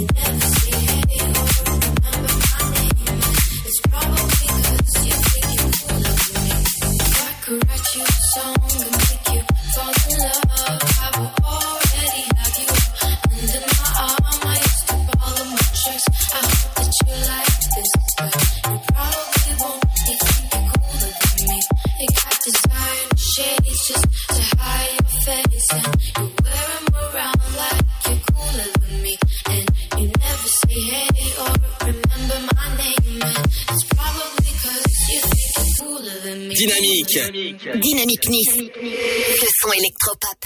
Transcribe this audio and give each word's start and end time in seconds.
mine. 0.00 0.29
Nice. 38.28 38.56
Le 38.56 39.48
son 39.60 39.72
électropop. 39.72 40.38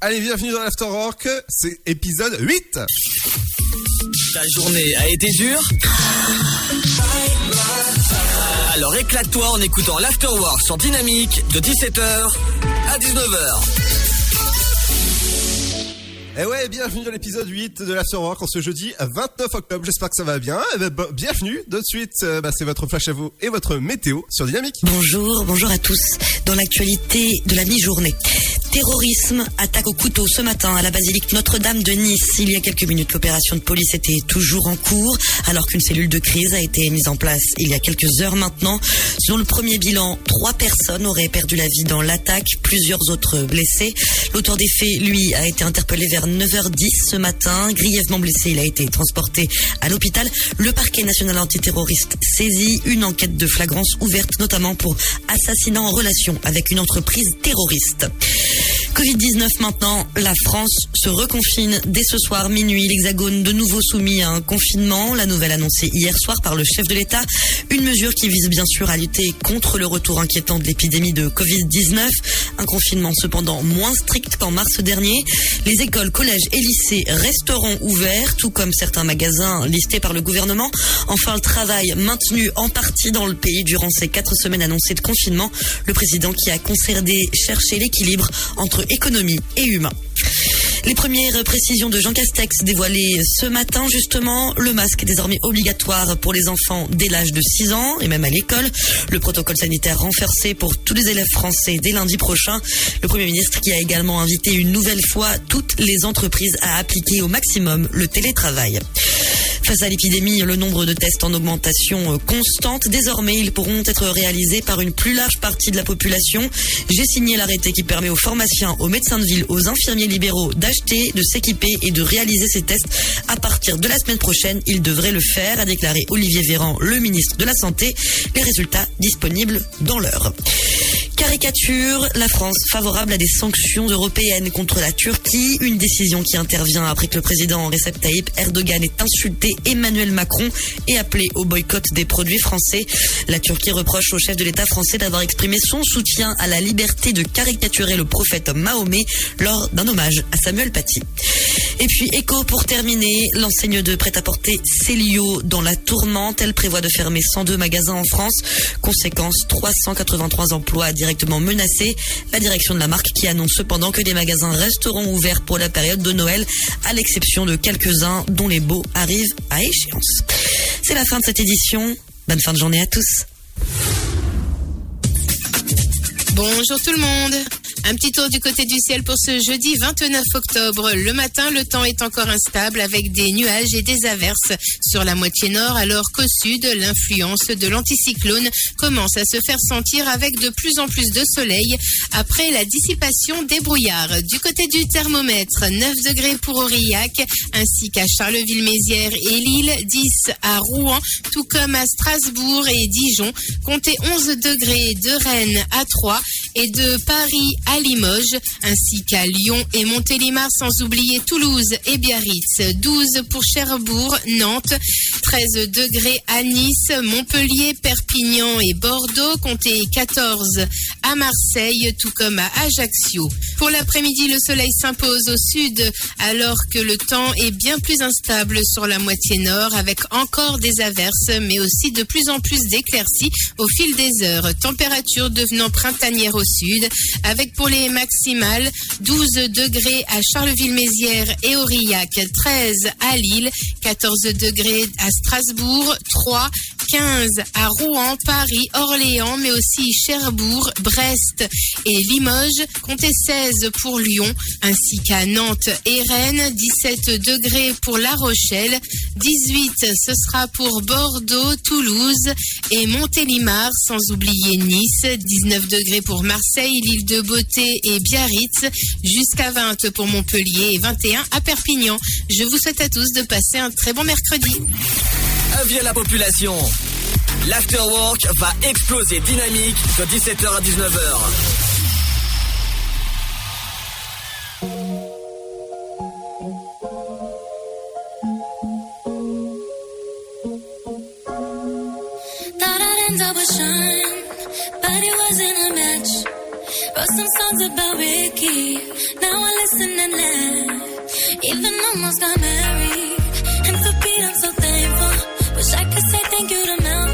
Allez, 0.00 0.20
bienvenue 0.20 0.52
dans 0.52 0.62
l'Afterwork, 0.62 1.28
c'est 1.48 1.80
épisode 1.86 2.36
8 2.38 2.78
Ta 4.34 4.42
journée 4.54 4.94
a 4.96 5.08
été 5.08 5.26
dure? 5.32 5.62
Alors 8.74 8.94
éclate-toi 8.94 9.48
en 9.48 9.60
écoutant 9.60 9.98
l'Afterwork 9.98 10.60
sur 10.62 10.76
Dynamique 10.76 11.42
de 11.52 11.60
17h 11.60 12.32
à 12.88 12.98
19h. 12.98 14.05
Eh 16.38 16.44
ouais, 16.44 16.68
bienvenue 16.68 17.02
dans 17.02 17.10
l'épisode 17.10 17.48
8 17.48 17.80
de 17.80 17.94
l'Afterwork 17.94 18.42
en 18.42 18.46
ce 18.46 18.60
jeudi 18.60 18.92
29 19.00 19.54
octobre. 19.54 19.82
J'espère 19.86 20.10
que 20.10 20.16
ça 20.16 20.22
va 20.22 20.38
bien. 20.38 20.60
Eh 20.74 20.78
ben, 20.78 21.06
bienvenue. 21.14 21.62
De 21.66 21.80
suite, 21.82 22.12
euh, 22.24 22.42
bah, 22.42 22.50
c'est 22.54 22.66
votre 22.66 22.86
flash 22.86 23.08
à 23.08 23.14
vous 23.14 23.32
et 23.40 23.48
votre 23.48 23.76
météo 23.78 24.20
sur 24.28 24.44
Dynamique. 24.44 24.74
Bonjour, 24.82 25.44
bonjour 25.46 25.70
à 25.70 25.78
tous. 25.78 26.18
Dans 26.44 26.54
l'actualité 26.54 27.40
de 27.46 27.54
la 27.56 27.64
mi-journée, 27.64 28.14
terrorisme, 28.76 29.42
attaque 29.56 29.86
au 29.86 29.94
couteau 29.94 30.26
ce 30.28 30.42
matin 30.42 30.76
à 30.76 30.82
la 30.82 30.90
basilique 30.90 31.32
Notre-Dame 31.32 31.82
de 31.82 31.92
Nice. 31.92 32.34
Il 32.40 32.50
y 32.50 32.56
a 32.56 32.60
quelques 32.60 32.82
minutes, 32.82 33.14
l'opération 33.14 33.56
de 33.56 33.62
police 33.62 33.94
était 33.94 34.18
toujours 34.28 34.66
en 34.66 34.76
cours 34.76 35.16
alors 35.46 35.66
qu'une 35.66 35.80
cellule 35.80 36.10
de 36.10 36.18
crise 36.18 36.52
a 36.52 36.60
été 36.60 36.90
mise 36.90 37.08
en 37.08 37.16
place 37.16 37.40
il 37.56 37.70
y 37.70 37.74
a 37.74 37.78
quelques 37.78 38.20
heures 38.20 38.36
maintenant. 38.36 38.78
Selon 39.18 39.38
le 39.38 39.44
premier 39.44 39.78
bilan, 39.78 40.18
trois 40.26 40.52
personnes 40.52 41.06
auraient 41.06 41.30
perdu 41.30 41.56
la 41.56 41.66
vie 41.66 41.84
dans 41.84 42.02
l'attaque, 42.02 42.48
plusieurs 42.62 43.00
autres 43.08 43.44
blessés. 43.44 43.94
L'auteur 44.34 44.58
des 44.58 44.68
faits, 44.68 45.00
lui, 45.00 45.32
a 45.32 45.48
été 45.48 45.64
interpellé 45.64 46.06
vers 46.08 46.26
9h10 46.26 47.10
ce 47.12 47.16
matin. 47.16 47.72
Grièvement 47.72 48.18
blessé, 48.18 48.50
il 48.50 48.58
a 48.58 48.64
été 48.64 48.84
transporté 48.88 49.48
à 49.80 49.88
l'hôpital. 49.88 50.28
Le 50.58 50.72
parquet 50.72 51.02
national 51.02 51.38
antiterroriste 51.38 52.18
saisit 52.20 52.82
une 52.84 53.04
enquête 53.04 53.38
de 53.38 53.46
flagrance 53.46 53.96
ouverte 54.02 54.38
notamment 54.38 54.74
pour 54.74 54.98
assassinat 55.28 55.80
en 55.80 55.90
relation 55.92 56.38
avec 56.44 56.70
une 56.70 56.80
entreprise 56.80 57.30
terroriste. 57.42 58.06
Covid-19 58.94 59.48
maintenant, 59.60 60.06
la 60.16 60.32
France 60.44 60.86
se 60.94 61.08
reconfine 61.08 61.80
dès 61.86 62.02
ce 62.02 62.18
soir 62.18 62.48
minuit. 62.48 62.88
L'Hexagone 62.88 63.42
de 63.42 63.52
nouveau 63.52 63.80
soumis 63.82 64.22
à 64.22 64.30
un 64.30 64.40
confinement. 64.40 65.14
La 65.14 65.26
nouvelle 65.26 65.52
annoncée 65.52 65.90
hier 65.92 66.16
soir 66.18 66.36
par 66.42 66.54
le 66.54 66.64
chef 66.64 66.86
de 66.88 66.94
l'État. 66.94 67.22
Une 67.70 67.84
mesure 67.84 68.14
qui 68.14 68.28
vise 68.28 68.48
bien 68.48 68.64
sûr 68.66 68.88
à 68.90 68.96
lutter 68.96 69.34
contre 69.44 69.78
le 69.78 69.86
retour 69.86 70.20
inquiétant 70.20 70.58
de 70.58 70.64
l'épidémie 70.64 71.12
de 71.12 71.28
Covid-19. 71.28 72.08
Un 72.58 72.64
confinement 72.64 73.12
cependant 73.14 73.62
moins 73.62 73.94
strict 73.94 74.36
qu'en 74.36 74.50
mars 74.50 74.80
dernier. 74.80 75.24
Les 75.66 75.82
écoles, 75.82 76.10
collèges 76.10 76.48
et 76.52 76.60
lycées 76.60 77.04
resteront 77.08 77.78
ouverts, 77.82 78.36
tout 78.36 78.50
comme 78.50 78.72
certains 78.72 79.04
magasins 79.04 79.66
listés 79.66 80.00
par 80.00 80.12
le 80.12 80.22
gouvernement. 80.22 80.70
Enfin, 81.08 81.34
le 81.34 81.40
travail 81.40 81.94
maintenu 81.96 82.50
en 82.56 82.68
partie 82.68 83.12
dans 83.12 83.26
le 83.26 83.34
pays 83.34 83.64
durant 83.64 83.90
ces 83.90 84.08
quatre 84.08 84.34
semaines 84.34 84.62
annoncées 84.62 84.94
de 84.94 85.00
confinement. 85.00 85.50
Le 85.86 85.92
président 85.92 86.32
qui 86.32 86.50
a 86.50 86.58
concédé 86.58 87.28
chercher 87.34 87.78
l'équilibre 87.78 88.28
entre 88.56 88.84
économie 88.90 89.40
et 89.56 89.64
humain. 89.64 89.92
Les 90.86 90.94
premières 90.94 91.42
précisions 91.42 91.90
de 91.90 91.98
Jean 91.98 92.12
Castex 92.12 92.58
dévoilées 92.62 93.20
ce 93.40 93.46
matin, 93.46 93.86
justement, 93.90 94.54
le 94.56 94.72
masque 94.72 95.02
est 95.02 95.06
désormais 95.06 95.40
obligatoire 95.42 96.16
pour 96.18 96.32
les 96.32 96.46
enfants 96.46 96.86
dès 96.92 97.08
l'âge 97.08 97.32
de 97.32 97.40
6 97.40 97.72
ans 97.72 97.98
et 97.98 98.06
même 98.06 98.24
à 98.24 98.30
l'école. 98.30 98.64
Le 99.10 99.18
protocole 99.18 99.56
sanitaire 99.56 99.98
renforcé 99.98 100.54
pour 100.54 100.76
tous 100.76 100.94
les 100.94 101.08
élèves 101.08 101.26
français 101.32 101.78
dès 101.82 101.90
lundi 101.90 102.16
prochain. 102.16 102.60
Le 103.02 103.08
Premier 103.08 103.26
ministre 103.26 103.60
qui 103.60 103.72
a 103.72 103.80
également 103.80 104.20
invité 104.20 104.54
une 104.54 104.70
nouvelle 104.70 105.04
fois 105.10 105.36
toutes 105.48 105.74
les 105.80 106.04
entreprises 106.04 106.56
à 106.62 106.78
appliquer 106.78 107.20
au 107.20 107.26
maximum 107.26 107.88
le 107.90 108.06
télétravail. 108.06 108.78
Face 109.66 109.82
à 109.82 109.88
l'épidémie, 109.88 110.42
le 110.42 110.54
nombre 110.54 110.84
de 110.84 110.92
tests 110.92 111.24
en 111.24 111.34
augmentation 111.34 112.14
euh, 112.14 112.18
constante. 112.18 112.86
Désormais, 112.86 113.36
ils 113.36 113.50
pourront 113.50 113.82
être 113.84 114.06
réalisés 114.06 114.62
par 114.62 114.80
une 114.80 114.92
plus 114.92 115.12
large 115.12 115.38
partie 115.40 115.72
de 115.72 115.76
la 115.76 115.82
population. 115.82 116.48
J'ai 116.88 117.04
signé 117.04 117.36
l'arrêté 117.36 117.72
qui 117.72 117.82
permet 117.82 118.08
aux 118.08 118.14
pharmaciens, 118.14 118.76
aux 118.78 118.88
médecins 118.88 119.18
de 119.18 119.24
ville, 119.24 119.44
aux 119.48 119.66
infirmiers 119.66 120.06
libéraux 120.06 120.54
d'acheter, 120.54 121.10
de 121.16 121.22
s'équiper 121.24 121.74
et 121.82 121.90
de 121.90 122.00
réaliser 122.00 122.46
ces 122.46 122.62
tests 122.62 122.86
à 123.26 123.34
partir 123.34 123.76
de 123.76 123.88
la 123.88 123.98
semaine 123.98 124.18
prochaine. 124.18 124.60
Ils 124.66 124.82
devraient 124.82 125.10
le 125.10 125.18
faire, 125.18 125.58
a 125.58 125.64
déclaré 125.64 126.06
Olivier 126.10 126.42
Véran, 126.42 126.76
le 126.80 127.00
ministre 127.00 127.36
de 127.36 127.44
la 127.44 127.54
Santé. 127.54 127.92
Les 128.36 128.42
résultats 128.42 128.86
disponibles 129.00 129.60
dans 129.80 129.98
l'heure. 129.98 130.32
Caricature, 131.16 132.06
la 132.14 132.28
France 132.28 132.58
favorable 132.70 133.14
à 133.14 133.16
des 133.16 133.26
sanctions 133.26 133.88
européennes 133.88 134.50
contre 134.50 134.80
la 134.80 134.92
Turquie, 134.92 135.56
une 135.62 135.78
décision 135.78 136.22
qui 136.22 136.36
intervient 136.36 136.84
après 136.84 137.06
que 137.08 137.16
le 137.16 137.22
président 137.22 137.68
Recep 137.68 137.98
Tayyip 137.98 138.30
Erdogan 138.36 138.84
ait 138.84 138.90
insulté 139.00 139.55
Emmanuel 139.64 140.12
Macron 140.12 140.48
et 140.88 140.98
appelé 140.98 141.28
au 141.34 141.44
boycott 141.44 141.84
des 141.92 142.04
produits 142.04 142.38
français. 142.38 142.86
La 143.28 143.40
Turquie 143.40 143.70
reproche 143.70 144.12
au 144.12 144.18
chef 144.18 144.36
de 144.36 144.44
l'État 144.44 144.66
français 144.66 144.98
d'avoir 144.98 145.22
exprimé 145.22 145.56
son 145.58 145.82
soutien 145.82 146.34
à 146.38 146.46
la 146.46 146.60
liberté 146.60 147.12
de 147.12 147.22
caricaturer 147.22 147.96
le 147.96 148.04
prophète 148.04 148.50
Mahomet 148.50 149.04
lors 149.40 149.68
d'un 149.70 149.86
hommage 149.88 150.24
à 150.32 150.36
Samuel 150.36 150.72
Paty. 150.72 151.00
Et 151.78 151.86
puis 151.86 152.08
écho 152.12 152.42
pour 152.44 152.64
terminer, 152.64 153.28
l'enseigne 153.34 153.82
de 153.82 153.96
prêt-à-porter 153.96 154.58
Célio 154.64 155.42
dans 155.42 155.60
la 155.60 155.76
tourmente, 155.76 156.40
elle 156.40 156.54
prévoit 156.54 156.80
de 156.80 156.88
fermer 156.88 157.20
102 157.20 157.56
magasins 157.56 157.94
en 157.94 158.04
France. 158.04 158.42
Conséquence, 158.80 159.46
383 159.48 160.52
emplois 160.54 160.92
directement 160.92 161.38
menacés. 161.38 161.94
La 162.32 162.40
direction 162.40 162.74
de 162.74 162.80
la 162.80 162.88
marque 162.88 163.08
qui 163.14 163.28
annonce 163.28 163.52
cependant 163.56 163.92
que 163.92 164.00
des 164.00 164.14
magasins 164.14 164.52
resteront 164.52 165.12
ouverts 165.12 165.42
pour 165.42 165.58
la 165.58 165.68
période 165.68 166.00
de 166.00 166.12
Noël, 166.12 166.46
à 166.84 166.92
l'exception 166.92 167.44
de 167.44 167.56
quelques-uns 167.56 168.24
dont 168.28 168.48
les 168.48 168.60
baux 168.60 168.84
arrivent 168.94 169.34
à 169.50 169.62
échéance. 169.62 170.22
C'est 170.82 170.94
la 170.94 171.04
fin 171.04 171.18
de 171.20 171.24
cette 171.24 171.40
édition. 171.40 171.96
Bonne 172.28 172.40
fin 172.40 172.52
de 172.52 172.58
journée 172.58 172.80
à 172.80 172.86
tous. 172.86 173.26
Bonjour 176.34 176.80
tout 176.82 176.92
le 176.92 176.98
monde. 176.98 177.34
Un 177.84 177.94
petit 177.94 178.10
tour 178.10 178.28
du 178.28 178.40
côté 178.40 178.64
du 178.64 178.78
ciel 178.80 179.04
pour 179.04 179.14
ce 179.16 179.38
jeudi 179.38 179.76
29 179.76 180.22
octobre. 180.34 180.90
Le 180.92 181.12
matin, 181.12 181.50
le 181.50 181.64
temps 181.64 181.84
est 181.84 182.02
encore 182.02 182.28
instable 182.28 182.80
avec 182.80 183.12
des 183.12 183.30
nuages 183.32 183.74
et 183.74 183.82
des 183.82 184.06
averses 184.06 184.52
sur 184.82 185.04
la 185.04 185.14
moitié 185.14 185.50
nord, 185.50 185.76
alors 185.76 186.04
qu'au 186.12 186.26
sud, 186.42 186.64
l'influence 186.64 187.46
de 187.46 187.66
l'anticyclone 187.68 188.48
commence 188.78 189.16
à 189.16 189.24
se 189.24 189.38
faire 189.46 189.60
sentir 189.60 190.08
avec 190.08 190.38
de 190.40 190.48
plus 190.48 190.78
en 190.78 190.88
plus 190.88 191.10
de 191.10 191.22
soleil 191.34 191.76
après 192.12 192.50
la 192.50 192.64
dissipation 192.64 193.42
des 193.44 193.60
brouillards. 193.60 194.22
Du 194.22 194.40
côté 194.40 194.66
du 194.66 194.86
thermomètre, 194.88 195.70
9 195.70 195.94
degrés 196.08 196.36
pour 196.38 196.56
Aurillac, 196.56 197.12
ainsi 197.52 197.90
qu'à 197.90 198.04
Charleville-Mézières 198.06 199.14
et 199.14 199.36
Lille, 199.36 199.72
10 199.84 200.30
à 200.42 200.58
Rouen, 200.58 200.98
tout 201.32 201.44
comme 201.44 201.74
à 201.74 201.86
Strasbourg 201.86 202.66
et 202.68 202.88
Dijon. 202.88 203.32
Comptez 203.64 203.94
11 204.14 204.26
degrés 204.38 204.94
de 204.94 205.24
Rennes 205.24 205.64
à 205.70 205.84
3 205.84 206.20
et 206.56 206.68
de 206.70 206.96
Paris 207.04 207.54
à 207.66 207.80
Limoges, 207.80 208.38
ainsi 208.62 209.04
qu'à 209.04 209.24
Lyon 209.26 209.62
et 209.74 209.84
Montélimar, 209.84 210.48
sans 210.50 210.82
oublier 210.82 211.20
Toulouse 211.26 211.74
et 211.86 211.98
Biarritz. 211.98 212.74
12 212.76 213.22
pour 213.30 213.42
Cherbourg, 213.42 214.16
Nantes, 214.38 214.74
13 215.22 215.68
degrés 215.68 216.20
à 216.26 216.42
Nice, 216.42 216.90
Montpellier, 217.02 217.74
Perpignan 217.82 218.60
et 218.60 218.74
Bordeaux, 218.74 219.36
comptez 219.42 219.82
14 219.92 220.66
à 221.02 221.14
Marseille, 221.14 221.94
tout 222.00 222.10
comme 222.14 222.38
à 222.38 222.50
Ajaccio. 222.62 223.28
Pour 223.58 223.70
l'après-midi, 223.70 224.28
le 224.28 224.38
soleil 224.38 224.70
s'impose 224.72 225.28
au 225.28 225.36
sud, 225.36 225.92
alors 226.18 226.56
que 226.72 226.78
le 226.78 226.96
temps 226.96 227.32
est 227.34 227.50
bien 227.50 227.78
plus 227.78 228.00
instable 228.00 228.60
sur 228.64 228.86
la 228.86 228.98
moitié 228.98 229.38
nord, 229.38 229.74
avec 229.74 230.00
encore 230.12 230.58
des 230.58 230.80
averses, 230.80 231.30
mais 231.42 231.58
aussi 231.58 231.90
de 231.92 232.02
plus 232.02 232.28
en 232.28 232.38
plus 232.40 232.60
d'éclaircies 232.70 233.30
au 233.58 233.66
fil 233.68 233.94
des 233.96 234.26
heures. 234.26 234.48
Température 234.60 235.30
devenant 235.30 235.70
printanière 235.70 236.34
au 236.34 236.44
sud, 236.44 236.88
avec 237.24 237.55
pour 237.56 237.68
les 237.68 237.88
maximales, 237.88 238.70
12 239.00 239.26
degrés 239.48 240.04
à 240.08 240.20
Charleville-Mézières 240.32 241.34
et 241.42 241.56
Aurillac, 241.56 242.10
13 242.34 242.74
à 243.00 243.16
Lille, 243.16 243.50
14 243.80 244.20
degrés 244.34 244.84
à 244.98 245.10
Strasbourg, 245.10 245.96
3, 246.10 246.50
15 246.90 247.28
à 247.54 247.68
Rouen, 247.68 248.16
Paris, 248.24 248.68
Orléans, 248.74 249.36
mais 249.38 249.50
aussi 249.50 249.92
Cherbourg, 249.92 250.70
Brest 250.80 251.48
et 251.84 251.96
Limoges, 252.10 252.66
comptez 252.82 253.10
16 253.12 253.70
pour 253.80 253.98
Lyon, 253.98 254.32
ainsi 254.62 254.98
qu'à 255.04 255.26
Nantes 255.26 255.70
et 255.84 256.02
Rennes, 256.08 256.54
17 256.54 257.20
degrés 257.20 257.72
pour 257.82 257.98
La 257.98 258.14
Rochelle, 258.14 258.78
18 259.16 259.72
ce 259.78 260.12
sera 260.14 260.46
pour 260.48 260.82
Bordeaux, 260.82 261.56
Toulouse 261.64 262.32
et 262.70 262.86
Montélimar, 262.86 263.70
sans 263.86 263.98
oublier 264.12 264.56
Nice, 264.58 265.06
19 265.18 265.68
degrés 265.68 266.02
pour 266.02 266.22
Marseille, 266.22 266.80
l'île 266.82 267.04
de 267.04 267.20
Beauté, 267.22 267.45
et 267.58 268.00
Biarritz, 268.00 268.66
jusqu'à 269.02 269.50
20 269.50 269.90
pour 269.92 270.06
Montpellier 270.06 270.72
et 270.74 270.78
21 270.78 271.24
à 271.30 271.40
Perpignan. 271.40 271.96
Je 272.28 272.44
vous 272.44 272.58
souhaite 272.58 272.80
à 272.80 272.88
tous 272.88 273.12
de 273.14 273.22
passer 273.22 273.58
un 273.58 273.70
très 273.70 273.92
bon 273.92 274.04
mercredi. 274.04 274.60
Ah, 275.52 275.60
Aviez 275.60 275.80
la 275.82 275.94
population 275.94 276.54
L'Afterwork 277.48 278.26
va 278.38 278.52
exploser 278.68 279.20
dynamique 279.20 279.76
de 279.98 280.04
17h 280.04 280.56
à 280.56 280.60
19h. 280.60 281.66
Wrote 296.96 297.12
some 297.16 297.30
songs 297.38 297.60
about 297.68 297.96
Ricky. 297.96 298.74
Now 299.22 299.36
I 299.48 299.52
listen 299.60 299.90
and 300.04 300.12
laugh. 300.20 301.44
Even 301.50 301.74
almost 301.88 302.20
got 302.20 302.40
married. 302.40 303.16
And 303.66 303.76
for 303.82 303.94
Pete, 304.02 304.24
I'm 304.28 304.34
so 304.34 304.50
thankful. 304.52 305.56
Wish 305.56 305.72
I 305.74 305.84
could 305.84 306.06
say 306.10 306.20
thank 306.32 306.50
you 306.50 306.66
to 306.66 306.82
Mel. 306.82 307.05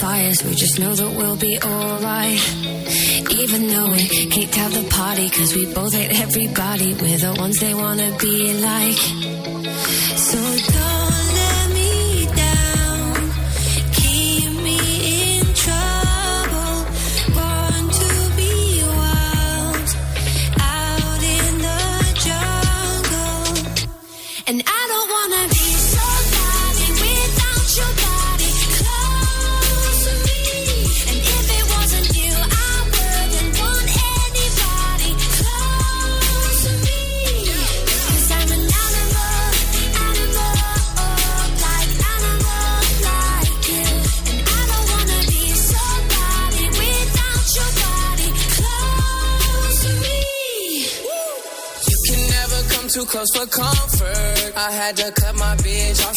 fires. 0.00 0.42
We 0.42 0.54
just 0.54 0.78
know 0.78 0.94
that 0.94 1.10
we'll 1.16 1.36
be 1.36 1.58
alright. 1.62 2.40
Even 3.30 3.66
though 3.68 3.90
we 3.90 4.08
kicked 4.08 4.56
out 4.58 4.72
the 4.72 4.86
party, 4.88 5.28
cause 5.28 5.54
we 5.54 5.72
both 5.74 5.92
hate 5.92 6.18
everybody. 6.20 6.94
We're 6.94 7.18
the 7.18 7.34
ones 7.38 7.60
they 7.60 7.74
wanna 7.74 8.16
be 8.18 8.54
like. 8.54 9.29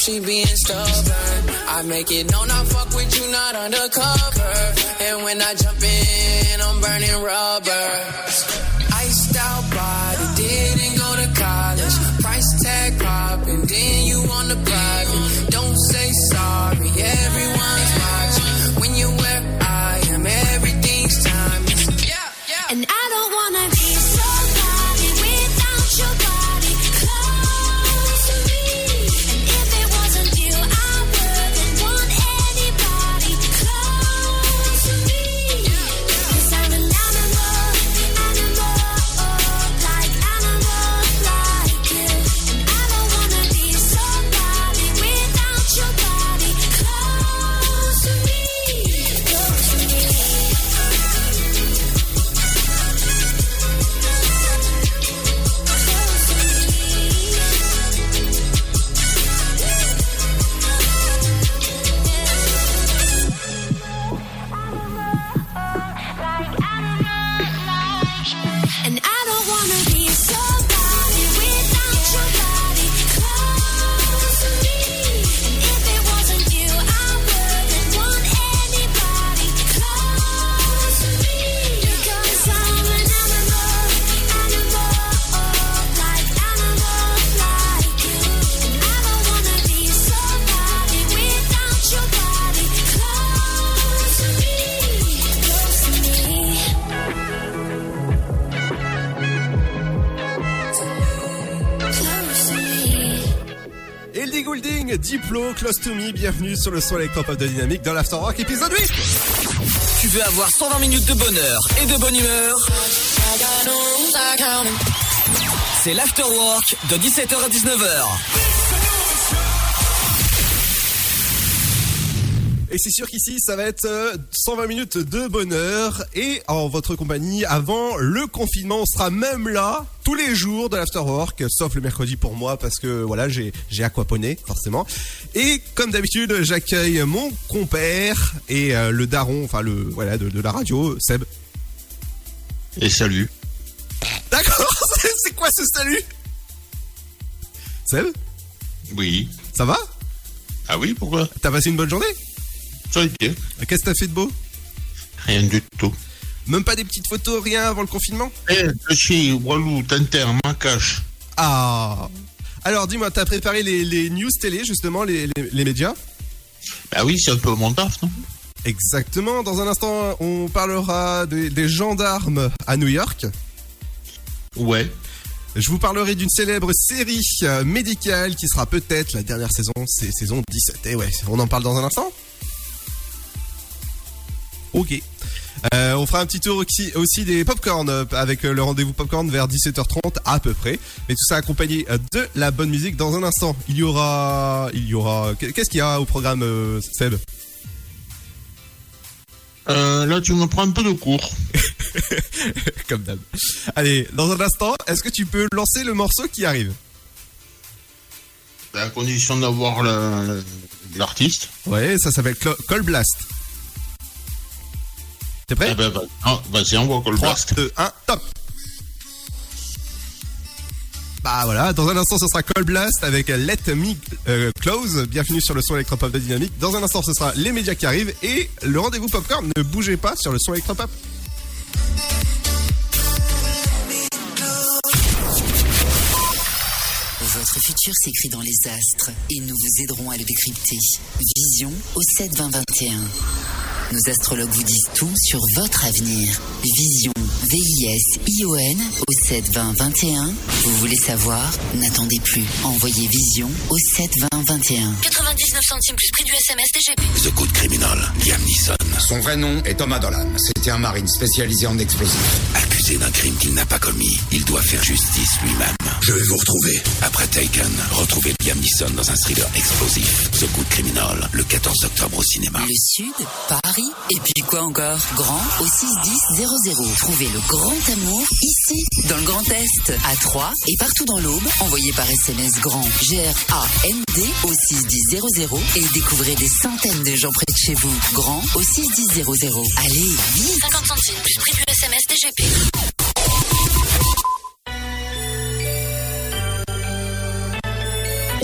She 0.04 0.20
being 0.20 0.46
stubborn. 0.46 1.56
I 1.70 1.82
make 1.84 2.12
it 2.12 2.30
known 2.30 2.52
I 2.52 2.66
fuck 2.66 2.94
with 2.94 3.18
you, 3.18 3.32
not 3.32 3.56
undercover. 3.56 4.52
And 5.00 5.24
when 5.24 5.42
I 5.42 5.54
jump 5.56 5.82
in, 5.82 6.60
I'm 6.60 6.82
burning 6.82 7.24
rubber. 7.24 8.53
Close 105.34 105.80
to 105.80 105.96
Me, 105.96 106.12
bienvenue 106.12 106.56
sur 106.56 106.70
le 106.70 106.80
son 106.80 106.98
électropop 107.00 107.36
de 107.36 107.48
Dynamique 107.48 107.82
dans 107.82 107.94
l'Afterwork 107.94 108.40
épisode 108.40 108.72
8 108.72 108.92
Tu 110.00 110.08
veux 110.10 110.24
avoir 110.24 110.48
120 110.48 110.78
minutes 110.78 111.06
de 111.08 111.14
bonheur 111.16 111.60
et 111.82 111.88
de 111.88 111.98
bonne 111.98 112.16
humeur? 112.16 112.56
C'est 115.82 115.96
l'Afterwork 115.96 116.76
de 116.88 116.98
17h 116.98 117.46
à 117.46 117.50
19h. 117.50 118.33
Et 122.74 122.80
c'est 122.80 122.90
sûr 122.90 123.08
qu'ici, 123.08 123.36
ça 123.40 123.56
va 123.56 123.66
être 123.66 123.86
euh, 123.86 124.18
120 124.32 124.66
minutes 124.66 124.98
de 124.98 125.28
bonheur 125.28 126.04
et 126.16 126.42
en 126.48 126.68
votre 126.68 126.96
compagnie 126.96 127.46
avant 127.46 127.98
le 127.98 128.26
confinement. 128.26 128.80
On 128.82 128.86
sera 128.88 129.12
même 129.12 129.48
là 129.48 129.86
tous 130.04 130.16
les 130.16 130.34
jours 130.34 130.70
de 130.70 130.78
l'afterwork, 130.78 131.44
sauf 131.50 131.76
le 131.76 131.82
mercredi 131.82 132.16
pour 132.16 132.36
moi 132.36 132.58
parce 132.58 132.80
que 132.80 133.04
voilà, 133.04 133.30
j'ai 133.30 133.54
j'ai 133.70 133.84
aquaponé 133.84 134.40
forcément. 134.44 134.88
Et 135.36 135.62
comme 135.76 135.92
d'habitude, 135.92 136.42
j'accueille 136.42 137.04
mon 137.04 137.32
compère 137.48 138.34
et 138.50 138.76
euh, 138.76 138.90
le 138.90 139.06
daron, 139.06 139.46
enfin 139.46 139.62
le 139.62 139.74
voilà 139.92 140.18
de, 140.18 140.30
de 140.30 140.42
la 140.42 140.52
radio, 140.52 140.98
Seb. 141.00 141.24
Et 142.82 142.90
salut. 142.90 143.30
D'accord, 144.32 144.74
c'est 145.24 145.36
quoi 145.36 145.50
ce 145.56 145.64
salut? 145.76 146.02
Seb, 147.86 148.08
Oui. 148.98 149.30
ça 149.56 149.64
va? 149.64 149.78
Ah 150.68 150.80
oui, 150.80 150.96
pourquoi? 150.96 151.30
T'as 151.40 151.52
passé 151.52 151.70
une 151.70 151.76
bonne 151.76 151.90
journée? 151.90 152.08
Ça 152.94 153.04
été. 153.04 153.34
Qu'est-ce 153.68 153.82
que 153.82 153.86
t'as 153.86 153.96
fait 153.96 154.06
de 154.06 154.14
beau? 154.14 154.32
Rien 155.26 155.42
du 155.42 155.64
tout. 155.80 155.92
Même 156.46 156.64
pas 156.64 156.76
des 156.76 156.84
petites 156.84 157.08
photos, 157.08 157.42
rien 157.44 157.64
avant 157.64 157.82
le 157.82 157.88
confinement? 157.88 158.32
Eh, 158.50 158.68
Toshi, 158.88 159.32
Walou, 159.32 159.82
Tintin, 159.82 160.38
Makash. 160.46 161.02
Ah 161.36 162.08
Alors 162.64 162.88
dis-moi, 162.88 163.10
t'as 163.10 163.26
préparé 163.26 163.64
les, 163.64 163.84
les 163.84 164.12
news 164.12 164.30
télé 164.40 164.64
justement, 164.64 165.04
les, 165.04 165.26
les, 165.26 165.50
les 165.52 165.66
médias? 165.66 165.96
Bah 166.92 167.04
oui, 167.04 167.20
c'est 167.20 167.32
un 167.32 167.38
peu 167.38 167.56
mon 167.56 167.74
taf, 167.74 168.00
non? 168.04 168.12
Exactement, 168.64 169.42
dans 169.42 169.60
un 169.60 169.68
instant 169.68 170.16
on 170.20 170.48
parlera 170.48 171.26
des, 171.26 171.50
des 171.50 171.68
gendarmes 171.68 172.52
à 172.68 172.78
New 172.78 172.90
York. 172.90 173.26
Ouais. 174.56 174.88
Je 175.56 175.68
vous 175.70 175.80
parlerai 175.80 176.14
d'une 176.14 176.30
célèbre 176.30 176.70
série 176.74 177.22
euh, 177.42 177.64
médicale 177.64 178.36
qui 178.36 178.48
sera 178.48 178.68
peut-être 178.68 179.14
la 179.14 179.24
dernière 179.24 179.52
saison, 179.52 179.74
c'est 179.88 180.12
saison 180.12 180.44
17. 180.52 180.86
Et 180.86 180.96
ouais, 180.96 181.10
on 181.28 181.40
en 181.40 181.48
parle 181.48 181.64
dans 181.64 181.76
un 181.78 181.84
instant 181.84 182.12
Ok. 184.74 185.02
Euh, 185.74 185.94
on 185.94 186.06
fera 186.06 186.20
un 186.20 186.26
petit 186.26 186.40
tour 186.40 186.58
aussi, 186.58 186.92
aussi 186.96 187.24
des 187.24 187.46
popcorn 187.46 187.88
euh, 187.90 188.06
avec 188.12 188.44
euh, 188.44 188.54
le 188.54 188.64
rendez-vous 188.64 188.92
popcorn 188.92 189.30
vers 189.30 189.48
17h30 189.48 190.18
à 190.26 190.40
peu 190.40 190.54
près. 190.54 190.80
Mais 191.08 191.16
tout 191.16 191.24
ça 191.26 191.38
accompagné 191.38 191.86
de 192.12 192.28
la 192.36 192.52
bonne 192.52 192.70
musique. 192.70 192.98
Dans 192.98 193.16
un 193.16 193.24
instant, 193.24 193.56
il 193.70 193.78
y 193.78 193.84
aura, 193.84 194.70
il 194.74 194.86
y 194.86 194.94
aura. 194.94 195.34
Qu'est-ce 195.36 195.70
qu'il 195.70 195.78
y 195.78 195.82
a 195.82 196.02
au 196.02 196.06
programme, 196.06 196.44
Seb? 196.82 197.16
Euh, 199.70 200.06
là, 200.06 200.20
tu 200.20 200.34
me 200.34 200.46
prends 200.48 200.64
un 200.64 200.72
peu 200.72 200.84
de 200.84 200.92
cours. 200.92 201.32
Comme 202.90 203.04
d'hab. 203.04 203.20
Allez, 203.76 204.08
dans 204.14 204.32
un 204.32 204.42
instant, 204.42 204.76
est-ce 204.88 205.02
que 205.02 205.10
tu 205.10 205.26
peux 205.26 205.48
lancer 205.54 205.84
le 205.84 205.94
morceau 205.94 206.28
qui 206.28 206.46
arrive? 206.46 206.74
À 208.74 208.90
condition 208.90 209.38
d'avoir 209.38 209.84
l'artiste. 210.96 211.50
Ouais, 211.68 211.96
ça 212.00 212.12
s'appelle 212.12 212.36
Call 212.68 212.82
Blast. 212.82 213.18
T'es 215.48 215.56
prêt? 215.56 215.70
Eh 215.72 215.76
ben, 215.76 215.90
va- 215.90 216.02
non, 216.26 216.42
vas-y, 216.52 216.78
envoie 216.78 217.02
Call 217.04 217.16
3, 217.16 217.30
Blast. 217.30 217.54
2, 217.56 217.72
1, 217.78 217.92
top 218.08 218.22
Bah 221.24 221.42
voilà, 221.46 221.74
dans 221.74 221.88
un 221.90 221.98
instant 221.98 222.18
ce 222.18 222.28
sera 222.28 222.44
Call 222.44 222.64
Blast 222.64 223.04
avec 223.04 223.28
Let 223.30 223.74
Me 223.76 223.94
euh, 224.28 224.52
Close. 224.62 225.08
Bienvenue 225.10 225.42
sur 225.42 225.54
le 225.54 225.62
son 225.62 225.76
électropop 225.76 226.12
de 226.12 226.20
Dynamique. 226.20 226.54
Dans 226.60 226.76
un 226.76 226.84
instant 226.84 227.02
ce 227.02 227.14
sera 227.14 227.34
les 227.36 227.52
médias 227.52 227.76
qui 227.76 227.86
arrivent 227.86 228.14
et 228.24 228.50
le 228.64 228.80
rendez-vous 228.80 229.08
popcorn. 229.08 229.50
Ne 229.56 229.64
bougez 229.64 229.98
pas 229.98 230.16
sur 230.16 230.32
le 230.32 230.40
son 230.40 230.54
électropop. 230.54 230.90
Votre 237.54 237.66
futur 237.68 237.94
s'écrit 238.04 238.30
dans 238.30 238.42
les 238.42 238.56
astres 238.68 239.12
et 239.30 239.40
nous 239.42 239.54
vous 239.54 239.84
aiderons 239.84 240.10
à 240.10 240.18
le 240.18 240.24
décrypter. 240.24 240.80
Vision 241.38 241.72
au 241.94 242.02
7 242.18 242.36
20 242.36 242.50
21. 242.50 243.00
Nos 243.92 244.10
astrologues 244.10 244.50
vous 244.50 244.64
disent 244.64 244.90
tout 244.96 245.14
sur 245.24 245.40
votre 245.54 245.86
avenir. 245.86 246.42
Vision, 246.64 247.14
V-I-S-I-O-N 247.44 248.82
au 249.08 249.28
7 249.28 249.54
20 249.54 249.74
21. 249.78 250.34
Vous 250.64 250.78
voulez 250.78 250.96
savoir? 250.96 251.52
N'attendez 251.76 252.20
plus. 252.24 252.44
Envoyez 252.64 253.08
Vision 253.08 253.52
au 253.70 253.78
7 253.78 254.10
20 254.32 254.46
21. 254.48 254.96
99 255.04 255.62
centimes 255.64 255.96
plus 255.96 256.10
prix 256.12 256.24
du 256.24 256.32
SMS 256.32 256.70
DGP. 256.74 257.02
The 257.22 257.36
Good 257.36 257.52
Criminal, 257.52 258.00
Liam 258.26 258.42
Neeson, 258.42 258.76
Son 259.00 259.20
vrai 259.20 259.38
nom 259.38 259.62
est 259.64 259.76
Thomas 259.76 260.00
Dolan. 260.00 260.28
C'était 260.38 260.72
un 260.72 260.80
marine 260.80 261.08
spécialisé 261.08 261.68
en 261.68 261.78
explosifs. 261.78 262.40
accusé 262.56 262.98
d'un 262.98 263.12
crime 263.12 263.36
qu'il 263.36 263.54
n'a 263.54 263.66
pas 263.68 263.80
commis, 263.80 264.20
il 264.32 264.44
doit 264.46 264.64
faire 264.64 264.84
justice 264.84 265.40
lui-même. 265.44 265.76
Je 266.02 266.14
vais 266.14 266.24
vous 266.24 266.38
retrouver. 266.38 266.82
Après 267.02 267.28
Taken, 267.44 267.72
retrouvez 267.92 268.34
Liam 268.40 268.58
Neeson 268.58 268.90
dans 268.96 269.12
un 269.12 269.16
thriller 269.16 269.50
explosif. 269.54 270.32
The 270.32 270.50
Good 270.54 270.70
Criminal, 270.70 271.30
le 271.34 271.44
14 271.44 271.76
octobre 271.84 272.18
au 272.18 272.24
cinéma. 272.24 272.60
Le 272.60 272.74
Sud, 272.74 273.14
Paris, 273.50 273.92
et 274.12 274.20
puis 274.24 274.44
quoi 274.48 274.62
encore? 274.62 274.98
Grand 275.16 275.42
au 275.60 275.68
61000. 275.68 276.96
Trouvez 277.00 277.28
le 277.28 277.40
grand 277.50 277.92
amour 277.92 278.26
ici, 278.42 278.82
dans 279.10 279.18
le 279.18 279.24
Grand 279.24 279.44
Est, 279.52 279.94
à 280.06 280.16
Troyes 280.16 280.54
et 280.68 280.76
partout 280.80 281.04
dans 281.04 281.20
l'Aube. 281.20 281.44
Envoyez 281.60 281.92
par 281.92 282.10
SMS 282.10 282.54
grand 282.62 282.88
G-R-A-N-D 283.02 284.22
au 284.46 284.54
61000 284.54 285.20
et 285.76 285.86
découvrez 285.94 286.36
des 286.36 286.48
centaines 286.48 287.04
de 287.04 287.16
gens 287.16 287.32
près 287.32 287.46
de 287.52 287.58
chez 287.58 287.74
vous. 287.74 288.00
Grand 288.14 288.42
au 288.56 288.62
61000. 288.62 289.26
Allez, 289.80 290.16
vite 290.36 290.60
50 290.62 290.88
centimes 290.88 291.22
plus 291.22 291.36
prix 291.40 291.52
du 291.52 291.64
SMS 291.68 292.02
DGP. 292.08 292.73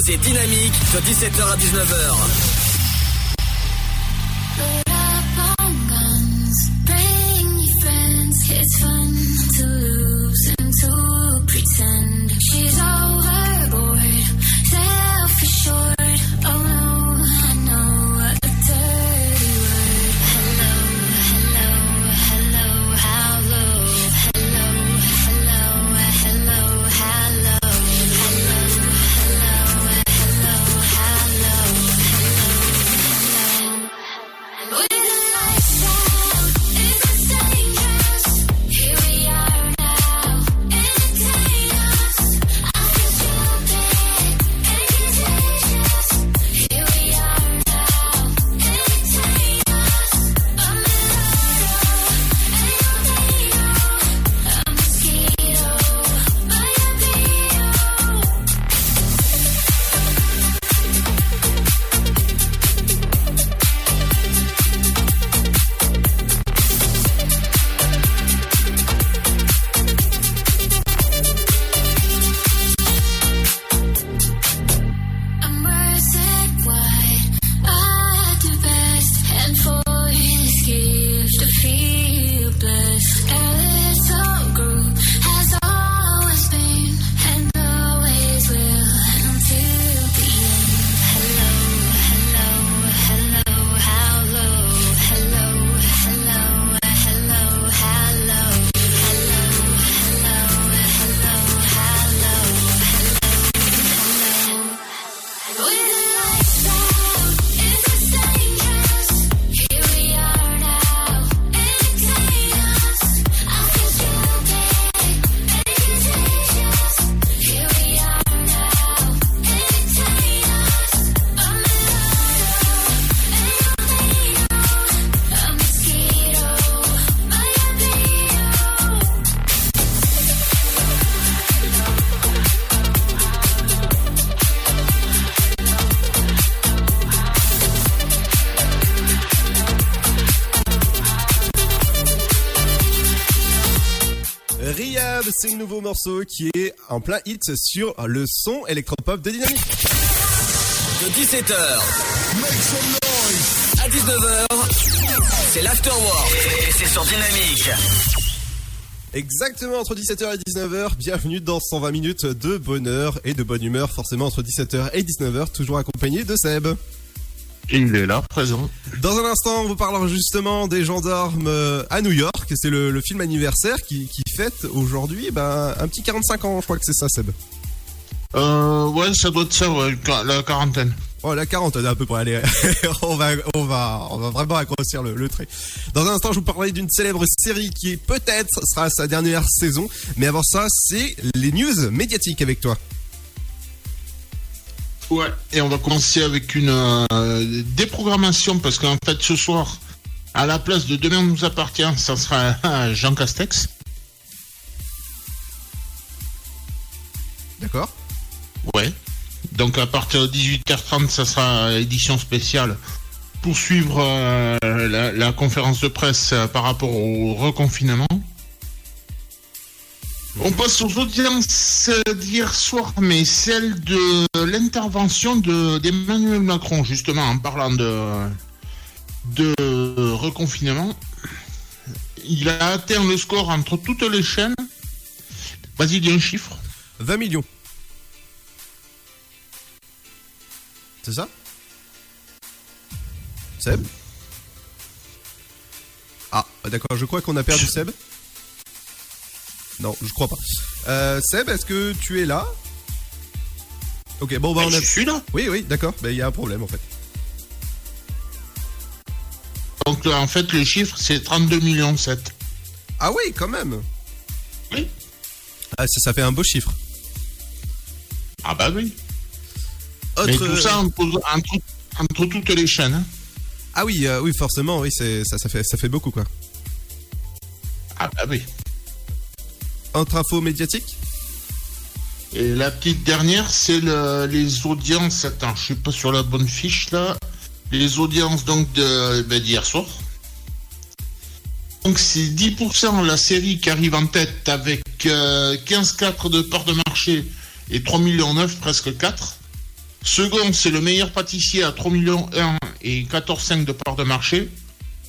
opposé 0.00 0.16
dynamique 0.18 0.72
de 0.94 1.00
17 1.00 1.29
c'est 145.40 145.48
le 145.48 145.56
nouveau 145.56 145.80
morceau 145.80 146.22
qui 146.26 146.50
est 146.54 146.74
en 146.90 147.00
plein 147.00 147.18
hit 147.24 147.56
sur 147.56 147.94
le 148.06 148.26
son 148.26 148.66
électropop 148.66 149.22
de 149.22 149.30
Dynamique. 149.30 149.56
De 149.56 151.06
17h 151.18 151.54
à 153.82 153.88
19h, 153.88 154.46
c'est 155.52 155.62
l'Afterwork. 155.62 156.32
Et 156.68 156.72
c'est 156.72 156.88
sur 156.88 157.02
Dynamique. 157.04 157.70
Exactement 159.14 159.78
entre 159.78 159.94
17h 159.94 160.34
et 160.34 160.50
19h, 160.50 160.96
bienvenue 160.96 161.40
dans 161.40 161.58
120 161.58 161.90
minutes 161.90 162.26
de 162.26 162.58
bonheur 162.58 163.18
et 163.24 163.32
de 163.32 163.42
bonne 163.42 163.62
humeur, 163.62 163.90
forcément 163.90 164.26
entre 164.26 164.42
17h 164.42 164.90
et 164.92 165.02
19h, 165.02 165.52
toujours 165.52 165.78
accompagné 165.78 166.22
de 166.24 166.36
Seb. 166.36 166.68
Il 167.72 167.94
est 167.94 168.06
là, 168.06 168.22
présent. 168.28 168.68
Dans 169.00 169.16
un 169.18 169.24
instant, 169.24 169.62
on 169.62 169.68
vous 169.68 169.76
parlera 169.76 170.06
justement 170.08 170.66
des 170.66 170.84
gendarmes 170.84 171.46
euh, 171.46 171.84
à 171.90 172.02
New 172.02 172.10
York. 172.10 172.52
C'est 172.56 172.70
le, 172.70 172.90
le 172.90 173.00
film 173.00 173.20
anniversaire 173.20 173.76
qui, 173.86 174.06
qui 174.08 174.22
fête 174.36 174.64
aujourd'hui 174.72 175.30
ben, 175.30 175.74
un 175.78 175.86
petit 175.86 176.02
45 176.02 176.44
ans, 176.44 176.60
je 176.60 176.64
crois 176.64 176.76
que 176.78 176.84
c'est 176.84 176.94
ça, 176.94 177.06
Seb. 177.08 177.30
Euh, 178.36 178.86
ouais, 178.88 179.12
ça 179.14 179.30
doit 179.30 179.42
être 179.44 179.52
ça, 179.52 179.70
ouais, 179.70 179.96
la 180.24 180.42
quarantaine. 180.42 180.92
Oh, 181.22 181.34
la 181.34 181.46
quarantaine 181.46 181.84
à 181.86 181.94
peu 181.94 182.06
près. 182.06 182.20
Allez, 182.20 182.40
on 183.02 183.14
va, 183.16 183.32
on 183.54 183.64
va, 183.64 184.08
on 184.10 184.18
va 184.18 184.30
vraiment 184.30 184.56
accrocher 184.56 185.02
le, 185.02 185.14
le 185.14 185.28
trait. 185.28 185.46
Dans 185.94 186.06
un 186.06 186.14
instant, 186.14 186.32
je 186.32 186.38
vous 186.38 186.44
parlerai 186.44 186.72
d'une 186.72 186.88
célèbre 186.88 187.24
série 187.38 187.70
qui 187.70 187.96
peut-être 187.96 188.60
sera 188.64 188.88
sa 188.88 189.06
dernière 189.06 189.44
saison. 189.48 189.88
Mais 190.16 190.26
avant 190.26 190.42
ça, 190.42 190.66
c'est 190.68 191.14
les 191.34 191.52
news 191.52 191.90
médiatiques 191.90 192.40
avec 192.40 192.60
toi. 192.60 192.76
Ouais. 195.10 195.26
Et 195.52 195.60
on 195.60 195.68
va 195.68 195.78
commencer 195.78 196.22
avec 196.22 196.54
une 196.54 196.68
euh, 196.68 197.62
déprogrammation 197.76 198.58
parce 198.58 198.78
qu'en 198.78 198.96
fait, 199.04 199.20
ce 199.20 199.34
soir, 199.36 199.78
à 200.34 200.46
la 200.46 200.58
place 200.58 200.86
de 200.86 200.96
Demain 200.96 201.22
nous 201.22 201.44
appartient, 201.44 201.82
ça 201.96 202.16
sera 202.16 202.54
euh, 202.64 202.94
Jean 202.94 203.14
Castex. 203.14 203.68
D'accord 207.60 207.90
Ouais. 208.74 208.92
Donc 209.52 209.78
à 209.78 209.86
partir 209.86 210.22
de 210.22 210.28
18h30, 210.28 211.08
ça 211.08 211.24
sera 211.24 211.72
édition 211.72 212.16
spéciale 212.18 212.76
pour 213.42 213.56
suivre 213.56 213.98
euh, 214.00 214.58
la, 214.62 215.12
la 215.12 215.32
conférence 215.32 215.80
de 215.80 215.88
presse 215.88 216.30
euh, 216.32 216.46
par 216.46 216.62
rapport 216.64 216.94
au 216.94 217.34
reconfinement. 217.34 218.06
On 220.38 220.52
passe 220.52 220.80
aux 220.80 220.96
audiences 220.98 221.90
d'hier 222.14 222.54
soir, 222.54 222.94
mais 223.00 223.24
celle 223.24 223.78
de 223.80 224.26
l'intervention 224.44 225.36
de- 225.36 225.78
d'Emmanuel 225.78 226.40
Macron, 226.40 226.84
justement, 226.84 227.24
en 227.28 227.38
parlant 227.38 227.70
de, 227.70 228.28
de 229.26 229.54
reconfinement. 230.12 230.96
Il 232.24 232.48
a 232.48 232.68
atteint 232.74 233.04
le 233.04 233.16
score 233.16 233.48
entre 233.48 233.76
toutes 233.76 234.02
les 234.02 234.22
chaînes. 234.22 234.54
Vas-y, 235.76 236.00
dis 236.00 236.12
un 236.12 236.20
chiffre. 236.20 236.56
20 237.00 237.16
millions. 237.16 237.44
C'est 241.02 241.14
ça? 241.14 241.28
Seb? 243.58 243.84
Ah, 246.30 246.46
d'accord, 246.70 246.96
je 246.96 247.04
crois 247.04 247.20
qu'on 247.20 247.36
a 247.36 247.42
perdu 247.42 247.66
Seb. 247.66 247.90
Non, 249.80 249.96
je 250.02 250.12
crois 250.12 250.28
pas. 250.28 250.36
Euh, 250.88 251.20
Seb, 251.22 251.48
est-ce 251.48 251.64
que 251.64 251.92
tu 252.00 252.20
es 252.20 252.26
là? 252.26 252.46
Ok, 254.20 254.36
bon, 254.38 254.54
bah 254.54 254.62
on 254.66 254.72
a... 254.72 254.80
Je 254.80 254.84
suis 254.84 255.04
là. 255.04 255.22
Oui, 255.32 255.48
oui, 255.48 255.62
d'accord, 255.62 255.94
bah, 256.02 256.10
il 256.10 256.16
y 256.18 256.22
a 256.22 256.26
un 256.26 256.30
problème 256.32 256.62
en 256.62 256.66
fait. 256.66 256.80
Donc 259.86 260.06
euh, 260.06 260.12
en 260.12 260.26
fait, 260.26 260.52
le 260.52 260.62
chiffre, 260.64 260.96
c'est 260.98 261.22
32 261.22 261.60
millions 261.60 261.96
7. 261.96 262.32
Ah 262.98 263.10
oui, 263.12 263.32
quand 263.34 263.48
même 263.48 263.80
Oui. 264.72 264.86
Ah, 265.78 265.86
ça, 265.86 266.00
ça 266.00 266.12
fait 266.12 266.22
un 266.22 266.32
beau 266.32 266.42
chiffre. 266.44 266.72
Ah 268.44 268.54
bah 268.54 268.70
oui. 268.70 268.92
Autre... 270.16 270.26
Mais 270.26 270.36
tout 270.36 270.56
ça 270.56 270.78
entre, 270.78 271.00
entre, 271.34 271.54
entre 271.98 272.26
toutes 272.26 272.48
les 272.50 272.66
chaînes. 272.66 272.94
hein. 272.94 273.04
Ah 273.74 273.84
oui, 273.86 274.06
euh, 274.06 274.20
oui, 274.20 274.32
forcément, 274.36 274.80
oui, 274.80 274.90
c'est 274.92 275.22
ça, 275.24 275.38
ça 275.38 275.48
fait, 275.48 275.62
ça 275.64 275.76
fait 275.78 275.88
beaucoup 275.88 276.10
quoi. 276.10 276.24
Ah 277.98 278.10
bah 278.14 278.24
oui. 278.28 278.42
Entre 279.94 280.16
infos 280.16 280.40
médiatiques 280.40 280.96
Et 282.34 282.54
la 282.54 282.70
petite 282.70 283.02
dernière, 283.04 283.50
c'est 283.50 283.80
le- 283.80 284.26
les 284.26 284.64
audiences. 284.66 285.24
Attends, 285.24 285.54
je 285.56 285.62
suis 285.62 285.74
pas 285.74 285.90
sur 285.92 286.12
la 286.12 286.22
bonne 286.22 286.46
fiche 286.48 286.90
là. 286.92 287.16
Les 287.72 287.98
audiences 287.98 288.44
donc 288.44 288.70
de 288.72 289.22
ben, 289.22 289.40
d'hier 289.40 289.64
soir. 289.64 289.86
Donc 291.84 291.98
c'est 291.98 292.26
10% 292.34 293.04
la 293.04 293.16
série 293.16 293.58
qui 293.58 293.70
arrive 293.70 293.94
en 293.94 294.06
tête 294.06 294.48
avec 294.48 294.82
euh, 295.06 295.56
15,4 295.66 296.30
de 296.30 296.42
part 296.42 296.64
de 296.64 296.74
marché 296.86 297.24
et 297.70 297.82
3 297.82 297.98
millions 298.00 298.34
9, 298.34 298.56
presque 298.60 298.96
4. 298.96 299.36
Second, 300.02 300.52
c'est 300.52 300.70
le 300.70 300.80
meilleur 300.80 301.10
pâtissier 301.12 301.62
à 301.62 301.72
3 301.72 301.90
millions 301.90 302.28
1 302.36 302.56
et 302.82 303.04
14,5 303.04 303.64
de 303.64 303.72
part 303.72 303.96
de 303.96 304.04
marché. 304.04 304.48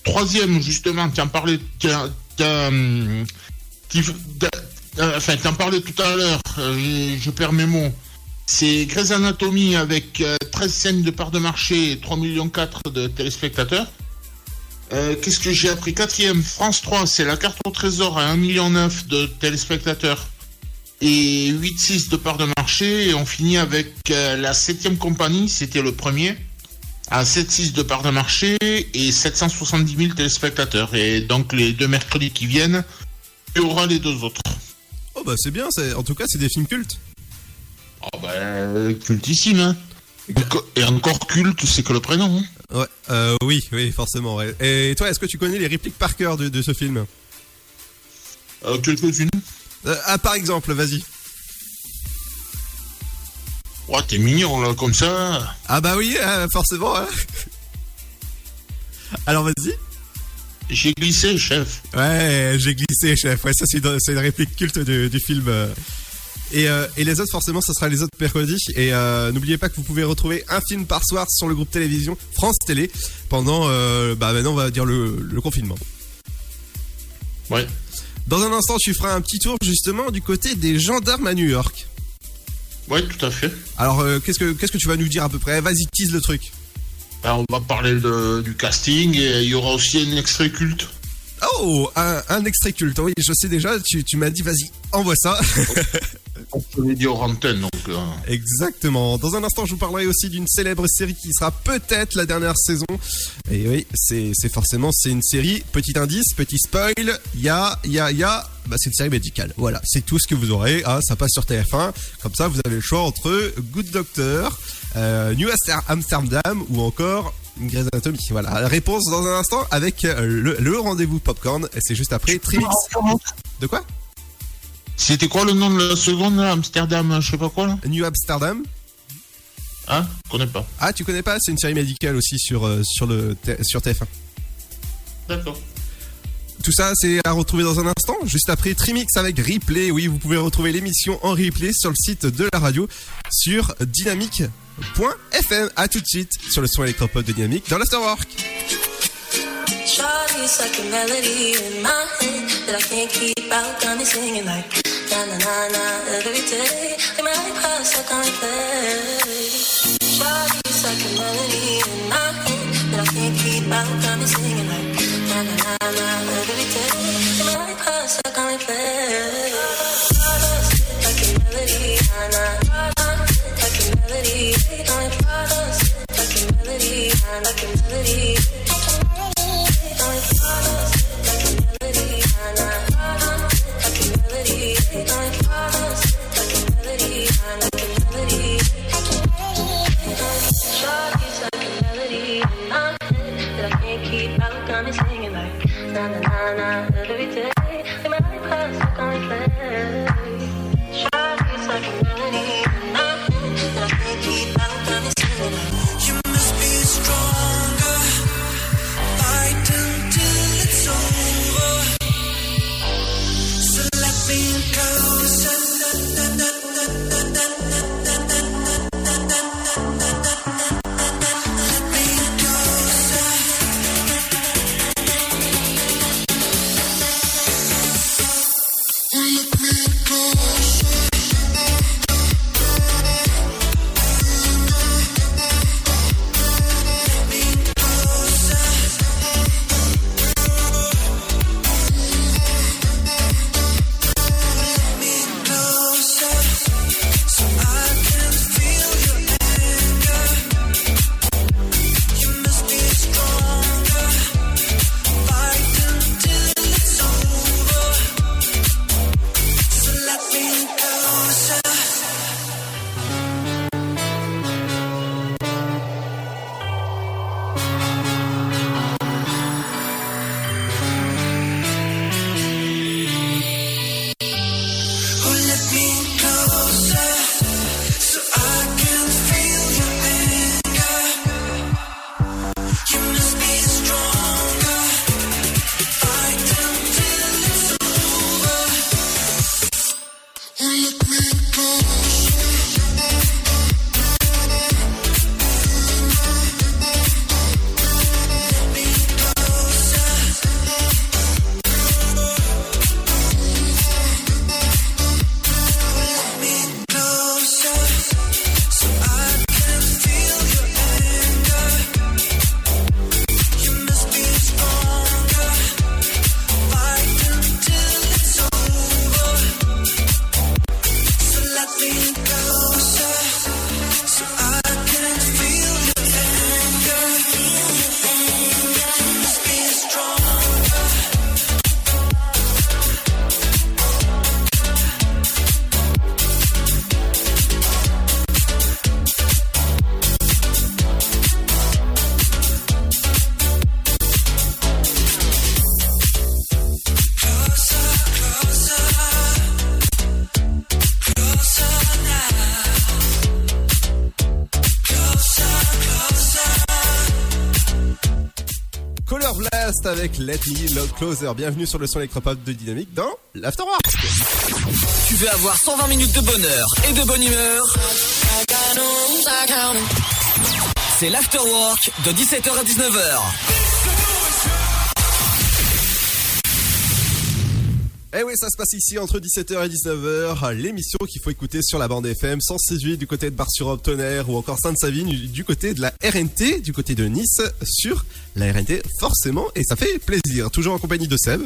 Troisième, 0.03 0.61
justement, 0.61 1.09
tu 1.09 1.21
en 1.21 1.27
parlais, 1.27 1.59
tu 1.79 1.87
euh, 4.99 5.17
enfin, 5.17 5.35
tu 5.37 5.47
en 5.47 5.53
parlais 5.53 5.81
tout 5.81 6.01
à 6.01 6.15
l'heure, 6.15 6.41
euh, 6.59 7.17
je, 7.19 7.29
perds 7.31 7.53
mes 7.53 7.65
mots. 7.65 7.91
C'est 8.45 8.85
Grey's 8.85 9.11
Anatomy 9.11 9.75
avec 9.75 10.21
euh, 10.21 10.35
13 10.51 10.73
scènes 10.73 11.01
de 11.03 11.11
part 11.11 11.31
de 11.31 11.39
marché 11.39 11.91
et 11.91 11.97
3 11.99 12.17
millions 12.17 12.49
4 12.49 12.91
de 12.91 13.07
téléspectateurs. 13.07 13.87
Euh, 14.93 15.15
Qu'est-ce 15.21 15.39
que 15.39 15.53
j'ai 15.53 15.69
appris? 15.69 15.93
Quatrième, 15.93 16.43
France 16.43 16.81
3, 16.81 17.07
c'est 17.07 17.23
la 17.23 17.37
carte 17.37 17.59
au 17.65 17.71
trésor 17.71 18.17
à 18.17 18.25
1 18.25 18.35
million 18.35 18.69
9 18.69 19.07
de 19.07 19.25
téléspectateurs 19.25 20.27
et 20.99 21.51
8,6 21.51 22.09
de 22.09 22.17
part 22.17 22.37
de 22.37 22.45
marché. 22.57 23.09
Et 23.09 23.13
on 23.13 23.25
finit 23.25 23.57
avec 23.57 23.93
euh, 24.09 24.35
la 24.35 24.53
septième 24.53 24.97
compagnie, 24.97 25.47
c'était 25.47 25.81
le 25.81 25.93
premier, 25.93 26.35
à 27.09 27.23
7,6 27.23 27.71
de 27.71 27.83
part 27.83 28.01
de 28.01 28.09
marché 28.09 28.57
et 28.61 29.11
770 29.11 29.95
000 29.95 30.13
téléspectateurs. 30.13 30.93
Et 30.93 31.21
donc 31.21 31.53
les 31.53 31.71
deux 31.71 31.87
mercredis 31.87 32.31
qui 32.31 32.45
viennent, 32.45 32.83
il 33.55 33.61
y 33.61 33.87
les 33.87 33.99
deux 33.99 34.23
autres. 34.23 34.41
Oh 35.15 35.23
bah 35.25 35.33
c'est 35.37 35.51
bien, 35.51 35.67
c'est- 35.71 35.93
en 35.93 36.03
tout 36.03 36.15
cas 36.15 36.25
c'est 36.27 36.37
des 36.39 36.49
films 36.49 36.67
cultes. 36.67 36.97
Oh 38.13 38.17
bah, 38.21 38.93
cultissime, 39.05 39.59
hein. 39.59 39.75
Et 40.75 40.83
encore 40.83 41.19
culte, 41.27 41.65
c'est 41.65 41.83
que 41.83 41.93
le 41.93 41.99
prénom. 41.99 42.39
hein. 42.39 42.75
Ouais, 42.77 42.85
euh, 43.09 43.35
oui, 43.43 43.67
oui, 43.73 43.91
forcément. 43.91 44.35
ouais. 44.37 44.55
Et 44.61 44.95
toi, 44.95 45.09
est-ce 45.09 45.19
que 45.19 45.25
tu 45.25 45.37
connais 45.37 45.59
les 45.59 45.67
répliques 45.67 45.97
par 45.97 46.15
cœur 46.15 46.37
de, 46.37 46.47
de 46.47 46.61
ce 46.61 46.73
film? 46.73 47.05
Euh, 48.65 48.77
Quelques-unes. 48.79 49.29
Euh, 49.87 49.95
Ah, 50.05 50.17
par 50.17 50.35
exemple, 50.35 50.71
vas-y. 50.73 51.03
Ouais, 53.89 54.01
t'es 54.07 54.19
mignon, 54.19 54.61
là, 54.61 54.73
comme 54.73 54.93
ça. 54.93 55.55
Ah 55.67 55.81
bah 55.81 55.95
oui, 55.97 56.15
euh, 56.19 56.47
forcément. 56.49 56.95
hein. 56.95 57.07
Alors 59.25 59.43
vas-y. 59.43 59.73
J'ai 60.71 60.93
glissé, 60.93 61.37
chef. 61.37 61.83
Ouais, 61.93 62.55
j'ai 62.57 62.73
glissé, 62.73 63.15
chef. 63.15 63.43
Ouais, 63.43 63.53
ça 63.53 63.65
c'est 63.67 63.77
une, 63.77 64.17
réplique 64.17 64.55
culte 64.55 64.79
du, 64.79 65.09
du 65.09 65.19
film. 65.19 65.43
Et, 66.53 66.67
euh, 66.67 66.87
et 66.97 67.03
les 67.03 67.19
autres, 67.19 67.31
forcément, 67.31 67.61
ça 67.61 67.73
sera 67.73 67.87
les 67.87 68.01
autres 68.01 68.11
mercredis. 68.19 68.57
Et 68.75 68.93
euh, 68.93 69.31
n'oubliez 69.31 69.57
pas 69.57 69.69
que 69.69 69.75
vous 69.75 69.83
pouvez 69.83 70.03
retrouver 70.03 70.43
un 70.49 70.59
film 70.61 70.85
par 70.85 71.05
soir 71.05 71.25
sur 71.29 71.47
le 71.47 71.55
groupe 71.55 71.71
télévision 71.71 72.17
France 72.33 72.57
Télé 72.65 72.91
pendant, 73.29 73.67
euh, 73.67 74.15
bah 74.15 74.33
maintenant 74.33 74.51
on 74.51 74.55
va 74.55 74.71
dire 74.71 74.85
le, 74.85 75.17
le 75.21 75.41
confinement. 75.41 75.77
Ouais. 77.49 77.65
Dans 78.27 78.41
un 78.43 78.51
instant, 78.51 78.77
tu 78.79 78.93
feras 78.93 79.13
un 79.13 79.21
petit 79.21 79.39
tour 79.39 79.57
justement 79.63 80.11
du 80.11 80.21
côté 80.21 80.55
des 80.55 80.79
gendarmes 80.79 81.27
à 81.27 81.33
New 81.33 81.47
York. 81.47 81.87
Ouais, 82.87 83.03
tout 83.03 83.25
à 83.25 83.31
fait. 83.31 83.51
Alors, 83.77 84.03
qu'est-ce 84.23 84.39
que 84.39 84.51
qu'est-ce 84.51 84.71
que 84.71 84.77
tu 84.77 84.87
vas 84.87 84.97
nous 84.97 85.07
dire 85.07 85.23
à 85.23 85.29
peu 85.29 85.39
près? 85.39 85.61
Vas-y, 85.61 85.85
tease 85.87 86.11
le 86.11 86.19
truc. 86.21 86.51
Ben, 87.23 87.35
on 87.35 87.45
va 87.51 87.59
parler 87.61 87.93
de- 87.95 88.41
du 88.41 88.55
casting 88.55 89.15
et 89.15 89.41
il 89.43 89.49
y 89.49 89.53
aura 89.53 89.73
aussi 89.73 89.99
un 90.11 90.17
extrait 90.17 90.49
culte. 90.49 90.87
Oh, 91.59 91.89
un, 91.95 92.21
un 92.29 92.45
extrait 92.45 92.71
culte. 92.73 92.99
Oui, 92.99 93.13
je 93.17 93.33
sais 93.33 93.47
déjà. 93.47 93.79
Tu, 93.79 94.03
tu 94.03 94.17
m'as 94.17 94.29
dit, 94.29 94.41
vas-y, 94.43 94.69
envoie 94.91 95.15
ça. 95.15 95.39
On 96.53 96.59
peut 96.59 96.85
les 96.87 96.95
dire 96.95 97.11
hors 97.13 97.23
antenne, 97.23 97.61
donc. 97.61 97.71
euh, 97.89 97.97
Exactement. 98.27 99.17
Dans 99.17 99.35
un 99.35 99.43
instant, 99.43 99.65
je 99.65 99.71
vous 99.71 99.77
parlerai 99.77 100.05
aussi 100.05 100.29
d'une 100.29 100.47
célèbre 100.47 100.85
série 100.87 101.15
qui 101.15 101.31
sera 101.33 101.49
peut-être 101.51 102.15
la 102.15 102.25
dernière 102.25 102.57
saison. 102.57 102.85
Et 103.49 103.67
oui, 103.67 103.87
c'est 103.93 104.31
c'est 104.33 104.51
forcément 104.51 104.91
c'est 104.91 105.09
une 105.11 105.21
série. 105.21 105.63
Petit 105.71 105.97
indice, 105.97 106.33
petit 106.35 106.57
spoil. 106.57 106.93
Il 107.35 107.41
y 107.41 107.49
a, 107.49 107.79
il 107.85 107.91
y 107.93 107.99
a, 107.99 108.11
il 108.11 108.17
y 108.17 108.23
a. 108.23 108.47
Bah, 108.67 108.75
c'est 108.77 108.89
une 108.89 108.93
série 108.95 109.09
médicale. 109.09 109.53
Voilà, 109.57 109.81
c'est 109.85 110.05
tout 110.05 110.19
ce 110.19 110.27
que 110.27 110.35
vous 110.35 110.51
aurez. 110.51 110.81
Ah, 110.85 110.99
ça 111.01 111.15
passe 111.15 111.31
sur 111.31 111.43
TF1. 111.43 111.93
Comme 112.21 112.35
ça, 112.35 112.47
vous 112.47 112.59
avez 112.65 112.75
le 112.75 112.81
choix 112.81 113.01
entre 113.01 113.53
Good 113.71 113.89
Doctor, 113.91 114.59
euh, 114.95 115.33
New 115.35 115.49
Amster- 115.49 115.81
Amsterdam 115.87 116.63
ou 116.69 116.81
encore 116.81 117.33
Grey's 117.59 117.87
Anatomy. 117.93 118.19
Voilà, 118.31 118.67
réponse 118.67 119.05
dans 119.09 119.25
un 119.25 119.39
instant 119.39 119.65
avec 119.71 120.05
euh, 120.05 120.21
le, 120.25 120.57
le 120.59 120.79
rendez-vous 120.79 121.19
popcorn. 121.19 121.65
Et 121.75 121.79
c'est 121.81 121.95
juste 121.95 122.13
après 122.13 122.37
Trimix. 122.39 122.69
De 123.59 123.67
quoi? 123.67 123.83
C'était 124.97 125.27
quoi 125.27 125.45
le 125.45 125.53
nom 125.53 125.69
de 125.71 125.83
la 125.89 125.95
seconde, 125.95 126.39
Amsterdam, 126.39 127.19
je 127.21 127.31
sais 127.31 127.37
pas 127.37 127.49
quoi, 127.49 127.67
là? 127.67 127.77
New 127.87 128.05
Amsterdam. 128.05 128.63
Hein 129.87 130.07
Je 130.25 130.31
connais 130.31 130.47
pas. 130.47 130.65
Ah, 130.79 130.93
tu 130.93 131.03
connais 131.03 131.23
pas? 131.23 131.37
C'est 131.39 131.51
une 131.51 131.57
série 131.57 131.73
médicale 131.73 132.15
aussi 132.15 132.37
sur, 132.37 132.65
euh, 132.67 132.81
sur, 132.83 133.07
le, 133.07 133.35
T- 133.35 133.63
sur 133.63 133.81
TF1. 133.81 134.03
D'accord. 135.27 135.57
Tout 136.63 136.71
ça, 136.71 136.91
c'est 136.93 137.19
à 137.25 137.31
retrouver 137.31 137.63
dans 137.63 137.79
un 137.79 137.87
instant, 137.87 138.15
juste 138.25 138.49
après 138.51 138.75
Trimix 138.75 139.17
avec 139.17 139.39
replay. 139.39 139.89
Oui, 139.89 140.05
vous 140.05 140.19
pouvez 140.19 140.37
retrouver 140.37 140.71
l'émission 140.71 141.19
en 141.25 141.31
replay 141.31 141.71
sur 141.73 141.89
le 141.89 141.95
site 141.95 142.27
de 142.27 142.47
la 142.53 142.59
radio 142.59 142.87
sur 143.31 143.73
dynamique.fm. 144.77 145.69
À 145.75 145.87
tout 145.87 145.99
de 145.99 146.05
suite 146.05 146.31
sur 146.49 146.61
le 146.61 146.67
son 146.67 146.83
électropop 146.83 147.23
de 147.23 147.31
Dynamique 147.31 147.69
dans 147.69 147.77
l'Afterwork. 147.77 148.27
Shawty's 149.85 150.59
like. 154.47 154.81
Like 177.39 177.63
a 177.63 177.67
melody. 177.89 178.80
Let 360.01 360.39
Me 360.47 360.73
Love 360.73 360.91
Closer. 360.97 361.31
Bienvenue 361.35 361.67
sur 361.67 361.77
le 361.77 361.85
son 361.85 361.99
électropop 361.99 362.43
de 362.43 362.53
Dynamique 362.53 362.91
dans 362.91 363.11
l'Afterwork. 363.35 363.83
Tu 365.07 365.13
veux 365.13 365.29
avoir 365.29 365.55
120 365.55 365.87
minutes 365.89 366.15
de 366.15 366.21
bonheur 366.21 366.65
et 366.89 366.93
de 366.93 367.03
bonne 367.03 367.21
humeur? 367.21 367.63
C'est 370.97 371.09
l'Afterwork 371.09 371.91
de 372.03 372.11
17h 372.13 372.49
à 372.49 372.63
19h. 372.63 373.50
Oui, 378.31 378.37
ça 378.37 378.49
se 378.49 378.55
passe 378.55 378.73
ici 378.73 378.97
entre 378.97 379.19
17h 379.19 379.65
et 379.65 379.69
19h. 379.69 380.53
L'émission 380.53 380.99
qu'il 381.07 381.21
faut 381.21 381.31
écouter 381.31 381.61
sur 381.61 381.77
la 381.77 381.87
bande 381.87 382.05
FM 382.05 382.39
168 382.39 382.97
du 382.97 383.05
côté 383.05 383.29
de 383.29 383.35
Bar-sur-Aube, 383.35 383.81
Tonnerre 383.81 384.29
ou 384.29 384.37
encore 384.37 384.57
Sainte-Savine 384.57 385.09
du 385.09 385.43
côté 385.43 385.73
de 385.73 385.81
la 385.81 385.93
RNT, 386.01 386.61
du 386.61 386.71
côté 386.71 386.95
de 386.95 387.05
Nice 387.05 387.41
sur 387.63 388.05
la 388.35 388.51
RNT 388.53 388.83
forcément 388.99 389.47
et 389.55 389.63
ça 389.63 389.75
fait 389.75 389.99
plaisir. 389.99 390.49
Toujours 390.49 390.73
en 390.73 390.79
compagnie 390.79 391.07
de 391.07 391.17
Seb. 391.17 391.41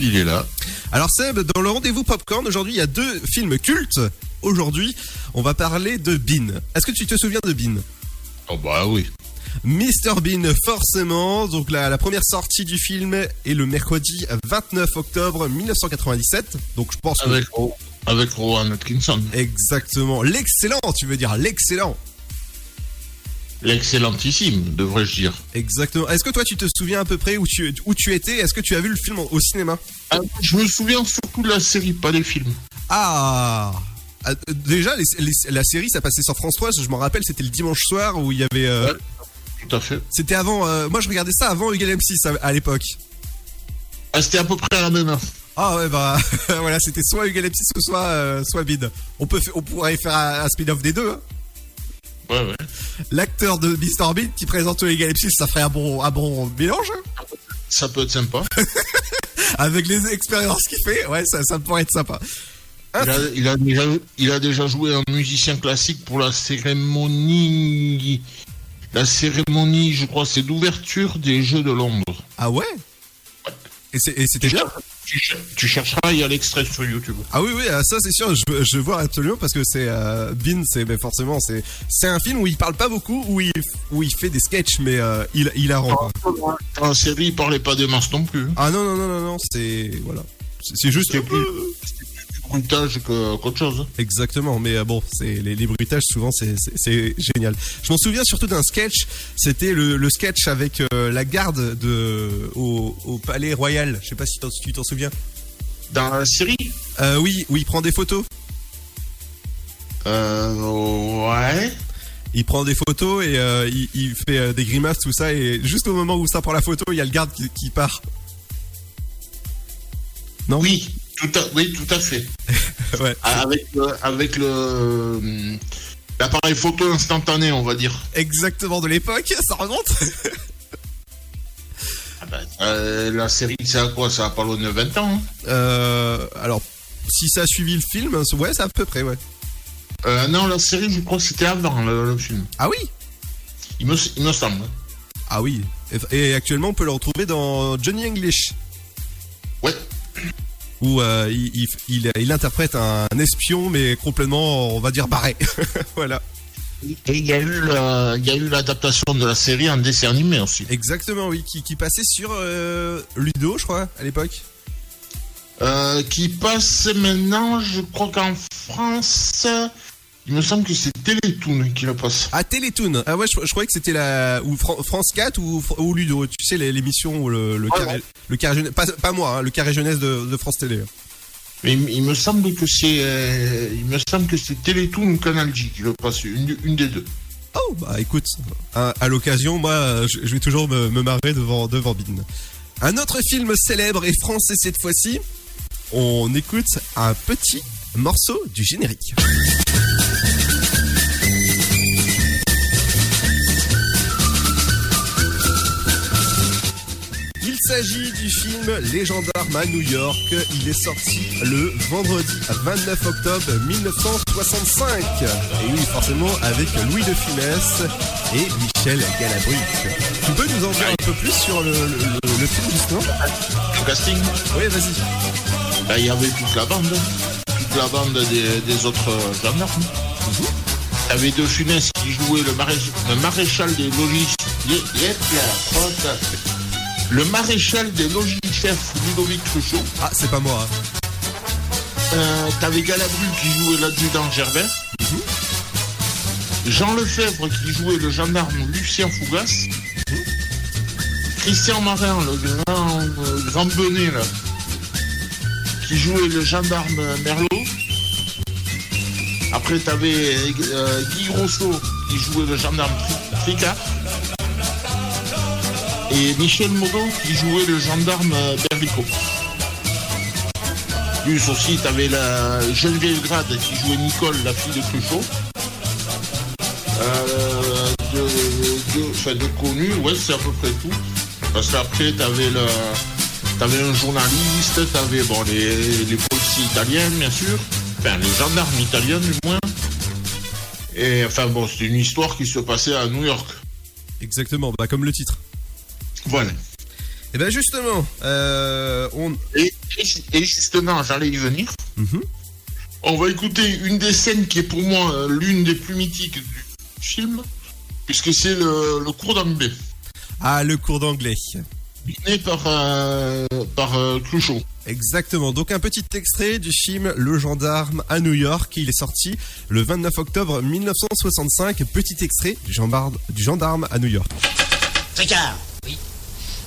Il 0.00 0.16
est 0.16 0.24
là. 0.24 0.44
Alors 0.90 1.10
Seb, 1.10 1.40
dans 1.54 1.60
le 1.60 1.70
rendez-vous 1.70 2.02
Popcorn, 2.02 2.46
aujourd'hui 2.48 2.72
il 2.72 2.78
y 2.78 2.80
a 2.80 2.86
deux 2.86 3.20
films 3.24 3.56
cultes. 3.58 4.00
Aujourd'hui, 4.42 4.96
on 5.34 5.42
va 5.42 5.54
parler 5.54 5.98
de 5.98 6.16
Bean. 6.16 6.48
Est-ce 6.74 6.86
que 6.86 6.92
tu 6.92 7.06
te 7.06 7.16
souviens 7.16 7.40
de 7.44 7.52
Bean? 7.52 7.76
Oh 8.48 8.56
bah 8.56 8.86
oui. 8.86 9.06
Mr 9.64 10.20
Bean, 10.22 10.42
forcément. 10.64 11.46
Donc 11.48 11.70
la, 11.70 11.88
la 11.88 11.98
première 11.98 12.24
sortie 12.24 12.64
du 12.64 12.78
film 12.78 13.14
est 13.14 13.54
le 13.54 13.66
mercredi 13.66 14.26
29 14.46 14.88
octobre 14.96 15.48
1997. 15.48 16.56
Donc 16.76 16.92
je 16.92 16.98
pense 16.98 17.18
que... 17.18 17.28
Avec, 17.28 17.48
Ro- 17.50 17.74
avec 18.06 18.30
Rowan 18.32 18.72
Atkinson. 18.72 19.20
Exactement. 19.32 20.22
L'excellent, 20.22 20.80
tu 20.96 21.06
veux 21.06 21.16
dire 21.16 21.36
l'excellent. 21.36 21.96
L'excellentissime, 23.62 24.74
devrais-je 24.74 25.14
dire. 25.14 25.32
Exactement. 25.54 26.08
Est-ce 26.08 26.24
que 26.24 26.30
toi 26.30 26.42
tu 26.44 26.56
te 26.56 26.64
souviens 26.76 27.00
à 27.00 27.04
peu 27.04 27.16
près 27.16 27.36
où 27.36 27.46
tu, 27.46 27.72
où 27.86 27.94
tu 27.94 28.12
étais? 28.12 28.38
Est-ce 28.38 28.52
que 28.54 28.60
tu 28.60 28.74
as 28.74 28.80
vu 28.80 28.88
le 28.88 28.96
film 28.96 29.20
au 29.20 29.40
cinéma? 29.40 29.78
Ah, 30.10 30.18
Je 30.40 30.56
me 30.56 30.66
souviens 30.66 31.04
surtout 31.04 31.42
de 31.42 31.48
la 31.48 31.60
série, 31.60 31.92
pas 31.92 32.10
des 32.10 32.24
films. 32.24 32.52
Ah 32.88 33.72
Ah, 34.24 34.34
Déjà, 34.52 34.96
les- 34.96 35.04
les- 35.24 35.50
la 35.52 35.62
série, 35.64 35.88
ça 35.90 36.00
passait 36.00 36.22
sur 36.22 36.36
France 36.36 36.54
3. 36.56 36.70
Je 36.80 36.88
m'en 36.88 36.98
rappelle, 36.98 37.22
c'était 37.24 37.42
le 37.44 37.48
dimanche 37.50 37.80
soir 37.82 38.18
où 38.18 38.32
il 38.32 38.38
y 38.38 38.42
avait. 38.44 38.66
euh, 38.66 38.92
Tout 39.68 39.76
à 39.76 39.80
fait. 39.80 40.00
C'était 40.10 40.34
avant. 40.34 40.66
euh, 40.66 40.88
moi, 40.88 41.00
je 41.00 41.08
regardais 41.08 41.32
ça 41.32 41.48
avant 41.50 41.72
Eagle 41.72 41.96
M6 41.96 42.28
à, 42.40 42.46
à 42.46 42.52
l'époque. 42.52 42.82
Ah, 44.12 44.20
C'était 44.22 44.38
à 44.38 44.44
peu 44.44 44.56
près 44.56 44.76
à 44.76 44.82
la 44.82 44.90
même 44.90 45.08
heure. 45.08 45.20
Ah 45.54 45.76
ouais 45.76 45.88
bah 45.90 46.16
voilà 46.60 46.80
c'était 46.80 47.02
soit 47.04 47.26
Eucalyptus 47.26 47.66
ou 47.76 47.80
soit 47.82 48.04
euh, 48.04 48.42
soit 48.48 48.64
Bid. 48.64 48.90
On 49.18 49.26
peut 49.26 49.38
on 49.54 49.60
pourrait 49.60 49.98
faire 49.98 50.16
un, 50.16 50.44
un 50.44 50.48
spin-off 50.48 50.80
des 50.80 50.94
deux. 50.94 51.10
hein. 51.10 51.20
Ouais, 52.30 52.40
ouais. 52.46 52.56
L'acteur 53.10 53.58
de 53.58 53.68
Mr 53.76 54.14
Bean 54.14 54.28
qui 54.34 54.46
présente 54.46 54.82
Eucalyptus 54.82 55.32
ça 55.36 55.46
ferait 55.46 55.60
un 55.60 55.68
bon 55.68 56.02
un 56.02 56.10
bon 56.10 56.50
mélange. 56.58 56.90
hein. 56.96 57.22
Ça 57.68 57.88
peut 57.90 58.00
être 58.02 58.10
sympa. 58.10 58.42
Avec 59.58 59.86
les 59.88 60.06
expériences 60.08 60.62
qu'il 60.62 60.78
fait 60.86 61.04
ouais 61.06 61.22
ça 61.26 61.42
ça 61.42 61.58
pourrait 61.58 61.82
être 61.82 61.92
sympa. 61.92 62.18
Il 62.94 63.08
a, 63.10 63.16
il, 63.34 63.48
a 63.48 63.56
déjà, 63.58 63.82
il 64.18 64.32
a 64.32 64.40
déjà 64.40 64.66
joué 64.66 64.94
un 64.94 65.02
musicien 65.10 65.56
classique 65.56 66.02
pour 66.06 66.18
la 66.18 66.32
cérémonie. 66.32 68.22
La 68.94 69.04
cérémonie, 69.06 69.92
je 69.94 70.06
crois, 70.06 70.26
c'est 70.26 70.42
d'ouverture 70.42 71.18
des 71.18 71.42
Jeux 71.42 71.62
de 71.62 71.70
Londres. 71.72 72.22
Ah 72.38 72.50
ouais? 72.50 72.64
Et 73.94 74.26
c'était 74.26 74.48
bien? 74.48 74.64
Tu, 75.04 75.18
cher- 75.18 75.36
tu 75.56 75.68
chercheras, 75.68 76.12
il 76.12 76.18
y 76.20 76.22
a 76.22 76.28
l'extrait 76.28 76.64
sur 76.64 76.82
YouTube. 76.84 77.16
Ah 77.32 77.42
oui 77.42 77.50
oui 77.54 77.64
ah, 77.70 77.82
ça 77.84 77.96
c'est 78.00 78.12
sûr 78.12 78.34
je, 78.34 78.42
veux- 78.50 78.64
je 78.64 78.76
veux 78.76 78.82
voir 78.82 79.00
absolument 79.00 79.36
parce 79.36 79.52
que 79.52 79.60
c'est 79.64 79.86
euh, 79.88 80.32
Bean 80.32 80.62
c'est 80.64 80.86
ben, 80.86 80.96
forcément 80.96 81.38
c'est 81.40 81.62
c'est 81.90 82.06
un 82.06 82.18
film 82.20 82.40
où 82.40 82.46
il 82.46 82.56
parle 82.56 82.72
pas 82.74 82.88
beaucoup 82.88 83.22
où 83.28 83.40
il 83.42 83.52
où 83.90 84.02
il 84.02 84.14
fait 84.16 84.30
des 84.30 84.38
sketchs 84.38 84.78
mais 84.78 84.96
euh, 84.98 85.24
il 85.34 85.52
il 85.56 85.72
a 85.72 85.78
rend. 85.80 86.10
la 86.80 86.94
série, 86.94 87.26
il 87.26 87.34
parlait 87.34 87.58
pas 87.58 87.74
des 87.74 87.86
masses 87.86 88.10
non 88.12 88.24
plus. 88.24 88.46
Ah 88.56 88.70
non 88.70 88.82
non 88.84 88.96
non 88.96 89.08
non 89.08 89.20
non 89.32 89.36
c'est 89.52 89.90
voilà 90.04 90.22
c'est 90.62 90.90
juste 90.92 91.14
bruitage 92.52 93.00
qu'autre 93.04 93.58
chose. 93.58 93.86
Exactement, 93.98 94.58
mais 94.58 94.76
euh, 94.76 94.84
bon, 94.84 95.02
c'est 95.12 95.34
les, 95.42 95.54
les 95.54 95.66
bruitages 95.66 96.04
souvent 96.04 96.30
c'est 96.30 97.14
génial. 97.18 97.54
Je 97.82 97.92
m'en 97.92 97.98
souviens 97.98 98.24
surtout 98.24 98.46
d'un 98.46 98.62
sketch, 98.62 99.06
c'était 99.36 99.72
le, 99.72 99.96
le 99.96 100.10
sketch 100.10 100.46
avec 100.48 100.80
euh, 100.80 101.10
la 101.10 101.24
garde 101.24 101.78
de 101.78 102.50
au, 102.54 102.96
au 103.04 103.18
Palais 103.18 103.54
Royal. 103.54 103.98
Je 104.02 104.08
sais 104.08 104.14
pas 104.14 104.26
si 104.26 104.38
tu 104.62 104.72
t'en 104.72 104.84
souviens. 104.84 105.10
Dans 105.92 106.10
la 106.10 106.24
série? 106.24 106.56
Euh, 107.00 107.16
oui, 107.16 107.44
où 107.48 107.56
il 107.56 107.64
prend 107.64 107.82
des 107.82 107.92
photos. 107.92 108.24
Euh, 110.06 111.28
ouais. 111.28 111.72
Il 112.34 112.44
prend 112.44 112.64
des 112.64 112.74
photos 112.74 113.24
et 113.24 113.36
euh, 113.36 113.68
il, 113.68 113.88
il 113.94 114.14
fait 114.14 114.54
des 114.54 114.64
grimaces 114.64 114.98
tout 114.98 115.12
ça 115.12 115.32
et 115.32 115.60
juste 115.62 115.86
au 115.86 115.94
moment 115.94 116.16
où 116.16 116.26
ça 116.26 116.40
prend 116.40 116.52
la 116.52 116.62
photo, 116.62 116.84
il 116.90 116.96
y 116.96 117.00
a 117.00 117.04
le 117.04 117.10
garde 117.10 117.30
qui, 117.32 117.48
qui 117.50 117.70
part. 117.70 118.00
Non? 120.48 120.58
Oui, 120.58 120.88
tout 121.16 121.30
à, 121.38 121.42
oui, 121.54 121.72
tout 121.72 121.94
à 121.94 121.98
fait. 121.98 122.24
ouais. 123.00 123.16
Avec, 123.22 123.66
avec 124.02 124.36
le 124.36 125.56
l'appareil 126.18 126.54
photo 126.54 126.92
instantané, 126.92 127.50
on 127.52 127.62
va 127.62 127.74
dire. 127.74 127.92
Exactement 128.14 128.80
de 128.80 128.88
l'époque, 128.88 129.32
ça 129.48 129.54
remonte. 129.56 129.92
Ah 132.20 132.26
ben, 132.30 132.46
euh, 132.60 133.10
la 133.12 133.28
série, 133.28 133.56
c'est 133.64 133.78
à 133.78 133.88
quoi? 133.88 134.08
Ça 134.08 134.26
a 134.26 134.30
pas 134.30 134.44
loin 134.44 134.56
de 134.56 134.68
20 134.68 134.96
ans. 134.98 135.08
hein 135.14 135.20
Euh, 135.48 136.24
alors, 136.40 136.62
si 137.08 137.28
ça 137.28 137.42
a 137.42 137.46
suivi 137.48 137.74
le 137.74 137.80
film, 137.90 138.14
ouais, 138.34 138.50
c'est 138.54 138.62
à 138.62 138.68
peu 138.68 138.84
près, 138.84 139.02
ouais. 139.02 139.16
Euh, 140.06 140.28
non, 140.28 140.46
la 140.46 140.60
série, 140.60 140.88
je 140.92 141.00
crois 141.00 141.18
que 141.18 141.24
c'était 141.24 141.46
avant 141.46 141.82
le, 141.82 142.04
le 142.12 142.16
film. 142.16 142.44
Ah 142.60 142.68
oui? 142.68 142.76
Il 143.80 143.86
me, 143.88 143.96
il 144.16 144.22
me 144.22 144.32
semble. 144.32 144.64
Ah 145.30 145.42
oui. 145.42 145.62
Et, 146.12 146.28
et 146.28 146.34
actuellement, 146.34 146.68
on 146.68 146.74
peut 146.74 146.84
le 146.84 146.92
retrouver 146.92 147.26
dans 147.26 147.76
Johnny 147.82 148.06
English. 148.06 148.52
Ouais. 149.62 149.74
Où 150.82 151.00
euh, 151.00 151.28
il, 151.30 151.50
il, 151.54 151.68
il- 151.88 152.12
il 152.20 152.32
interprète 152.32 152.74
un, 152.74 153.06
espion, 153.18 153.70
mais 153.70 153.96
complètement, 153.96 154.74
on 154.76 154.80
va 154.80 154.90
dire, 154.90 155.08
barré. 155.08 155.36
voilà. 155.96 156.20
Et 157.06 157.16
il 157.18 157.24
y 157.24 157.32
a 157.32 157.38
eu 157.38 157.60
la- 157.60 158.16
l'adaptation 158.16 159.14
de 159.14 159.24
la 159.24 159.36
série 159.36 159.70
en 159.70 159.76
dessin 159.76 160.10
animé 160.10 160.40
aussi. 160.40 160.66
Exactement, 160.68 161.28
oui. 161.28 161.44
Qui, 161.44 161.62
qui 161.62 161.76
passait 161.76 162.02
sur 162.04 162.30
euh, 162.32 163.00
Ludo, 163.16 163.56
je 163.58 163.64
crois, 163.64 163.88
à 164.00 164.02
l'époque. 164.02 164.42
Euh, 165.60 166.02
qui 166.02 166.28
passe 166.28 166.88
maintenant, 166.96 167.60
je 167.60 167.82
crois 167.82 168.10
qu'en 168.12 168.34
France, 168.66 169.46
il 170.26 170.34
me 170.34 170.40
semble 170.42 170.64
que 170.64 170.72
c'est 170.74 170.92
Télétoon 171.02 171.70
qui 171.74 171.84
le 171.86 171.94
passe. 171.94 172.28
Ah, 172.32 172.44
Télétoon. 172.44 173.02
Ah 173.06 173.16
ouais, 173.16 173.26
je, 173.32 173.44
je 173.44 173.50
croyais 173.50 173.66
que 173.66 173.72
c'était 173.72 173.92
la 173.92 174.40
ou 174.44 174.56
Fran- 174.56 174.82
France 174.82 175.08
4 175.14 175.38
ou, 175.38 175.62
ou 175.78 175.94
Ludo. 175.94 176.26
Tu 176.26 176.44
sais, 176.44 176.56
l'émission 176.56 177.22
où 177.22 177.28
le, 177.28 177.56
le, 177.56 177.68
carré, 177.68 177.94
ouais. 177.96 178.02
le 178.28 178.36
carré 178.36 178.56
jeunesse, 178.56 178.72
pas, 178.72 178.86
pas 178.86 179.12
moi, 179.12 179.38
hein, 179.38 179.42
le 179.42 179.50
carré 179.50 179.72
jeunesse 179.72 179.98
de, 179.98 180.26
de 180.30 180.36
France 180.36 180.56
Télé. 180.58 180.80
Mais 181.64 181.72
il, 181.74 181.88
il 181.90 182.02
me 182.02 182.14
semble 182.14 182.54
que 182.54 182.66
c'est, 182.66 182.96
euh, 183.00 183.68
il 183.74 183.84
me 183.86 183.98
semble 184.08 184.26
que 184.26 184.36
c'est 184.36 184.60
Télétoon 184.62 185.02
ou 185.12 185.16
Canal 185.16 185.54
J 185.54 185.70
qui 185.70 185.82
le 185.82 185.92
passe, 185.94 186.22
une, 186.24 186.56
une 186.64 186.76
des 186.76 186.88
deux. 186.88 187.04
Oh, 187.54 187.74
bah 187.78 187.96
écoute, 188.00 188.24
à, 188.74 188.94
à 189.00 189.08
l'occasion, 189.08 189.58
moi, 189.58 190.06
je, 190.12 190.20
je 190.26 190.32
vais 190.32 190.40
toujours 190.40 190.68
me, 190.68 190.88
me 190.88 191.02
marrer 191.02 191.34
devant, 191.34 191.66
devant 191.68 191.94
Bin. 191.94 192.22
Un 192.80 192.96
autre 192.96 193.18
film 193.28 193.52
célèbre 193.56 194.04
et 194.04 194.12
français 194.22 194.54
cette 194.56 194.80
fois-ci, 194.80 195.18
on 195.92 196.34
écoute 196.34 196.66
un 196.96 197.12
petit 197.14 197.62
morceau 197.96 198.40
du 198.54 198.62
générique. 198.64 199.14
Il 207.44 207.56
s'agit 207.66 208.12
du 208.12 208.30
film 208.30 208.70
Les 208.92 209.04
gendarmes 209.04 209.56
à 209.56 209.64
New 209.66 209.80
York. 209.80 210.16
Il 210.54 210.68
est 210.68 210.72
sorti 210.84 211.20
le 211.42 211.72
vendredi 211.90 212.32
29 212.48 213.06
octobre 213.06 213.52
1965. 213.66 215.02
Et 215.22 215.72
oui, 215.72 215.80
forcément 215.92 216.30
avec 216.42 216.68
Louis 216.90 217.02
de 217.02 217.12
Funès 217.14 217.82
et 218.34 218.46
Michel 218.60 219.00
Galabru. 219.20 219.56
Tu 220.26 220.32
peux 220.32 220.46
nous 220.46 220.64
en 220.66 220.70
dire 220.70 220.86
un 220.92 221.04
peu 221.04 221.12
plus 221.14 221.32
sur 221.32 221.60
le, 221.62 221.72
le- 221.72 222.20
le 222.40 222.46
film 222.46 222.70
justement? 222.72 223.00
Le 223.80 223.86
casting? 223.86 224.16
Oui, 224.56 224.64
vas-y. 224.68 225.86
Bah, 225.88 225.98
il 225.98 226.06
y 226.06 226.10
avait 226.10 226.28
toute 226.28 226.54
la 226.54 226.64
bande, 226.66 226.86
la 227.76 227.86
bande 227.88 228.12
des, 228.30 228.60
des 228.66 228.86
autres 228.86 229.10
gendarmes. 229.42 229.70
T'avais 231.08 231.30
De 231.30 231.44
Funès 231.44 231.90
qui 232.02 232.12
jouait 232.12 232.42
le, 232.42 232.52
maréch- 232.52 232.92
le 233.08 233.16
maréchal 233.16 233.74
des 233.74 233.90
logis. 233.90 234.28
Yep, 234.68 234.80
yep, 234.96 235.16
là, 235.34 235.42
trotte. 235.72 236.18
Le 237.10 237.24
maréchal 237.26 237.92
des 237.92 238.08
logis 238.08 238.38
chefs 238.52 238.92
Ludovic 239.06 239.42
Truchot. 239.44 239.82
Ah, 240.02 240.10
c'est 240.12 240.30
pas 240.30 240.40
moi. 240.40 240.66
Euh, 242.14 242.48
T'avais 242.60 242.82
Galabru 242.82 243.26
qui 243.40 243.48
jouait 243.58 243.80
l'adjudant 243.80 244.30
Gerbert. 244.30 244.68
Jean 246.66 246.94
Lefebvre 246.94 247.48
qui 247.48 247.72
jouait 247.72 247.96
le 247.96 248.10
gendarme 248.10 248.54
Lucien 248.72 249.08
Fougas. 249.08 249.66
Christian 251.38 251.80
Marin, 251.80 252.18
le 252.24 252.36
grand, 252.36 253.00
euh, 253.00 253.42
grand 253.50 253.64
benet, 253.66 254.10
là, 254.12 254.20
qui 255.92 255.98
jouait 255.98 256.28
le 256.28 256.40
gendarme 256.40 257.02
Merlot. 257.22 257.48
Après, 259.52 259.78
t'avais 259.78 260.14
euh, 260.72 261.02
Guy 261.14 261.28
Rousseau 261.28 261.70
qui 262.08 262.16
jouait 262.16 262.46
le 262.46 262.56
gendarme 262.56 262.90
Tri- 263.04 263.42
Tricard. 263.42 263.76
Et 266.10 266.32
Michel 266.38 266.70
Moreau 266.70 267.06
qui 267.22 267.34
jouait 267.34 267.66
le 267.68 267.78
gendarme 267.78 268.32
euh, 268.32 268.56
Berlico. 268.70 269.04
Plus 271.24 271.46
aussi, 271.50 271.76
t'avais 271.76 272.08
la 272.08 272.72
Geneviève 272.72 273.20
Grade 273.20 273.58
qui 273.58 273.76
jouait 273.76 273.98
Nicole, 273.98 274.36
la 274.46 274.54
fille 274.54 274.72
de 274.72 274.80
Cruchot. 274.88 275.22
Euh, 277.02 277.92
de, 278.14 279.34
de, 279.34 279.46
connu, 279.60 279.92
ouais, 279.96 280.14
c'est 280.14 280.32
à 280.32 280.38
peu 280.38 280.52
près 280.52 280.70
tout. 280.70 280.96
Parce 281.52 281.68
qu'après, 281.68 282.12
t'avais 282.12 282.48
le, 282.48 282.66
t'avais 283.62 283.80
un 283.80 283.94
journaliste, 283.94 284.80
t'avais 284.92 285.22
bon 285.22 285.40
les, 285.44 286.04
les 286.06 286.16
policiers 286.16 286.64
italiens, 286.64 287.08
bien 287.10 287.30
sûr, 287.30 287.56
enfin 288.00 288.16
les 288.18 288.34
gendarmes 288.34 288.80
italiens 288.80 289.20
du 289.20 289.30
moins. 289.44 289.60
Et 290.96 291.24
enfin 291.24 291.46
bon, 291.46 291.68
c'est 291.68 291.84
une 291.84 291.94
histoire 291.94 292.36
qui 292.36 292.44
se 292.44 292.58
passait 292.58 292.96
à 292.96 293.06
New 293.06 293.24
York. 293.24 293.46
Exactement, 294.20 294.72
bah 294.76 294.88
comme 294.88 295.04
le 295.04 295.12
titre. 295.12 295.38
Voilà. 296.26 296.50
Et 297.34 297.38
ben 297.38 297.50
justement, 297.50 298.04
euh, 298.24 299.08
on. 299.12 299.32
Et, 299.54 299.72
et- 299.98 300.38
et 300.38 300.44
justement, 300.44 301.00
j'allais 301.04 301.28
y 301.28 301.36
venir. 301.36 301.70
Mhm. 301.96 302.20
On 303.04 303.16
va 303.16 303.30
écouter 303.30 303.64
une 303.84 303.98
des 303.98 304.12
scènes 304.12 304.48
qui 304.48 304.58
est 304.58 304.64
pour 304.64 304.82
moi 304.82 305.14
euh, 305.14 305.28
l'une 305.38 305.62
des 305.62 305.76
plus 305.76 305.94
mythiques 305.94 306.38
du 306.42 306.64
film, 307.00 307.40
puisque 308.06 308.34
c'est 308.34 308.56
le, 308.56 309.02
le 309.04 309.12
cours 309.12 309.34
d'anglais, 309.34 309.70
Ah, 310.40 310.64
le 310.64 310.76
cours 310.76 310.98
d'anglais. 310.98 311.36
Né 312.26 312.38
par, 312.38 312.60
euh, 312.66 313.46
par 313.76 313.96
euh, 313.96 314.20
Cruchot. 314.20 314.60
Exactement. 314.86 315.52
Donc 315.52 315.70
un 315.70 315.78
petit 315.78 316.04
extrait 316.14 316.58
du 316.58 316.70
film 316.72 317.12
Le 317.16 317.38
gendarme 317.38 318.02
à 318.08 318.20
New 318.20 318.32
York. 318.32 318.72
Il 318.76 318.88
est 318.88 318.98
sorti 318.98 319.36
le 319.68 319.82
29 319.82 320.18
octobre 320.18 320.60
1965. 320.62 321.84
Petit 321.92 322.16
extrait 322.24 322.56
du 322.64 322.72
gendarme, 322.72 323.16
du 323.30 323.42
gendarme 323.42 323.86
à 323.90 323.98
New 323.98 324.08
York. 324.08 324.30
Tricard. 325.14 325.56
Oui. 325.86 325.96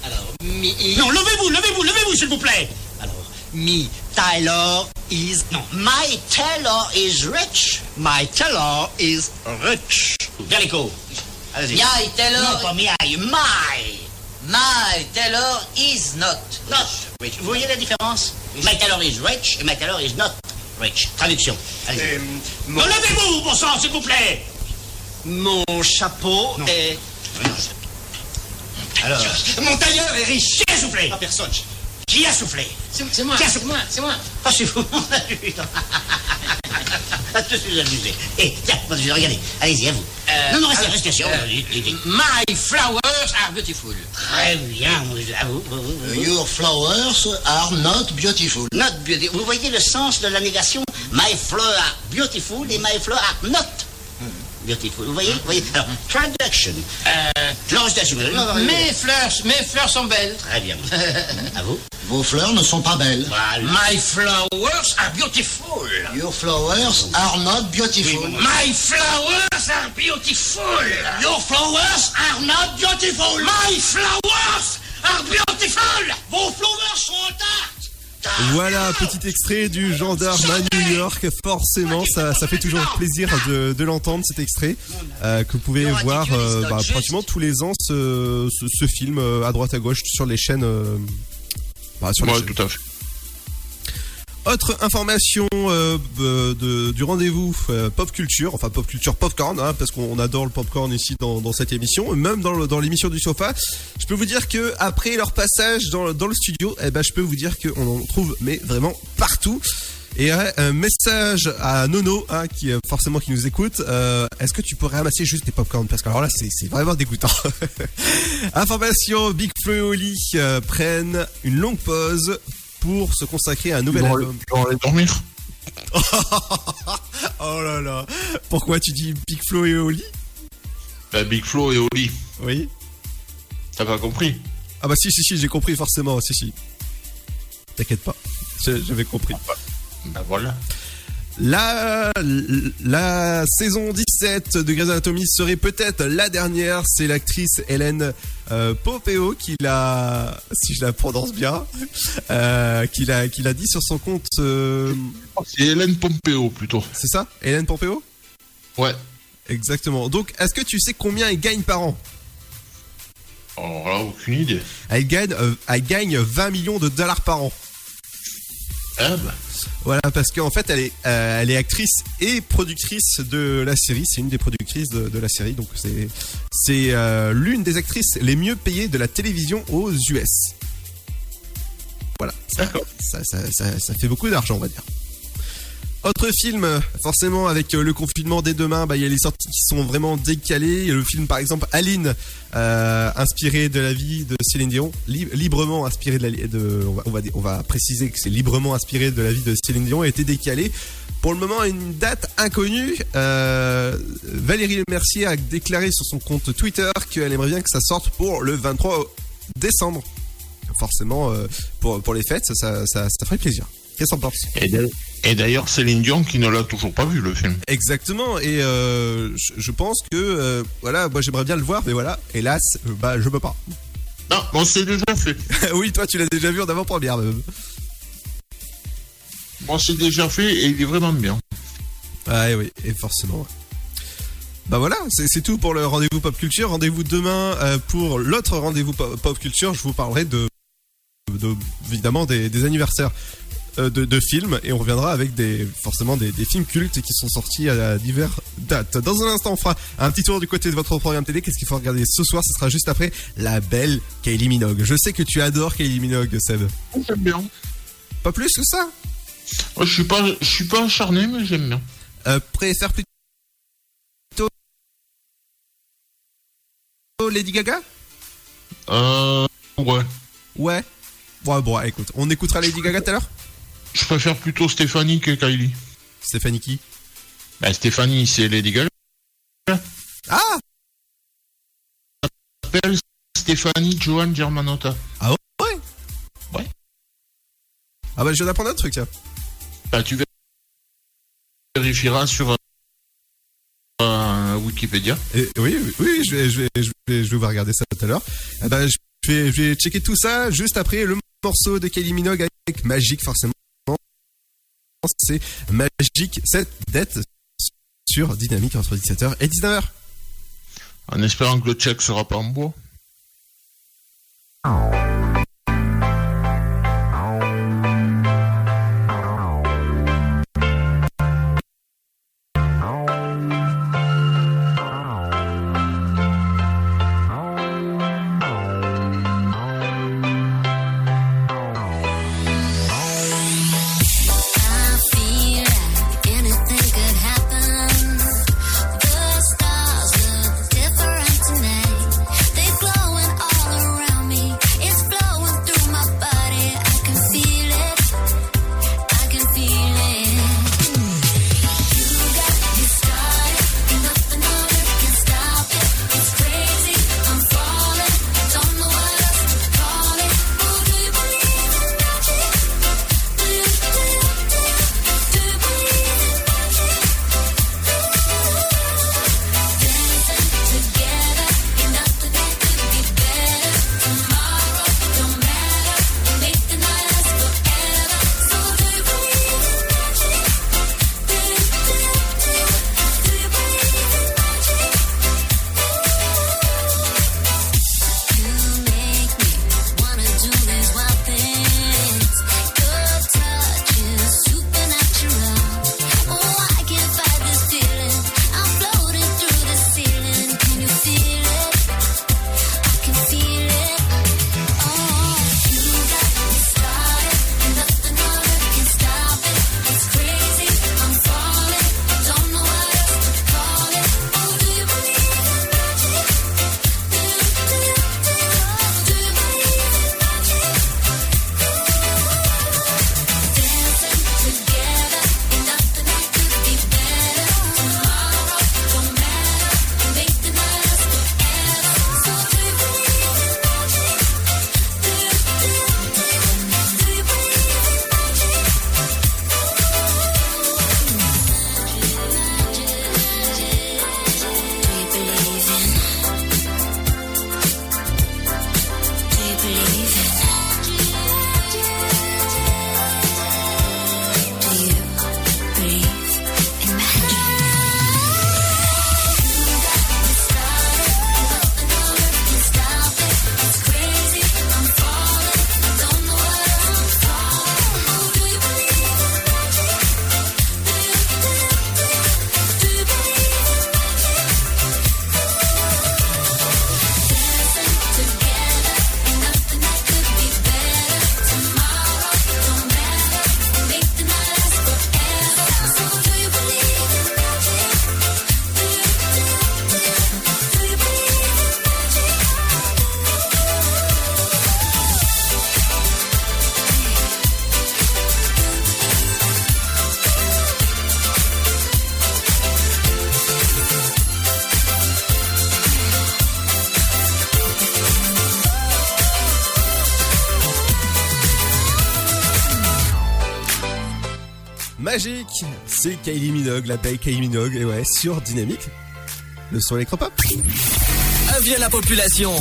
Alors, 0.04 0.24
mi. 0.44 0.74
Non, 0.98 1.10
levez-vous, 1.10 1.50
levez-vous, 1.50 1.84
levez-vous, 1.84 2.16
s'il 2.16 2.30
vous 2.30 2.38
plaît. 2.38 2.70
Alors, 3.02 3.16
mi 3.54 3.90
Taylor 4.16 4.90
is. 5.12 5.40
Non, 5.52 5.62
my 5.74 6.18
Taylor 6.30 6.90
is 6.96 7.26
rich. 7.28 7.82
My 7.98 8.28
Taylor 8.34 8.90
is 9.00 9.30
rich. 9.64 10.16
Gallico. 10.50 10.90
Allez-y. 11.54 11.76
My 11.76 12.10
Taylor- 12.16 12.42
Non, 12.54 12.60
pas 12.62 12.74
mi, 12.74 12.88
my. 13.18 14.05
My 14.48 15.04
Taylor 15.14 15.60
is 15.76 16.16
not. 16.18 16.38
Not 16.70 16.86
rich. 17.22 17.38
Vous 17.40 17.46
voyez 17.46 17.68
la 17.68 17.76
différence? 17.76 18.34
My 18.64 18.78
Taylor 18.78 19.02
is 19.02 19.20
rich 19.20 19.58
et 19.60 19.64
My 19.64 19.76
Taylor 19.76 20.00
is 20.02 20.14
not 20.16 20.32
rich. 20.80 21.10
Traduction. 21.18 21.56
Allez. 21.88 22.20
mon- 22.68 22.82
Levez-vous, 22.86 23.42
bon 23.42 23.56
sang, 23.56 23.80
s'il 23.80 23.92
vous 23.92 24.02
plaît. 24.02 24.44
Mon 25.26 25.64
chapeau 25.82 26.56
est. 26.68 26.98
Alors. 29.04 29.20
Mon 29.62 29.78
tailleur 29.78 30.14
est 30.16 30.24
riche. 30.26 30.60
Qui 30.68 30.74
a 30.74 30.78
soufflé 30.78 31.10
Pas 31.10 31.18
personne. 31.18 31.50
Qui 32.08 32.26
a 32.26 32.34
soufflé? 32.34 32.68
C'est 32.92 33.24
moi, 33.24 33.36
Qui 33.36 33.44
a 33.44 33.48
c'est 33.48 33.54
soufflé 33.54 33.68
moi, 33.68 33.78
c'est 33.90 34.02
moi. 34.02 34.14
Ah, 34.44 34.52
c'est 34.52 34.66
vous. 34.66 34.86
Ah, 37.38 37.42
je 37.52 37.58
suis 37.58 37.78
amusé. 37.82 38.16
Eh, 38.38 38.56
tiens, 38.66 38.80
regardez. 38.90 39.38
Allez-y, 39.60 39.90
à 39.90 39.92
vous. 39.92 40.04
non, 40.54 40.62
non, 40.62 40.68
restez, 40.70 40.86
restez. 40.88 41.26
Oh, 41.26 41.30
dites, 41.50 41.70
dites, 41.70 41.84
dites. 41.84 42.06
My 42.06 42.56
flowers 42.56 43.34
are 43.44 43.52
beautiful. 43.54 43.94
Très 44.14 44.56
bien, 44.56 44.90
à 45.42 45.46
vous. 45.46 45.62
vous, 45.70 45.82
vous, 45.82 45.98
vous. 46.08 46.22
Your 46.24 46.48
flowers 46.48 47.28
are 47.46 47.72
not 47.74 48.06
beautiful. 48.16 48.68
Not 48.74 49.04
beautiful. 49.04 49.38
Vous 49.38 49.44
voyez 49.44 49.70
le 49.70 49.82
sens 49.82 50.22
de 50.22 50.30
la 50.30 50.40
négation? 50.40 50.82
My 51.12 51.36
flowers 51.36 51.76
are 51.78 51.96
beautiful 52.10 52.66
et 52.72 52.78
my 52.78 52.98
flowers 53.02 53.20
are 53.20 53.50
not 53.50 53.66
beautiful. 54.66 55.06
Vous 55.06 55.14
voyez, 55.14 55.32
vous 55.34 55.40
voyez 55.46 55.64
Alors, 55.74 55.88
traduction. 56.10 56.74
Euh, 57.08 57.12
L'enregistration. 57.72 58.18
Mes 58.66 58.94
fleurs, 58.94 59.32
mes 59.46 59.64
fleurs 59.66 59.90
sont 59.90 60.06
belles. 60.06 60.36
Très 60.38 60.60
bien. 60.62 60.76
à 61.56 61.64
vous. 61.64 61.80
Vos 62.08 62.22
fleurs 62.24 62.54
ne 62.54 62.62
sont 62.62 62.82
pas 62.82 62.96
belles. 62.98 63.26
My 63.62 63.98
flowers 63.98 64.96
are 65.00 65.12
beautiful. 65.16 65.88
Your 66.16 66.32
flowers 66.32 67.10
are 67.14 67.38
not 67.40 67.72
beautiful. 67.72 68.28
My 68.30 68.72
flowers 68.74 69.70
are 69.70 69.90
beautiful. 69.96 70.64
Your 71.22 71.40
flowers 71.40 72.14
are 72.16 72.42
not 72.46 72.78
beautiful. 72.78 73.40
My 73.44 73.76
flowers 73.80 74.80
are 75.04 75.24
beautiful. 75.24 76.16
Vos 76.30 76.52
flowers 76.52 76.96
sont 76.96 77.14
intactes. 77.28 77.85
Voilà, 78.54 78.92
petit 78.94 79.28
extrait 79.28 79.70
du 79.70 79.96
gendarme 79.96 80.40
à 80.52 80.60
New 80.78 80.96
York. 80.98 81.26
Forcément, 81.44 82.04
ça, 82.06 82.34
ça 82.34 82.48
fait 82.48 82.58
toujours 82.58 82.82
plaisir 82.98 83.30
de, 83.48 83.74
de 83.74 83.84
l'entendre, 83.84 84.24
cet 84.26 84.40
extrait, 84.40 84.76
euh, 85.24 85.44
que 85.44 85.54
vous 85.54 85.60
pouvez 85.60 85.86
voir 86.04 86.28
euh, 86.32 86.62
bah, 86.64 86.78
pratiquement 86.78 87.22
tous 87.24 87.40
les 87.40 87.62
ans, 87.64 87.72
ce, 87.80 88.50
ce, 88.52 88.66
ce 88.68 88.88
film 88.88 89.18
euh, 89.20 89.44
à 89.46 89.52
droite 89.52 89.74
à 89.74 89.80
gauche 89.80 90.02
sur 90.06 90.26
les 90.26 90.38
chaînes. 90.38 90.64
euh, 90.64 90.98
bah, 92.02 92.12
sur 92.14 92.26
les 92.26 92.32
Ouais, 92.34 92.40
chaînes. 92.40 92.48
tout 92.54 92.62
à 92.64 92.68
fait. 92.68 92.80
Autre 94.46 94.78
information 94.82 95.48
euh, 95.56 95.98
de- 96.20 96.54
de- 96.54 96.92
du 96.92 97.04
rendez-vous 97.04 97.56
euh, 97.72 97.90
pop 97.90 98.12
culture, 98.12 98.54
enfin 98.54 98.70
pop 98.70 98.86
culture 98.86 99.16
popcorn, 99.16 99.60
hein, 99.60 99.74
parce 99.74 99.90
qu'on 99.90 100.20
adore 100.20 100.46
le 100.46 100.52
popcorn 100.52 100.92
ici 100.94 101.16
dans, 101.20 101.42
dans 101.42 101.52
cette 101.52 101.74
émission, 101.74 102.16
même 102.16 102.42
dans, 102.42 102.68
dans 102.68 102.80
l'émission 102.80 103.10
du 103.10 103.20
sofa. 103.20 103.56
Je 104.00 104.06
peux 104.06 104.14
vous 104.14 104.26
dire 104.26 104.48
que 104.48 104.74
après 104.78 105.16
leur 105.18 105.32
passage 105.32 105.90
dans, 105.92 106.14
dans 106.14 106.28
le 106.28 106.36
studio, 106.36 106.76
eh 106.84 106.92
ben, 106.92 107.02
je 107.04 107.12
peux 107.12 107.22
vous 107.22 107.36
dire 107.36 107.58
qu'on 107.60 107.98
en 108.02 108.06
trouve 108.06 108.36
mais 108.40 108.58
vraiment 108.64 108.94
partout. 109.18 109.60
Et 110.18 110.32
ouais, 110.32 110.54
un 110.58 110.72
message 110.74 111.52
à 111.60 111.88
Nono, 111.88 112.26
hein, 112.30 112.48
qui 112.48 112.72
euh, 112.72 112.78
forcément 112.88 113.20
qui 113.20 113.32
nous 113.32 113.48
écoute. 113.48 113.82
euh, 113.82 114.28
Est-ce 114.40 114.54
que 114.54 114.62
tu 114.62 114.76
pourrais 114.76 114.98
ramasser 114.98 115.26
juste 115.26 115.46
des 115.46 115.52
popcorn 115.52 115.88
Parce 115.88 116.04
que 116.04 116.08
alors 116.10 116.22
là, 116.22 116.30
c'est 116.30 116.68
vraiment 116.70 116.94
dégoûtant. 116.94 117.28
Information 118.54 119.32
Big 119.32 119.52
Flo 119.64 119.74
et 119.74 119.82
Oli 119.82 120.16
euh, 120.36 120.62
prennent 120.62 121.26
une 121.44 121.58
longue 121.58 121.78
pause 121.80 122.40
pour 122.86 123.14
se 123.14 123.26
consacrer 123.26 123.72
à 123.74 123.78
un 123.78 123.82
nouvel 123.82 124.04
vont- 124.04 124.16
album. 124.16 124.38
aller 124.68 124.78
dormir. 124.82 125.22
oh 127.40 127.62
là 127.62 127.82
là. 127.82 128.06
Pourquoi 128.50 128.80
tu 128.80 128.92
dis 128.92 129.14
Big 129.28 129.40
Flo 129.48 129.66
et 129.66 129.76
Oli? 129.76 130.04
Bah, 131.12 131.24
Big 131.24 131.44
Flo 131.44 131.72
et 131.72 131.78
Oli. 131.78 132.12
Oui. 132.42 132.70
T'as 133.76 133.86
pas 133.86 133.98
compris? 133.98 134.40
Ah 134.82 134.88
bah 134.88 134.94
si, 134.98 135.12
si, 135.12 135.24
si, 135.24 135.38
j'ai 135.38 135.48
compris 135.48 135.76
forcément, 135.76 136.20
si, 136.22 136.34
si. 136.34 136.54
T'inquiète 137.76 138.02
pas, 138.04 138.16
j'avais 138.66 139.04
compris. 139.06 139.34
Bah 140.06 140.24
voilà. 140.28 140.56
La, 141.38 142.14
la 142.86 143.44
saison 143.46 143.92
17 143.92 144.58
de 144.60 144.74
Grey's 144.74 144.90
Anatomy 144.90 145.28
serait 145.28 145.58
peut-être 145.58 146.06
la 146.06 146.30
dernière. 146.30 146.84
C'est 146.88 147.08
l'actrice 147.08 147.62
Hélène 147.68 148.14
euh, 148.52 148.74
Pompeo 148.74 149.34
qui 149.38 149.56
l'a, 149.60 150.40
si 150.54 150.74
je 150.76 150.86
la 150.86 150.94
prononce 150.94 151.34
bien, 151.34 151.66
euh, 152.32 152.86
qui 152.88 153.04
l'a, 153.04 153.28
qui 153.28 153.42
l'a 153.42 153.54
dit 153.54 153.68
sur 153.68 153.82
son 153.84 153.98
compte. 153.98 154.28
euh, 154.40 154.94
C'est 155.46 155.64
Hélène 155.66 155.96
Pompeo 155.98 156.50
plutôt. 156.50 156.84
c'est 156.94 157.08
ça, 157.08 157.28
Hélène 157.42 157.66
Pompeo? 157.66 158.02
Ouais. 158.78 158.94
Exactement. 159.50 160.08
Donc, 160.10 160.34
est-ce 160.40 160.54
que 160.54 160.62
tu 160.62 160.80
sais 160.80 160.94
combien 160.94 161.30
elle 161.30 161.40
gagne 161.40 161.62
par 161.64 161.82
an? 161.82 161.98
Alors 163.58 163.88
là, 163.90 164.00
aucune 164.00 164.40
idée. 164.40 164.62
Elle 164.90 165.06
gagne, 165.06 165.34
euh, 165.34 165.54
elle 165.68 165.82
gagne 165.84 166.18
20 166.18 166.50
millions 166.52 166.80
de 166.80 166.88
dollars 166.90 167.22
par 167.22 167.42
an. 167.44 167.52
Ah 168.98 169.18
bah. 169.18 169.34
Voilà, 169.84 170.02
parce 170.14 170.32
qu'en 170.32 170.50
fait, 170.50 170.70
elle 170.70 170.80
est, 170.80 170.92
euh, 171.06 171.42
elle 171.42 171.52
est 171.52 171.58
actrice 171.58 171.92
et 172.20 172.42
productrice 172.42 173.20
de 173.20 173.64
la 173.66 173.76
série. 173.76 174.04
C'est 174.06 174.22
une 174.22 174.30
des 174.30 174.38
productrices 174.38 174.90
de, 174.90 175.10
de 175.10 175.20
la 175.20 175.30
série, 175.30 175.54
donc 175.54 175.68
c'est, 175.76 176.08
c'est 176.52 176.92
euh, 176.92 177.34
l'une 177.34 177.64
des 177.64 177.78
actrices 177.78 178.16
les 178.22 178.36
mieux 178.36 178.56
payées 178.56 178.88
de 178.88 178.98
la 178.98 179.08
télévision 179.08 179.64
aux 179.72 179.92
US. 179.92 180.54
Voilà. 182.20 182.34
Ça, 182.48 182.66
ça, 183.00 183.20
ça, 183.22 183.40
ça- 183.52 183.80
ça 183.80 183.94
fait 183.94 184.08
beaucoup 184.08 184.30
d'argent, 184.30 184.56
on 184.56 184.60
va 184.60 184.68
dire. 184.68 184.82
Autre 186.06 186.30
film, 186.40 186.68
forcément 187.02 187.48
avec 187.48 187.74
euh, 187.74 187.82
le 187.82 187.92
confinement 187.92 188.44
dès 188.44 188.54
demain, 188.54 188.86
bah, 188.86 188.96
il 188.96 189.02
y 189.02 189.06
a 189.08 189.10
les 189.10 189.18
sorties 189.18 189.48
qui 189.48 189.62
sont 189.64 189.84
vraiment 189.84 190.18
décalées. 190.18 190.86
Le 190.86 191.04
film 191.04 191.26
par 191.26 191.40
exemple 191.40 191.66
Aline, 191.72 192.14
euh, 192.56 193.10
inspiré 193.16 193.70
de 193.70 193.80
la 193.80 193.92
vie 193.92 194.24
de 194.24 194.36
Céline 194.44 194.70
Dion, 194.70 194.92
li- 195.08 195.28
librement 195.34 195.84
inspiré 195.84 196.20
de 196.20 196.28
la 196.28 197.10
on 197.34 197.42
va, 197.42 197.64
préciser 197.64 198.12
que 198.12 198.20
c'est 198.20 198.30
librement 198.30 198.76
inspiré 198.76 199.10
de 199.10 199.20
la 199.24 199.34
vie 199.34 199.42
de 199.42 199.56
Céline 199.66 199.86
Dion, 199.86 200.02
a 200.04 200.08
été 200.08 200.24
décalé. 200.24 200.72
Pour 201.24 201.34
le 201.34 201.40
moment, 201.40 201.64
une 201.64 201.96
date 201.98 202.32
inconnue, 202.38 202.96
euh, 203.16 203.98
Valérie 204.26 204.84
Mercier 204.88 205.26
a 205.26 205.36
déclaré 205.36 205.90
sur 205.92 206.06
son 206.06 206.20
compte 206.20 206.56
Twitter 206.56 206.92
qu'elle 207.10 207.34
aimerait 207.34 207.50
bien 207.50 207.62
que 207.62 207.70
ça 207.70 207.80
sorte 207.82 208.12
pour 208.12 208.44
le 208.44 208.52
23 208.54 209.12
décembre. 209.60 210.04
Forcément, 210.80 211.32
euh, 211.32 211.48
pour, 211.80 212.14
les 212.14 212.22
fêtes, 212.30 212.46
ça 212.54 212.86
ferait 213.26 213.40
plaisir. 213.40 213.66
Qu'est-ce 213.98 214.16
que 214.16 214.20
t'en 214.22 214.30
penses? 214.30 214.46
Et 214.56 214.68
d'a- 214.68 214.80
Et 215.24 215.36
d'ailleurs, 215.36 215.70
Céline 215.70 216.02
Dion 216.02 216.24
qui 216.24 216.38
ne 216.40 216.48
l'a 216.48 216.64
toujours 216.64 216.94
pas 216.94 217.06
vu 217.06 217.22
le 217.22 217.34
film. 217.34 217.56
Exactement, 217.68 218.38
et 218.40 218.62
euh, 218.62 219.30
je, 219.58 219.72
pense 219.72 220.02
que 220.12 220.16
euh, 220.18 220.64
voilà, 220.82 221.10
moi 221.10 221.22
j'aimerais 221.22 221.46
bien 221.46 221.56
le 221.56 221.64
voir, 221.64 221.82
mais 221.86 221.94
voilà, 221.94 222.20
hélas, 222.34 222.62
bah 223.00 223.20
je 223.20 223.30
peux 223.30 223.40
pas. 223.40 223.56
Non, 224.30 224.38
bon, 224.54 224.66
c'est 224.66 224.86
déjà 224.86 225.06
fait. 225.16 225.38
oui, 225.74 225.92
toi 225.92 226.06
tu 226.08 226.18
l'as 226.18 226.28
déjà 226.32 226.52
vu 226.52 226.62
en 226.62 226.66
avant-première. 226.66 227.18
même. 227.18 227.42
Bon, 229.62 229.78
c'est 229.80 229.98
déjà 229.98 230.30
fait 230.30 230.54
et 230.54 230.66
il 230.68 230.82
est 230.82 230.86
vraiment 230.86 231.14
bien. 231.14 231.38
Ah 232.28 232.50
et 232.50 232.56
oui, 232.56 232.72
et 232.84 232.94
forcément. 232.94 233.40
ouais. 233.40 233.46
Bah 234.68 234.80
voilà, 234.80 234.98
c'est 235.10 235.42
tout 235.44 235.58
pour 235.60 235.74
le 235.76 235.86
rendez-vous 235.86 236.20
pop 236.20 236.36
culture. 236.38 236.70
Rendez-vous 236.72 237.04
demain 237.04 237.56
euh, 237.62 237.78
pour 237.88 238.18
l'autre 238.18 238.58
rendez-vous 238.58 238.94
pop, 238.94 239.40
culture. 239.40 239.74
Je 239.76 239.82
vous 239.84 239.94
parlerai 239.94 240.26
de, 240.26 240.48
de- 241.32 241.56
évidemment 241.92 242.26
des, 242.26 242.50
des 242.50 242.66
anniversaires 242.66 243.12
de, 243.78 243.90
de 243.90 244.20
films 244.20 244.60
et 244.64 244.72
on 244.72 244.78
reviendra 244.78 245.12
avec 245.12 245.36
des 245.36 245.68
forcément 245.84 246.18
des, 246.18 246.32
des 246.32 246.46
films 246.46 246.66
cultes 246.66 247.02
qui 247.02 247.14
sont 247.14 247.30
sortis 247.30 247.70
à 247.70 247.98
diverses 247.98 248.40
dates. 248.58 248.98
Dans 248.98 249.22
un 249.24 249.34
instant, 249.34 249.54
on 249.54 249.58
fera 249.58 249.76
un 250.00 250.12
petit 250.12 250.24
tour 250.24 250.40
du 250.40 250.48
côté 250.48 250.70
de 250.70 250.76
votre 250.76 250.98
programme 250.98 251.26
télé. 251.26 251.42
Qu'est-ce 251.42 251.58
qu'il 251.58 251.68
faut 251.68 251.76
regarder 251.76 252.04
ce 252.06 252.24
soir? 252.24 252.44
Ce 252.46 252.54
sera 252.54 252.70
juste 252.70 252.88
après 252.88 253.12
la 253.38 253.60
belle 253.60 254.00
Kylie 254.24 254.50
Minogue. 254.50 254.82
Je 254.84 254.96
sais 254.96 255.14
que 255.14 255.24
tu 255.24 255.42
adores 255.42 255.76
Kylie 255.76 256.00
Minogue, 256.00 256.38
Seb. 256.40 256.62
J'aime 257.08 257.20
bien. 257.20 257.44
Pas 258.24 258.32
plus 258.32 258.54
que 258.56 258.64
ça? 258.64 258.90
Je 259.80 259.86
suis 259.86 260.04
pas, 260.06 260.26
je 260.42 260.46
suis 260.46 260.66
pas 260.66 260.86
acharné, 260.86 261.28
mais 261.28 261.46
j'aime 261.46 261.68
bien. 261.68 261.82
Euh, 262.28 262.40
préfère 262.54 262.92
plutôt 262.92 263.06
Lady 267.32 267.52
Gaga? 267.52 267.82
Euh, 268.90 269.48
ouais. 269.78 270.02
Ouais. 270.56 270.84
Bon, 271.44 271.60
bon, 271.62 271.80
écoute, 271.82 272.12
on 272.16 272.30
écoutera 272.30 272.62
Lady 272.62 272.82
Gaga 272.82 273.02
tout 273.02 273.10
à 273.10 273.14
l'heure? 273.14 273.30
Je 273.96 274.04
préfère 274.06 274.38
plutôt 274.38 274.68
Stéphanie 274.68 275.22
que 275.22 275.32
Kylie. 275.32 275.74
Stéphanie 276.22 276.60
qui? 276.60 276.80
Bah, 277.62 277.74
Stéphanie, 277.74 278.28
c'est 278.28 278.50
Lady 278.50 278.72
Gaga. 278.74 278.90
Ah 280.28 280.58
s'appelle 282.64 282.98
Stéphanie 283.38 283.98
Joan 284.00 284.36
Germanotta. 284.36 284.96
Ah 285.22 285.32
ouais? 285.32 285.80
Ouais. 286.54 286.66
Ah 288.18 288.24
bah 288.26 288.32
je 288.34 288.38
viens 288.38 288.48
d'apprendre 288.48 288.72
un 288.72 288.74
truc, 288.74 288.92
tiens. 288.94 289.08
Bah, 289.92 290.04
tu 290.04 290.18
vérifieras 291.76 292.28
sur 292.28 292.56
euh, 294.02 294.56
Wikipédia. 294.58 295.18
Et- 295.36 295.48
oui, 295.58 295.78
oui, 295.82 295.94
oui, 296.00 296.24
je 296.26 296.36
vais, 296.36 296.50
je 296.50 296.62
vais, 296.62 296.70
je 296.76 296.92
vais, 297.08 297.24
je 297.24 297.30
vais 297.30 297.38
vous 297.38 297.48
regarder 297.48 297.72
ça 297.72 297.86
tout 297.90 298.04
à 298.04 298.08
l'heure. 298.08 298.22
Eh 298.64 298.68
ben, 298.68 298.88
je 298.88 299.32
vais, 299.32 299.52
je 299.52 299.62
vais 299.62 299.76
checker 299.76 300.02
tout 300.02 300.16
ça 300.18 300.52
juste 300.52 300.76
après 300.76 301.06
le 301.06 301.18
morceau 301.44 301.80
de 301.80 301.88
Kylie 301.88 302.14
Minogue 302.14 302.46
avec 302.68 302.84
Magic, 302.84 303.24
forcément. 303.24 303.54
C'est 305.18 305.42
Magic 305.72 306.42
7 306.44 306.68
dette 306.92 307.20
sur 308.08 308.36
Dynamique 308.36 308.76
entre 308.76 308.96
17h 308.96 309.36
et 309.40 309.48
19h. 309.48 309.84
En 311.12 311.22
espérant 311.22 311.60
que 311.60 311.68
le 311.68 311.74
check 311.74 312.02
sera 312.02 312.28
pas 312.28 312.38
en 312.38 312.44
bois. 312.46 312.74
Minogue, 516.76 516.88
la 516.88 516.98
belle 516.98 517.18
Kylie 517.18 517.40
Minogue, 517.40 517.74
et 517.76 517.86
ouais, 517.86 518.04
sur 518.04 518.42
Dynamique, 518.42 518.90
le 519.72 519.80
son 519.80 519.96
électropop. 519.96 520.34
Avis 521.56 521.76
à 521.76 521.80
la 521.80 521.90
population. 521.90 522.54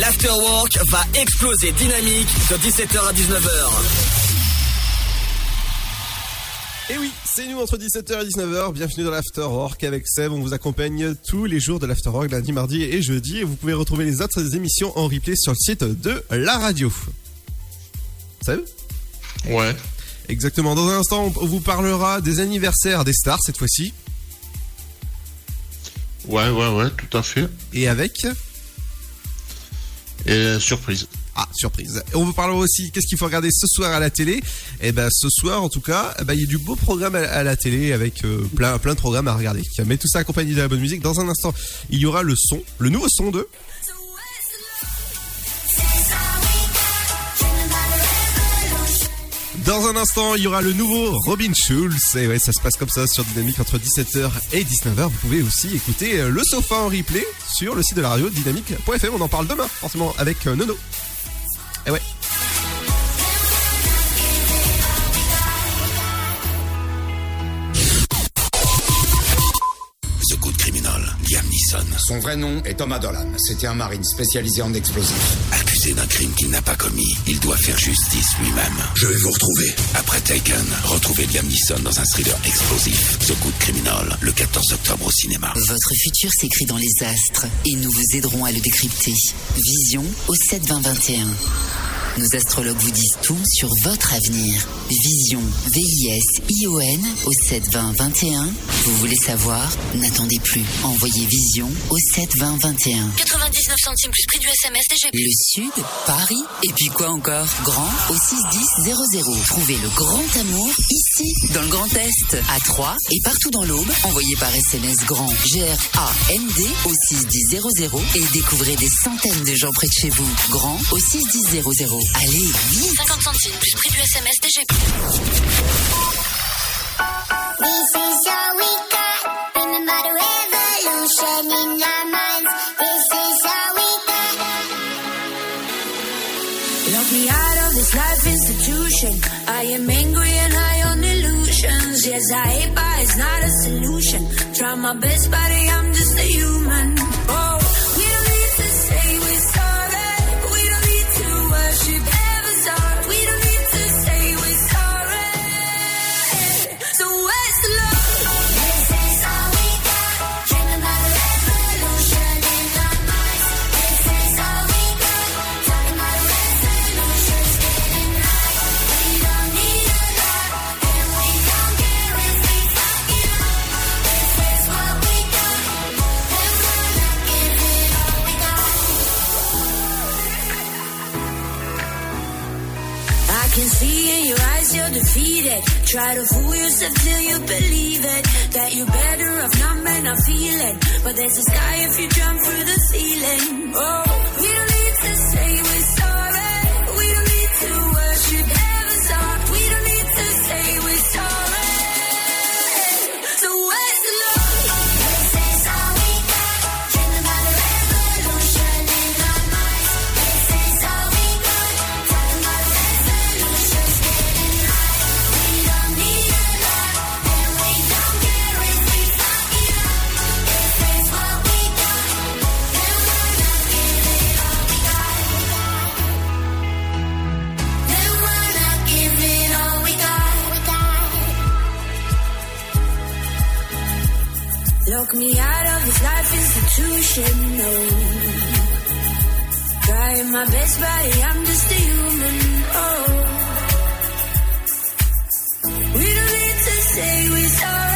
L'afterwork 0.00 0.76
va 0.88 1.04
exploser 1.14 1.70
dynamique 1.72 2.26
de 2.50 2.56
17h 2.56 2.98
à 2.98 3.12
19h. 3.12 3.70
Et 6.92 6.98
oui, 6.98 7.12
c'est 7.24 7.46
nous 7.46 7.60
entre 7.60 7.76
17h 7.76 8.20
et 8.20 8.28
19h. 8.30 8.72
Bienvenue 8.72 9.04
dans 9.04 9.12
l'Afterwork 9.12 9.84
avec 9.84 10.08
Seb. 10.08 10.32
On 10.32 10.40
vous 10.40 10.52
accompagne 10.52 11.14
tous 11.14 11.44
les 11.44 11.60
jours 11.60 11.78
de 11.78 11.86
l'Afterwork, 11.86 12.32
lundi, 12.32 12.50
mardi 12.50 12.82
et 12.82 13.00
jeudi. 13.00 13.38
Et 13.38 13.44
vous 13.44 13.54
pouvez 13.54 13.74
retrouver 13.74 14.06
les 14.06 14.22
autres 14.22 14.56
émissions 14.56 14.98
en 14.98 15.04
replay 15.06 15.36
sur 15.36 15.52
le 15.52 15.56
site 15.56 15.84
de 15.84 16.20
la 16.30 16.58
radio. 16.58 16.92
Seb? 18.44 18.60
Ouais. 19.48 19.76
Exactement. 20.30 20.76
Dans 20.76 20.88
un 20.88 21.00
instant, 21.00 21.32
on 21.36 21.46
vous 21.46 21.60
parlera 21.60 22.20
des 22.20 22.38
anniversaires 22.38 23.04
des 23.04 23.12
stars 23.12 23.40
cette 23.44 23.58
fois-ci. 23.58 23.92
Ouais, 26.26 26.48
ouais, 26.48 26.68
ouais, 26.68 26.90
tout 26.90 27.18
à 27.18 27.22
fait. 27.22 27.48
Et 27.72 27.88
avec 27.88 28.26
Et 30.26 30.60
surprise. 30.60 31.08
Ah, 31.34 31.48
surprise. 31.52 32.02
On 32.14 32.24
vous 32.24 32.32
parlera 32.32 32.58
aussi 32.58 32.92
qu'est-ce 32.92 33.06
qu'il 33.06 33.18
faut 33.18 33.24
regarder 33.24 33.48
ce 33.50 33.66
soir 33.66 33.92
à 33.92 33.98
la 33.98 34.10
télé? 34.10 34.40
Et 34.80 34.92
ben 34.92 35.08
ce 35.10 35.28
soir, 35.30 35.62
en 35.62 35.68
tout 35.68 35.80
cas, 35.80 36.14
eh 36.20 36.24
ben, 36.24 36.34
il 36.34 36.40
y 36.40 36.44
a 36.44 36.46
du 36.46 36.58
beau 36.58 36.76
programme 36.76 37.14
à, 37.16 37.22
à 37.22 37.42
la 37.42 37.56
télé 37.56 37.92
avec 37.92 38.24
euh, 38.24 38.48
plein, 38.54 38.78
plein 38.78 38.94
de 38.94 38.98
programmes 38.98 39.26
à 39.28 39.34
regarder. 39.34 39.62
Mais 39.86 39.96
tout 39.96 40.08
ça 40.08 40.20
accompagné 40.20 40.54
de 40.54 40.60
la 40.60 40.68
bonne 40.68 40.80
musique. 40.80 41.00
Dans 41.00 41.18
un 41.18 41.28
instant, 41.28 41.52
il 41.88 41.98
y 41.98 42.06
aura 42.06 42.22
le 42.22 42.34
son, 42.36 42.62
le 42.78 42.90
nouveau 42.90 43.08
son 43.08 43.30
de. 43.30 43.48
Dans 49.70 49.86
un 49.86 49.94
instant, 49.94 50.34
il 50.34 50.42
y 50.42 50.46
aura 50.48 50.62
le 50.62 50.72
nouveau 50.72 51.16
Robin 51.20 51.52
Schulz. 51.54 52.16
Et 52.16 52.26
ouais, 52.26 52.40
ça 52.40 52.50
se 52.50 52.60
passe 52.60 52.76
comme 52.76 52.88
ça 52.88 53.06
sur 53.06 53.22
Dynamique 53.22 53.60
entre 53.60 53.78
17h 53.78 54.28
et 54.52 54.64
19h. 54.64 55.04
Vous 55.04 55.18
pouvez 55.22 55.42
aussi 55.42 55.76
écouter 55.76 56.18
euh, 56.18 56.28
le 56.28 56.42
sofa 56.42 56.74
en 56.74 56.88
replay 56.88 57.24
sur 57.54 57.76
le 57.76 57.82
site 57.84 57.96
de 57.96 58.02
la 58.02 58.08
radio 58.08 58.28
dynamique.fm. 58.30 59.12
On 59.14 59.20
en 59.20 59.28
parle 59.28 59.46
demain, 59.46 59.68
forcément, 59.68 60.12
avec 60.18 60.44
euh, 60.48 60.56
Nono. 60.56 60.76
Et 61.86 61.92
ouais. 61.92 62.02
The 70.28 70.36
Good 70.40 70.56
Criminal, 70.56 71.16
Liam 71.30 71.46
Neeson. 71.46 71.86
Son 71.96 72.18
vrai 72.18 72.36
nom 72.36 72.60
est 72.64 72.74
Thomas 72.74 72.98
Dolan. 72.98 73.28
C'était 73.38 73.68
un 73.68 73.74
marine 73.74 74.02
spécialisé 74.02 74.62
en 74.62 74.74
explosifs. 74.74 75.49
D'un 75.90 76.06
crime 76.06 76.32
qu'il 76.34 76.50
n'a 76.50 76.62
pas 76.62 76.76
commis. 76.76 77.16
Il 77.26 77.40
doit 77.40 77.56
faire 77.56 77.76
justice 77.76 78.38
lui-même. 78.38 78.76
Je 78.94 79.08
vais 79.08 79.16
vous 79.16 79.30
retrouver. 79.30 79.74
Après 79.94 80.20
Taken, 80.20 80.64
retrouvez 80.84 81.26
Liam 81.26 81.44
Neeson 81.46 81.80
dans 81.82 81.98
un 81.98 82.04
thriller 82.04 82.38
explosif. 82.46 83.18
The 83.18 83.32
Good 83.42 83.58
Criminal, 83.58 84.16
le 84.20 84.30
14 84.30 84.72
octobre 84.72 85.06
au 85.06 85.10
cinéma. 85.10 85.52
Votre 85.56 85.90
futur 86.00 86.30
s'écrit 86.32 86.66
dans 86.66 86.76
les 86.76 87.04
astres 87.04 87.46
et 87.66 87.74
nous 87.74 87.90
vous 87.90 88.16
aiderons 88.16 88.44
à 88.44 88.52
le 88.52 88.60
décrypter. 88.60 89.14
Vision 89.56 90.04
au 90.28 90.34
7 90.34 90.64
20 90.68 90.80
21. 90.80 91.26
Nos 92.18 92.36
astrologues 92.36 92.78
vous 92.78 92.90
disent 92.90 93.16
tout 93.22 93.38
sur 93.54 93.68
votre 93.82 94.12
avenir. 94.12 94.66
Vision, 94.90 95.40
V-I-S-I-O-N 95.72 97.00
au 97.26 97.32
7 97.48 97.62
20 97.72 97.96
21. 97.96 98.50
Vous 98.84 98.96
voulez 98.96 99.16
savoir? 99.16 99.70
N'attendez 99.94 100.38
plus. 100.40 100.64
Envoyez 100.82 101.26
Vision 101.26 101.70
au 101.88 101.96
7 102.14 102.28
20 102.38 102.56
21. 102.62 103.10
99 103.16 103.76
centimes 103.84 104.10
plus 104.10 104.26
prix 104.26 104.38
du 104.40 104.46
SMS 104.48 104.84
DGP. 104.90 105.14
Le 105.14 105.30
Sud, 105.32 105.84
Paris, 106.06 106.42
et 106.64 106.72
puis 106.72 106.88
quoi 106.88 107.10
encore? 107.10 107.46
Grand 107.64 107.90
au 108.10 108.14
61000. 108.14 109.44
Trouvez 109.48 109.76
le 109.76 109.88
grand 109.90 110.40
amour 110.40 110.72
ici, 110.90 111.32
dans 111.54 111.62
le 111.62 111.68
Grand 111.68 111.94
Est, 111.94 112.36
à 112.54 112.60
Troyes 112.60 112.96
et 113.12 113.20
partout 113.22 113.50
dans 113.50 113.64
l'Aube. 113.64 113.90
Envoyez 114.04 114.36
par 114.36 114.54
SMS 114.54 114.96
grand 115.06 115.32
G-R-A-N-D 115.46 116.66
au 116.86 116.92
61000 117.08 117.60
et 118.16 118.32
découvrez 118.32 118.76
des 118.76 118.88
centaines 118.88 119.44
de 119.44 119.54
gens 119.54 119.72
près 119.72 119.86
de 119.86 119.92
chez 119.92 120.10
vous. 120.10 120.28
Grand 120.50 120.78
au 120.92 120.98
61000. 120.98 121.99
Allez, 122.00 122.52
vite 122.52 122.96
50 122.96 123.22
centimes 123.22 123.56
plus 123.60 123.72
prix 123.76 123.90
du 123.90 124.00
SMS 124.00 124.36
DGP. 124.40 124.72
This 127.60 127.90
is 127.94 128.18
all 128.26 128.52
we 128.56 128.70
got. 128.94 129.20
Remember 129.56 129.98
the 130.06 130.12
revolution 130.20 131.44
in 131.60 131.82
our 131.92 132.04
minds. 132.16 132.50
This 132.80 133.04
is 133.04 133.40
all 133.52 133.70
we 133.76 133.88
got. 134.08 134.34
Lock 136.92 137.08
me 137.12 137.22
out 137.28 137.58
of 137.66 137.70
this 137.74 137.92
life 137.94 138.26
institution. 138.26 139.12
I 139.46 139.62
am 139.76 139.90
angry 139.90 140.32
and 140.44 140.52
high 140.54 140.82
on 140.90 141.04
illusions. 141.04 142.06
Yes, 142.06 142.32
I 142.32 142.46
hate, 142.48 142.74
but 142.74 142.98
it's 143.02 143.16
not 143.16 143.42
a 143.42 143.50
solution. 143.64 144.26
Try 144.54 144.74
my 144.76 144.94
best, 144.94 145.30
buddy, 145.30 145.59
eyes 185.10 185.46
you're. 185.46 185.64
Try 185.86 186.14
to 186.14 186.24
fool 186.26 186.54
yourself 186.54 186.94
till 186.94 187.20
you 187.20 187.38
believe 187.38 188.04
it. 188.04 188.24
That 188.52 188.74
you're 188.74 188.86
better 188.86 189.40
off 189.42 189.58
not 189.58 189.84
man, 189.84 190.06
I 190.06 190.14
feel 190.14 190.60
it. 190.60 191.04
But 191.04 191.16
there's 191.16 191.38
a 191.38 191.42
sky 191.42 191.74
if 191.88 192.00
you 192.00 192.08
jump 192.08 192.40
through 192.40 192.64
the 192.64 192.78
ceiling. 192.90 193.72
Oh, 193.74 194.36
we 194.40 194.48
don't 194.52 194.69
Lock 235.00 235.14
me 235.14 235.38
out 235.38 235.66
of 235.66 235.86
this 235.86 236.02
life 236.02 236.32
institution, 236.42 237.56
no. 237.56 237.72
Trying 239.86 240.30
my 240.30 240.44
best, 240.44 240.78
buddy, 240.78 241.22
I'm 241.22 241.44
just 241.46 241.70
a 241.70 241.74
human, 241.74 242.38
oh. 242.74 243.06
We 245.94 246.06
don't 246.16 246.32
need 246.38 246.58
to 246.68 246.76
say 246.92 247.30
we're 247.30 247.48
sorry. 247.48 247.89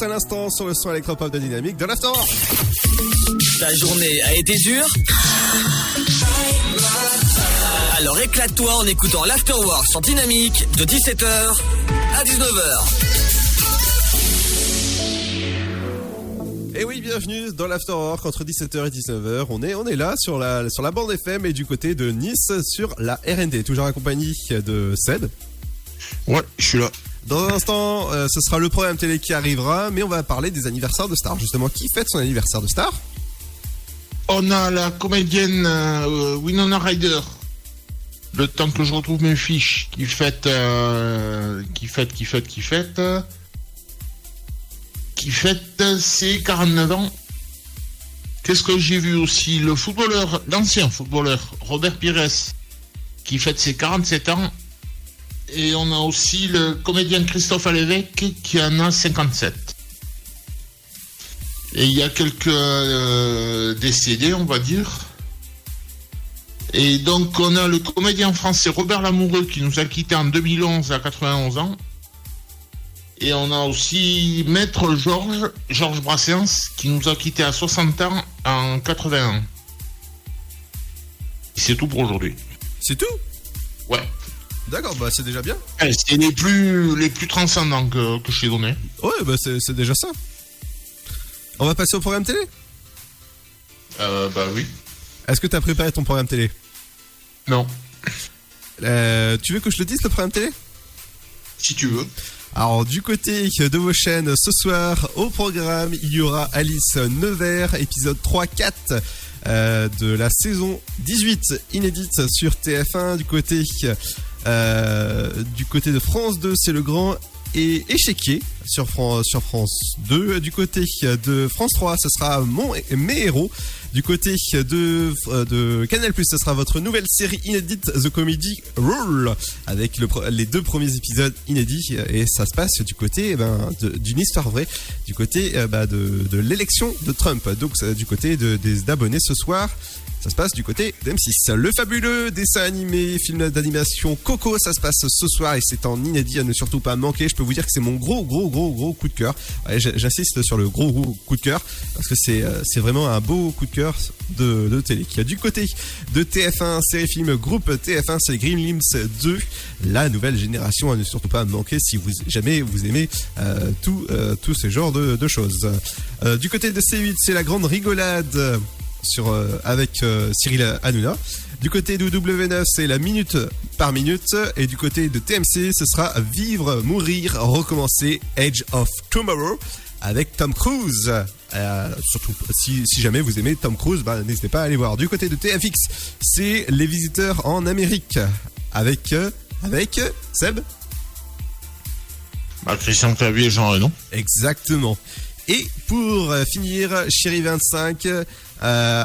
À 0.00 0.06
l'instant 0.06 0.48
sur 0.48 0.66
le 0.66 0.74
son 0.74 0.92
électropop 0.92 1.32
de 1.32 1.40
Dynamique 1.40 1.76
de 1.76 1.84
l'After. 1.84 2.12
Ta 3.58 3.74
journée 3.74 4.22
a 4.22 4.36
été 4.36 4.54
dure 4.58 4.86
Alors 7.96 8.20
éclate-toi 8.20 8.72
en 8.76 8.86
écoutant 8.86 9.24
l'Afterwork 9.24 9.86
sur 9.88 10.00
Dynamique 10.00 10.68
de 10.76 10.84
17h 10.84 11.24
à 12.16 12.22
19h. 12.22 12.84
Et 16.76 16.84
oui, 16.84 17.00
bienvenue 17.00 17.52
dans 17.52 17.66
l'Afterwork 17.66 18.24
entre 18.24 18.44
17h 18.44 18.86
et 18.86 18.90
19h. 18.90 19.46
On 19.50 19.62
est, 19.64 19.74
on 19.74 19.84
est 19.86 19.96
là 19.96 20.14
sur 20.16 20.38
la, 20.38 20.70
sur 20.70 20.84
la 20.84 20.92
bande 20.92 21.10
FM 21.10 21.44
et 21.44 21.52
du 21.52 21.66
côté 21.66 21.96
de 21.96 22.12
Nice 22.12 22.52
sur 22.62 22.94
la 22.98 23.18
RND. 23.26 23.64
Toujours 23.64 23.86
accompagné 23.86 24.32
de 24.50 24.94
Ced. 24.96 25.28
Ouais, 26.28 26.42
je 26.58 26.64
suis 26.64 26.78
là. 26.78 26.88
Dans 27.28 27.44
un 27.46 27.52
instant, 27.52 28.10
euh, 28.10 28.26
ce 28.32 28.40
sera 28.40 28.58
le 28.58 28.70
programme 28.70 28.96
télé 28.96 29.18
qui 29.18 29.34
arrivera, 29.34 29.90
mais 29.90 30.02
on 30.02 30.08
va 30.08 30.22
parler 30.22 30.50
des 30.50 30.66
anniversaires 30.66 31.08
de 31.08 31.14
stars. 31.14 31.38
Justement, 31.38 31.68
qui 31.68 31.86
fête 31.94 32.08
son 32.08 32.18
anniversaire 32.18 32.62
de 32.62 32.66
star? 32.66 32.90
On 34.28 34.50
a 34.50 34.70
la 34.70 34.90
comédienne 34.90 35.66
euh, 35.66 36.36
Winona 36.36 36.78
Ryder. 36.78 37.20
Le 38.34 38.48
temps 38.48 38.70
que 38.70 38.82
je 38.82 38.94
retrouve 38.94 39.22
mes 39.22 39.36
fiches, 39.36 39.90
qui 39.90 40.06
fête, 40.06 40.46
euh, 40.46 41.62
qui 41.74 41.86
fête, 41.86 42.14
qui 42.14 42.24
fête, 42.24 42.46
qui 42.46 42.62
fête, 42.62 43.00
qui 45.14 45.30
fête 45.30 45.82
ses 45.98 46.42
49 46.42 46.92
ans. 46.92 47.12
Qu'est-ce 48.42 48.62
que 48.62 48.78
j'ai 48.78 48.98
vu 48.98 49.16
aussi? 49.16 49.58
Le 49.58 49.74
footballeur, 49.74 50.40
l'ancien 50.48 50.88
footballeur 50.88 51.54
Robert 51.60 51.98
Pires, 51.98 52.30
qui 53.24 53.38
fête 53.38 53.60
ses 53.60 53.74
47 53.74 54.30
ans. 54.30 54.50
Et 55.54 55.74
on 55.74 55.92
a 55.92 55.98
aussi 55.98 56.48
le 56.48 56.74
comédien 56.74 57.24
Christophe 57.24 57.66
Alévèque 57.66 58.34
qui 58.42 58.60
en 58.60 58.78
a 58.80 58.90
57. 58.90 59.54
Et 61.74 61.84
il 61.84 61.92
y 61.92 62.02
a 62.02 62.08
quelques 62.08 62.46
euh, 62.46 63.74
décédés, 63.74 64.34
on 64.34 64.44
va 64.44 64.58
dire. 64.58 65.06
Et 66.74 66.98
donc, 66.98 67.38
on 67.40 67.56
a 67.56 67.66
le 67.66 67.78
comédien 67.78 68.32
français 68.32 68.70
Robert 68.70 69.00
Lamoureux 69.00 69.44
qui 69.44 69.62
nous 69.62 69.78
a 69.78 69.84
quitté 69.84 70.14
en 70.14 70.24
2011 70.24 70.92
à 70.92 70.98
91 70.98 71.58
ans. 71.58 71.76
Et 73.20 73.32
on 73.32 73.50
a 73.50 73.64
aussi 73.64 74.44
Maître 74.46 74.94
Georges, 74.94 75.50
Georges 75.70 76.00
Brassens, 76.02 76.70
qui 76.76 76.88
nous 76.88 77.08
a 77.08 77.16
quitté 77.16 77.42
à 77.42 77.52
60 77.52 78.00
ans 78.02 78.24
en 78.44 78.78
81. 78.78 79.38
Et 79.38 79.42
C'est 81.56 81.74
tout 81.74 81.88
pour 81.88 81.98
aujourd'hui. 82.00 82.36
C'est 82.80 82.96
tout? 82.96 83.06
Ouais. 83.88 84.08
D'accord, 84.70 84.94
bah 84.96 85.08
c'est 85.12 85.22
déjà 85.24 85.40
bien. 85.42 85.56
Eh, 85.82 85.90
C'est 85.92 86.16
les 86.16 86.32
plus, 86.32 86.96
les 86.96 87.08
plus 87.08 87.26
transcendants 87.26 87.88
que, 87.88 88.18
que 88.20 88.30
je 88.32 88.40
t'ai 88.42 88.48
donné. 88.48 88.74
Ouais, 89.02 89.10
bah 89.24 89.34
c'est 89.38 89.74
déjà 89.74 89.94
ça. 89.94 90.08
On 91.58 91.66
va 91.66 91.74
passer 91.74 91.96
au 91.96 92.00
programme 92.00 92.24
télé? 92.24 92.38
Euh, 94.00 94.28
bah 94.28 94.46
oui. 94.54 94.66
Est-ce 95.26 95.40
que 95.40 95.46
t'as 95.46 95.60
préparé 95.60 95.90
ton 95.90 96.04
programme 96.04 96.28
télé? 96.28 96.50
Non. 97.48 97.66
Euh, 98.82 99.36
tu 99.42 99.54
veux 99.54 99.60
que 99.60 99.70
je 99.70 99.78
le 99.78 99.84
dise 99.84 100.02
le 100.02 100.08
programme 100.08 100.30
télé? 100.30 100.50
Si 101.58 101.74
tu 101.74 101.88
veux. 101.88 102.06
Alors 102.54 102.84
du 102.84 103.02
côté 103.02 103.48
de 103.48 103.78
vos 103.78 103.92
chaînes, 103.92 104.32
ce 104.36 104.50
soir 104.52 105.08
au 105.16 105.30
programme, 105.30 105.92
il 106.02 106.12
y 106.12 106.20
aura 106.20 106.44
Alice 106.52 106.96
Nevers, 106.96 107.74
épisode 107.74 108.16
3-4 108.22 108.72
euh, 109.46 109.88
de 109.98 110.12
la 110.12 110.30
saison 110.30 110.80
18 111.00 111.62
inédite 111.72 112.28
sur 112.28 112.52
TF1. 112.52 113.16
Du 113.16 113.24
côté, 113.24 113.62
euh, 114.52 115.30
du 115.56 115.64
côté 115.66 115.92
de 115.92 115.98
France 115.98 116.38
2, 116.40 116.54
c'est 116.56 116.72
le 116.72 116.82
grand 116.82 117.16
et 117.54 117.84
échiquier 117.88 118.42
sur, 118.66 118.88
Fran- 118.88 119.22
sur 119.22 119.42
France 119.42 119.94
2. 120.08 120.38
Du 120.40 120.52
côté 120.52 120.84
de 121.02 121.48
France 121.48 121.70
3, 121.74 121.96
ce 121.98 122.08
sera 122.10 122.40
Mon 122.40 122.72
Mes 122.96 123.22
Héros. 123.26 123.50
Du 123.94 124.02
côté 124.02 124.34
de, 124.52 125.14
euh, 125.28 125.44
de 125.46 125.86
Canal+, 125.86 126.12
ce 126.22 126.36
sera 126.36 126.52
votre 126.52 126.78
nouvelle 126.78 127.06
série 127.08 127.40
inédite 127.46 127.84
The 127.86 128.10
Comedy 128.10 128.60
Rule 128.76 129.30
avec 129.66 129.98
les 130.30 130.44
deux 130.44 130.60
premiers 130.60 130.94
épisodes 130.94 131.32
inédits 131.48 131.96
et 132.10 132.26
ça 132.26 132.44
se 132.44 132.54
passe 132.54 132.82
du 132.84 132.92
côté 132.92 133.30
eh 133.30 133.36
ben, 133.36 133.70
d'une 133.98 134.18
histoire 134.20 134.50
vraie, 134.50 134.68
du 135.06 135.14
côté 135.14 135.56
euh, 135.56 135.66
bah, 135.66 135.86
de, 135.86 136.26
de 136.30 136.38
l'élection 136.38 136.94
de 137.06 137.12
Trump. 137.12 137.48
Donc 137.58 137.72
du 137.96 138.04
côté 138.04 138.36
de- 138.36 138.56
des 138.56 138.90
abonnés 138.90 139.20
ce 139.20 139.32
soir. 139.34 139.70
Ça 140.20 140.30
se 140.30 140.34
passe 140.34 140.52
du 140.52 140.64
côté 140.64 140.94
d'M6. 141.04 141.54
Le 141.54 141.70
fabuleux 141.70 142.30
dessin 142.32 142.62
animé, 142.62 143.18
film 143.18 143.50
d'animation 143.50 144.16
Coco, 144.16 144.58
ça 144.58 144.72
se 144.72 144.80
passe 144.80 145.04
ce 145.06 145.28
soir 145.28 145.54
et 145.54 145.60
c'est 145.62 145.86
en 145.86 146.02
inédit 146.04 146.40
à 146.40 146.44
ne 146.44 146.52
surtout 146.52 146.80
pas 146.80 146.96
manquer. 146.96 147.28
Je 147.28 147.36
peux 147.36 147.44
vous 147.44 147.54
dire 147.54 147.64
que 147.64 147.70
c'est 147.70 147.80
mon 147.80 147.94
gros, 147.94 148.24
gros, 148.24 148.48
gros, 148.50 148.72
gros 148.72 148.92
coup 148.92 149.06
de 149.06 149.12
cœur. 149.12 149.34
J'insiste 149.76 150.42
sur 150.42 150.56
le 150.56 150.68
gros, 150.68 150.90
gros 150.90 151.16
coup 151.26 151.36
de 151.36 151.40
cœur 151.40 151.60
parce 151.94 152.08
que 152.08 152.14
c'est 152.16 152.42
euh, 152.42 152.62
vraiment 152.76 153.08
un 153.08 153.20
beau 153.20 153.52
coup 153.52 153.66
de 153.66 153.70
cœur 153.70 153.94
de, 154.36 154.80
télé. 154.80 155.04
Qui 155.04 155.20
a 155.20 155.24
du 155.24 155.36
côté 155.36 155.66
de 156.14 156.24
TF1, 156.24 156.80
série 156.82 157.06
film 157.06 157.36
groupe 157.36 157.70
TF1, 157.70 158.18
c'est 158.20 158.38
Green 158.38 158.78
2, 159.22 159.38
la 159.86 160.08
nouvelle 160.08 160.36
génération 160.36 160.90
à 160.90 160.96
ne 160.96 161.04
surtout 161.04 161.28
pas 161.28 161.44
manquer 161.44 161.78
si 161.78 161.96
vous 161.96 162.10
jamais 162.26 162.60
vous 162.60 162.86
aimez 162.86 163.08
euh, 163.38 163.70
tout, 163.82 164.06
euh, 164.10 164.34
tout 164.34 164.54
ce 164.54 164.68
genre 164.68 164.92
de, 164.92 165.28
choses. 165.28 165.70
Du 166.40 166.48
côté 166.48 166.72
de 166.72 166.80
C8, 166.80 167.14
c'est 167.18 167.34
la 167.34 167.42
grande 167.44 167.66
rigolade 167.66 168.60
sur, 169.02 169.28
euh, 169.28 169.60
avec 169.64 170.02
euh, 170.02 170.30
Cyril 170.34 170.78
Hanouna. 170.82 171.16
Du 171.60 171.70
côté 171.70 171.98
de 171.98 172.08
W9, 172.08 172.62
c'est 172.66 172.86
la 172.86 172.98
minute 172.98 173.36
par 173.76 173.92
minute. 173.92 174.36
Et 174.56 174.66
du 174.66 174.76
côté 174.76 175.08
de 175.08 175.18
TMC, 175.18 175.72
ce 175.72 175.84
sera 175.86 176.12
Vivre, 176.32 176.82
Mourir, 176.84 177.34
Recommencer, 177.40 178.20
Edge 178.36 178.62
of 178.72 178.88
Tomorrow 179.10 179.58
avec 180.00 180.36
Tom 180.36 180.54
Cruise. 180.54 181.12
Euh, 181.54 181.94
surtout 182.04 182.32
si, 182.52 182.84
si 182.86 183.00
jamais 183.00 183.20
vous 183.20 183.38
aimez 183.38 183.56
Tom 183.56 183.76
Cruise, 183.76 184.02
bah, 184.02 184.20
n'hésitez 184.22 184.48
pas 184.48 184.62
à 184.62 184.64
aller 184.64 184.76
voir. 184.76 184.96
Du 184.96 185.08
côté 185.08 185.28
de 185.28 185.34
TFX, 185.34 185.74
c'est 186.20 186.66
Les 186.68 186.86
Visiteurs 186.86 187.44
en 187.46 187.66
Amérique 187.66 188.18
avec, 188.72 189.14
avec 189.64 190.00
Seb 190.32 190.60
Bah, 192.64 192.76
Christian 192.76 193.14
Clavier 193.14 193.46
et 193.46 193.50
Jean 193.50 193.70
Reno. 193.70 193.90
Exactement. 194.12 194.96
Et 195.48 195.66
pour 195.86 196.34
finir, 196.52 197.06
Chéri 197.08 197.40
25, 197.40 198.06
euh, 198.62 199.04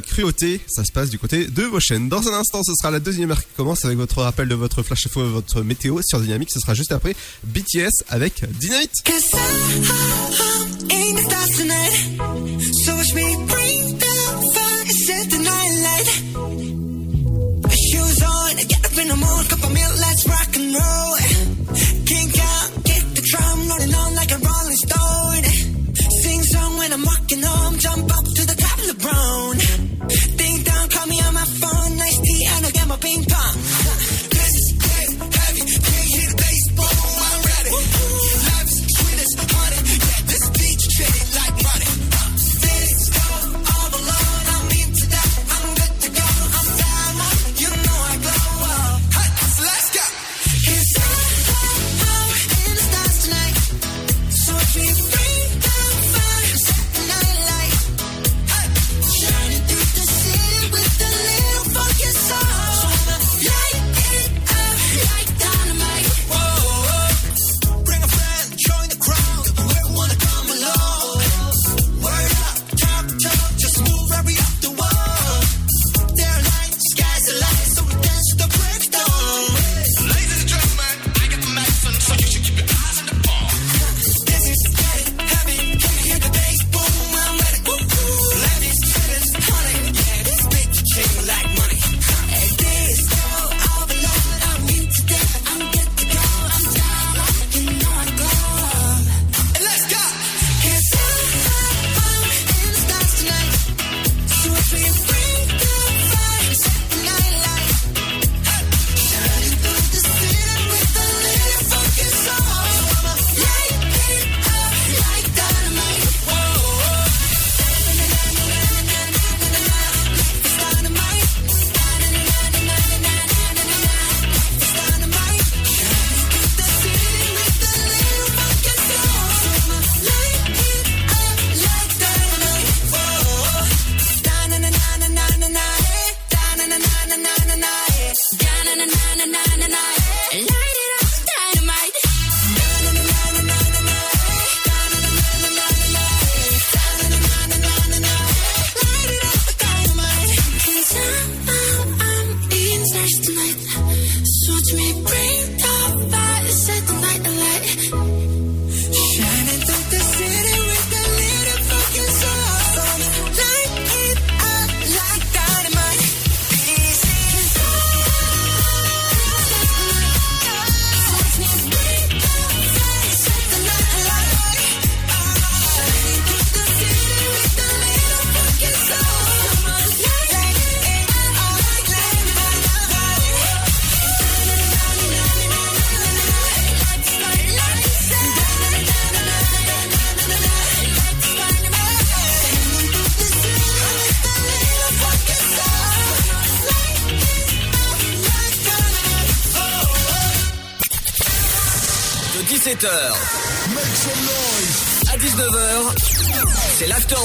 Cruauté, 0.00 0.60
ça 0.66 0.84
se 0.84 0.92
passe 0.92 1.10
du 1.10 1.18
côté 1.18 1.46
de 1.46 1.62
vos 1.62 1.80
chaînes. 1.80 2.08
Dans 2.08 2.26
un 2.28 2.34
instant, 2.34 2.62
ce 2.62 2.72
sera 2.74 2.90
la 2.90 3.00
deuxième 3.00 3.30
heure 3.30 3.40
qui 3.40 3.52
commence 3.56 3.84
avec 3.84 3.96
votre 3.96 4.20
rappel 4.22 4.48
de 4.48 4.54
votre 4.54 4.82
flash 4.82 5.06
info 5.06 5.24
et 5.24 5.30
votre 5.30 5.62
météo 5.62 6.00
sur 6.02 6.20
Dynamique. 6.20 6.50
Ce 6.52 6.60
sera 6.60 6.74
juste 6.74 6.92
après 6.92 7.14
BTS 7.44 8.04
avec 8.08 8.44
Dynamite. 8.58 8.92
Shoes 17.72 18.22
on, 18.24 18.42
roll. 20.74 21.21
I'm 27.40 27.78
jump 27.78 28.04
up 28.14 28.24
to 28.24 28.46
the 28.46 28.54
top 28.54 28.78
of 28.78 28.86
the 28.88 28.94
brown. 29.00 29.56
Call 30.90 31.06
me 31.06 31.20
on 31.20 31.32
my 31.32 31.44
phone, 31.44 31.96
nice 31.96 32.18
tea, 32.20 32.46
and 32.46 33.00
ping 33.00 33.24
pong. 33.24 34.11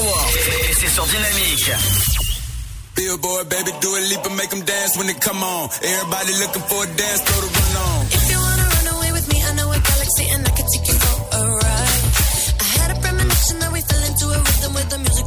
Et 0.02 0.74
c'est 0.78 0.88
sur 0.94 1.04
Dynamique. 1.06 1.70
Billboard, 2.94 3.48
baby, 3.48 3.70
do 3.80 3.94
a 3.96 4.00
leap 4.10 4.24
and 4.26 4.36
make 4.36 4.50
them 4.50 4.62
dance 4.62 4.96
when 4.96 5.06
they 5.06 5.14
come 5.14 5.42
on. 5.42 5.68
Everybody 5.82 6.32
looking 6.38 6.62
for 6.62 6.82
a 6.82 6.86
dance, 6.86 7.20
throw 7.22 7.40
the 7.42 7.50
run 7.58 7.76
on. 7.82 8.06
If 8.06 8.30
you 8.30 8.38
wanna 8.38 8.66
run 8.74 8.86
away 8.96 9.12
with 9.12 9.26
me, 9.32 9.38
I 9.42 9.52
know 9.54 9.70
a 9.70 9.78
galaxy 9.78 10.24
and 10.34 10.46
I 10.46 10.50
can 10.50 10.66
take 10.72 10.86
you 10.88 10.94
for 10.94 11.16
a 11.38 11.40
ride. 11.62 12.02
I 12.58 12.66
had 12.78 12.90
a 12.96 13.00
premonition 13.00 13.58
that 13.60 13.72
we 13.72 13.80
fell 13.82 14.02
into 14.10 14.26
a 14.34 14.38
rhythm 14.38 14.74
where 14.74 14.84
the 14.90 14.98
music 14.98 15.26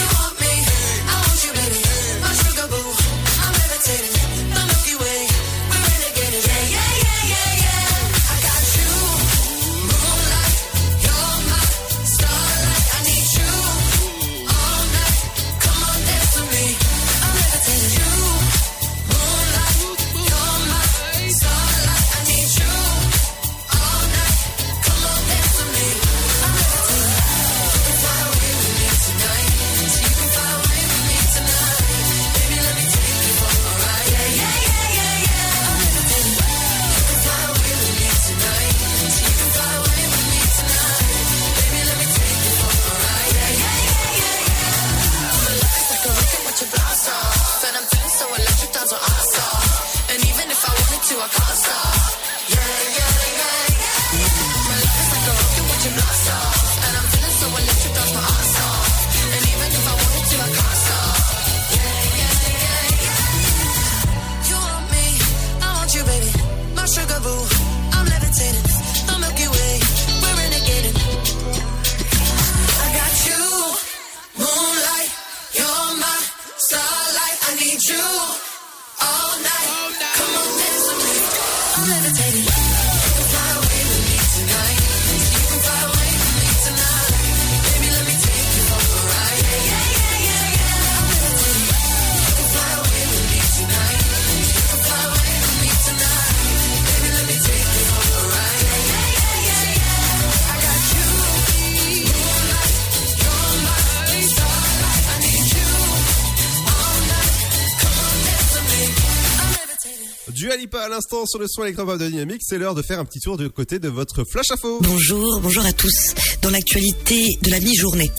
Alipa 110.61 110.81
à 110.81 110.89
l'instant 110.89 111.25
sur 111.25 111.39
le 111.39 111.47
son 111.47 111.63
électropop 111.63 111.97
de 111.97 112.07
Dynamique, 112.07 112.43
c'est 112.45 112.59
l'heure 112.59 112.75
de 112.75 112.83
faire 112.83 112.99
un 112.99 113.05
petit 113.05 113.19
tour 113.19 113.35
du 113.35 113.49
côté 113.49 113.79
de 113.79 113.89
votre 113.89 114.23
flash 114.23 114.51
info. 114.51 114.77
Bonjour, 114.81 115.39
bonjour 115.39 115.65
à 115.65 115.73
tous. 115.73 116.13
Dans 116.43 116.51
l'actualité 116.51 117.39
de 117.41 117.49
la 117.49 117.59
mi-journée, 117.59 118.11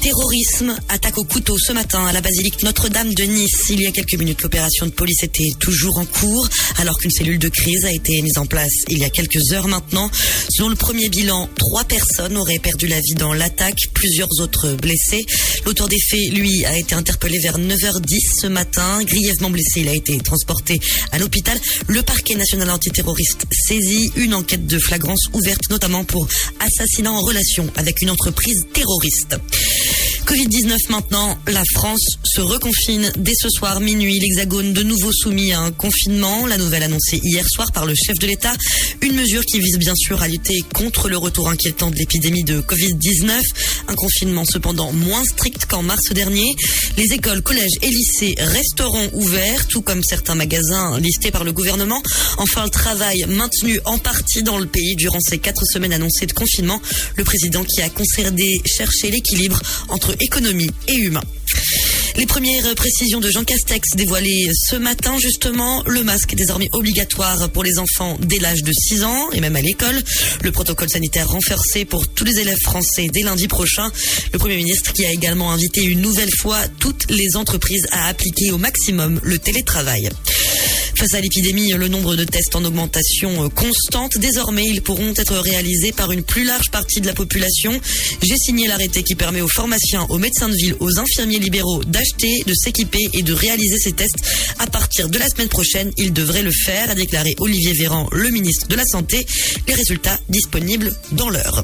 terrorisme, 0.00 0.76
attaque 0.88 1.18
au 1.18 1.24
couteau 1.24 1.56
ce 1.58 1.72
matin 1.72 2.06
à 2.06 2.12
la 2.12 2.20
basilique 2.20 2.62
Notre-Dame 2.62 3.14
de 3.14 3.24
Nice. 3.24 3.70
Il 3.70 3.80
y 3.80 3.86
a 3.86 3.90
quelques 3.90 4.14
minutes, 4.14 4.42
l'opération 4.42 4.86
de 4.86 4.90
police 4.90 5.22
était 5.22 5.50
toujours 5.58 5.98
en 5.98 6.04
cours, 6.04 6.48
alors 6.78 6.98
qu'une 6.98 7.10
cellule 7.10 7.38
de 7.38 7.48
crise 7.48 7.84
a 7.84 7.92
été 7.92 8.20
mise 8.22 8.38
en 8.38 8.46
place 8.46 8.72
il 8.88 8.98
y 8.98 9.04
a 9.04 9.10
quelques 9.10 9.52
heures 9.52 9.68
maintenant. 9.68 10.10
Selon 10.50 10.68
le 10.68 10.76
premier 10.76 11.08
bilan, 11.08 11.48
trois 11.56 11.84
personnes 11.84 12.36
auraient 12.36 12.58
perdu 12.58 12.86
la 12.86 13.00
vie 13.00 13.14
dans 13.14 13.32
l'attaque, 13.32 13.78
plusieurs 13.94 14.28
autres 14.40 14.74
blessés. 14.74 15.24
L'auteur 15.64 15.88
des 15.88 16.00
faits, 16.00 16.32
lui, 16.32 16.64
a 16.64 16.78
été 16.78 16.94
interpellé 16.94 17.38
vers 17.38 17.58
9h10 17.58 18.40
ce 18.42 18.46
matin. 18.46 19.02
Grièvement 19.04 19.50
blessé, 19.50 19.80
il 19.80 19.88
a 19.88 19.94
été 19.94 20.16
transporté 20.18 20.80
à 21.12 21.18
l'hôpital. 21.18 21.58
Le 21.88 22.02
parquet 22.02 22.34
national 22.34 22.70
antiterroriste 22.70 23.46
saisit 23.50 24.12
une 24.16 24.34
enquête 24.34 24.66
de 24.66 24.78
flagrance 24.78 25.28
ouverte 25.32 25.70
notamment 25.70 26.04
pour 26.04 26.28
assassinat 26.60 27.12
en 27.12 27.20
relation 27.20 27.66
avec 27.76 28.02
une 28.02 28.10
entreprise 28.10 28.66
terroriste. 28.72 29.36
Covid-19 30.26 30.90
maintenant, 30.90 31.38
la 31.46 31.62
France 31.72 32.04
se 32.24 32.40
reconfine 32.40 33.12
dès 33.16 33.32
ce 33.40 33.48
soir 33.48 33.78
minuit. 33.78 34.18
L'Hexagone 34.18 34.72
de 34.72 34.82
nouveau 34.82 35.12
soumis 35.12 35.52
à 35.52 35.60
un 35.60 35.70
confinement. 35.70 36.48
La 36.48 36.58
nouvelle 36.58 36.82
annoncée 36.82 37.20
hier 37.22 37.48
soir 37.48 37.70
par 37.70 37.86
le 37.86 37.94
chef 37.94 38.18
de 38.18 38.26
l'État. 38.26 38.52
Une 39.02 39.14
mesure 39.14 39.42
qui 39.44 39.60
vise 39.60 39.78
bien 39.78 39.94
sûr 39.94 40.20
à 40.20 40.26
lutter 40.26 40.64
contre 40.74 41.08
le 41.08 41.16
retour 41.16 41.48
inquiétant 41.48 41.92
de 41.92 41.96
l'épidémie 41.96 42.42
de 42.42 42.60
Covid-19. 42.60 43.40
Un 43.86 43.94
confinement 43.94 44.44
cependant 44.44 44.92
moins 44.92 45.22
strict 45.22 45.66
qu'en 45.66 45.84
mars 45.84 46.10
dernier. 46.10 46.56
Les 46.96 47.12
écoles, 47.12 47.42
collèges 47.42 47.78
et 47.82 47.88
lycées 47.88 48.34
resteront 48.36 49.08
ouverts, 49.12 49.68
tout 49.68 49.82
comme 49.82 50.02
certains 50.02 50.34
magasins 50.34 50.98
listés 50.98 51.30
par 51.30 51.44
le 51.44 51.52
gouvernement. 51.52 52.02
Enfin, 52.38 52.64
le 52.64 52.70
travail 52.70 53.24
maintenu 53.28 53.78
en 53.84 53.98
partie 53.98 54.42
dans 54.42 54.58
le 54.58 54.66
pays 54.66 54.96
durant 54.96 55.20
ces 55.20 55.38
quatre 55.38 55.64
semaines 55.64 55.92
annoncées 55.92 56.26
de 56.26 56.32
confinement. 56.32 56.82
Le 57.14 57.22
président 57.22 57.62
qui 57.62 57.80
a 57.80 57.88
concédé 57.90 58.60
chercher 58.66 59.12
l'équilibre 59.12 59.62
entre 59.88 60.15
économie 60.20 60.70
et 60.88 60.94
humain. 60.94 61.22
Les 62.16 62.24
premières 62.24 62.74
précisions 62.74 63.20
de 63.20 63.30
Jean 63.30 63.44
Castex 63.44 63.90
dévoilées 63.94 64.48
ce 64.70 64.76
matin, 64.76 65.18
justement, 65.18 65.82
le 65.86 66.02
masque 66.02 66.32
est 66.32 66.36
désormais 66.36 66.70
obligatoire 66.72 67.50
pour 67.50 67.62
les 67.62 67.78
enfants 67.78 68.16
dès 68.20 68.38
l'âge 68.38 68.62
de 68.62 68.72
6 68.72 69.04
ans 69.04 69.30
et 69.32 69.40
même 69.40 69.54
à 69.54 69.60
l'école. 69.60 70.00
Le 70.42 70.50
protocole 70.50 70.88
sanitaire 70.88 71.28
renforcé 71.28 71.84
pour 71.84 72.08
tous 72.08 72.24
les 72.24 72.38
élèves 72.38 72.60
français 72.62 73.08
dès 73.12 73.20
lundi 73.20 73.48
prochain. 73.48 73.90
Le 74.32 74.38
Premier 74.38 74.56
ministre 74.56 74.94
qui 74.94 75.04
a 75.04 75.10
également 75.10 75.52
invité 75.52 75.84
une 75.84 76.00
nouvelle 76.00 76.34
fois 76.38 76.66
toutes 76.80 77.10
les 77.10 77.36
entreprises 77.36 77.86
à 77.92 78.08
appliquer 78.08 78.50
au 78.50 78.56
maximum 78.56 79.20
le 79.22 79.38
télétravail. 79.38 80.08
Face 80.98 81.12
à 81.12 81.20
l'épidémie, 81.20 81.72
le 81.72 81.88
nombre 81.88 82.16
de 82.16 82.24
tests 82.24 82.56
en 82.56 82.64
augmentation 82.64 83.44
euh, 83.44 83.48
constante. 83.50 84.16
Désormais, 84.16 84.64
ils 84.66 84.80
pourront 84.80 85.12
être 85.14 85.36
réalisés 85.36 85.92
par 85.92 86.10
une 86.10 86.22
plus 86.22 86.44
large 86.44 86.70
partie 86.70 87.02
de 87.02 87.06
la 87.06 87.12
population. 87.12 87.78
J'ai 88.22 88.36
signé 88.38 88.66
l'arrêté 88.66 89.02
qui 89.02 89.14
permet 89.14 89.42
aux 89.42 89.48
pharmaciens, 89.48 90.06
aux 90.08 90.16
médecins 90.16 90.48
de 90.48 90.54
ville, 90.54 90.74
aux 90.80 90.98
infirmiers 90.98 91.38
libéraux 91.38 91.84
d'acheter, 91.84 92.42
de 92.46 92.54
s'équiper 92.54 93.10
et 93.12 93.22
de 93.22 93.34
réaliser 93.34 93.76
ces 93.78 93.92
tests 93.92 94.16
à 94.58 94.66
partir 94.68 95.10
de 95.10 95.18
la 95.18 95.28
semaine 95.28 95.48
prochaine. 95.48 95.92
Ils 95.98 96.14
devraient 96.14 96.42
le 96.42 96.50
faire, 96.50 96.90
a 96.90 96.94
déclaré 96.94 97.34
Olivier 97.40 97.74
Véran, 97.74 98.08
le 98.12 98.30
ministre 98.30 98.66
de 98.68 98.76
la 98.76 98.84
Santé. 98.86 99.26
Les 99.68 99.74
résultats 99.74 100.18
disponibles 100.30 100.94
dans 101.12 101.28
l'heure. 101.28 101.62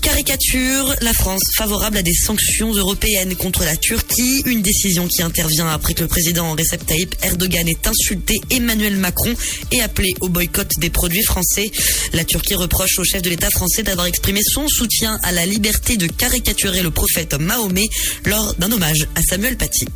Caricature, 0.00 0.94
la 1.02 1.12
France 1.12 1.42
favorable 1.56 1.98
à 1.98 2.02
des 2.02 2.14
sanctions 2.14 2.72
européennes 2.72 3.36
contre 3.36 3.64
la 3.64 3.76
Turquie, 3.76 4.42
une 4.46 4.62
décision 4.62 5.06
qui 5.06 5.22
intervient 5.22 5.68
après 5.68 5.92
que 5.94 6.02
le 6.02 6.08
président 6.08 6.52
Recep 6.56 6.84
Tayyip 6.86 7.14
Erdogan 7.22 7.68
ait 7.68 7.86
insulté 7.86 8.39
Emmanuel 8.50 8.96
Macron 8.96 9.34
et 9.72 9.80
appelé 9.82 10.14
au 10.20 10.28
boycott 10.28 10.68
des 10.78 10.90
produits 10.90 11.22
français. 11.22 11.70
La 12.12 12.24
Turquie 12.24 12.54
reproche 12.54 12.98
au 12.98 13.04
chef 13.04 13.22
de 13.22 13.30
l'État 13.30 13.50
français 13.50 13.82
d'avoir 13.82 14.06
exprimé 14.06 14.40
son 14.42 14.68
soutien 14.68 15.18
à 15.22 15.32
la 15.32 15.46
liberté 15.46 15.96
de 15.96 16.06
caricaturer 16.06 16.82
le 16.82 16.90
prophète 16.90 17.34
Mahomet 17.34 17.88
lors 18.24 18.54
d'un 18.54 18.70
hommage 18.72 19.06
à 19.14 19.22
Samuel 19.22 19.56
Paty. 19.56 19.86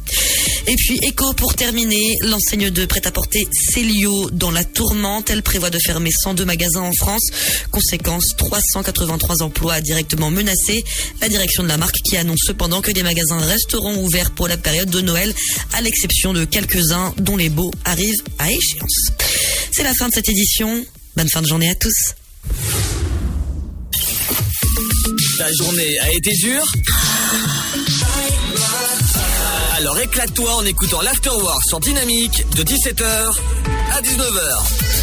Et 0.67 0.75
puis, 0.77 0.99
écho 1.03 1.35
pour 1.35 1.55
terminer, 1.55 2.17
l'enseigne 2.23 2.71
de 2.71 2.87
prêt-à-porter 2.87 3.47
Célio 3.53 4.31
dans 4.31 4.51
la 4.51 4.65
tourmente. 4.65 5.29
Elle 5.29 5.43
prévoit 5.43 5.71
de 5.71 5.79
fermer 5.79 6.11
102 6.11 6.45
magasins 6.45 6.81
en 6.81 6.93
France. 6.93 7.23
Conséquence, 7.71 8.35
383 8.39 9.43
emplois 9.43 9.81
directement 9.83 10.31
menacés. 10.31 10.85
La 11.21 11.29
direction 11.29 11.63
de 11.63 11.69
la 11.69 11.77
marque 11.77 11.97
qui 12.05 12.17
annonce 12.17 12.41
cependant 12.47 12.81
que 12.81 12.93
des 12.93 13.03
magasins 13.03 13.39
resteront 13.39 14.03
ouverts 14.03 14.31
pour 14.31 14.49
la 14.49 14.57
période 14.57 14.89
de 14.89 15.01
Noël, 15.01 15.35
à 15.75 15.83
l'exception 15.83 16.33
de 16.33 16.45
quelques-uns 16.45 17.15
dont 17.19 17.37
les 17.37 17.51
baux 17.51 17.73
arrivent 17.85 18.23
à 18.39 18.51
échéance. 18.51 19.09
C'est 19.73 19.83
la 19.83 19.95
fin 19.95 20.09
de 20.09 20.15
cette 20.15 20.29
édition. 20.29 20.85
Bonne 21.17 21.29
fin 21.29 21.43
de 21.43 21.47
journée 21.47 21.71
à 21.71 21.75
tous. 21.75 22.15
Ta 25.39 25.53
journée 25.53 25.99
a 25.99 26.13
été 26.13 26.33
dure 26.35 26.65
Alors 29.77 29.99
éclate-toi 29.99 30.55
en 30.55 30.65
écoutant 30.65 31.01
l'Afterwork 31.03 31.65
sur 31.67 31.81
Dynamique 31.81 32.45
de 32.57 32.63
17h 32.63 33.33
à 33.93 34.01
19h. 34.01 34.95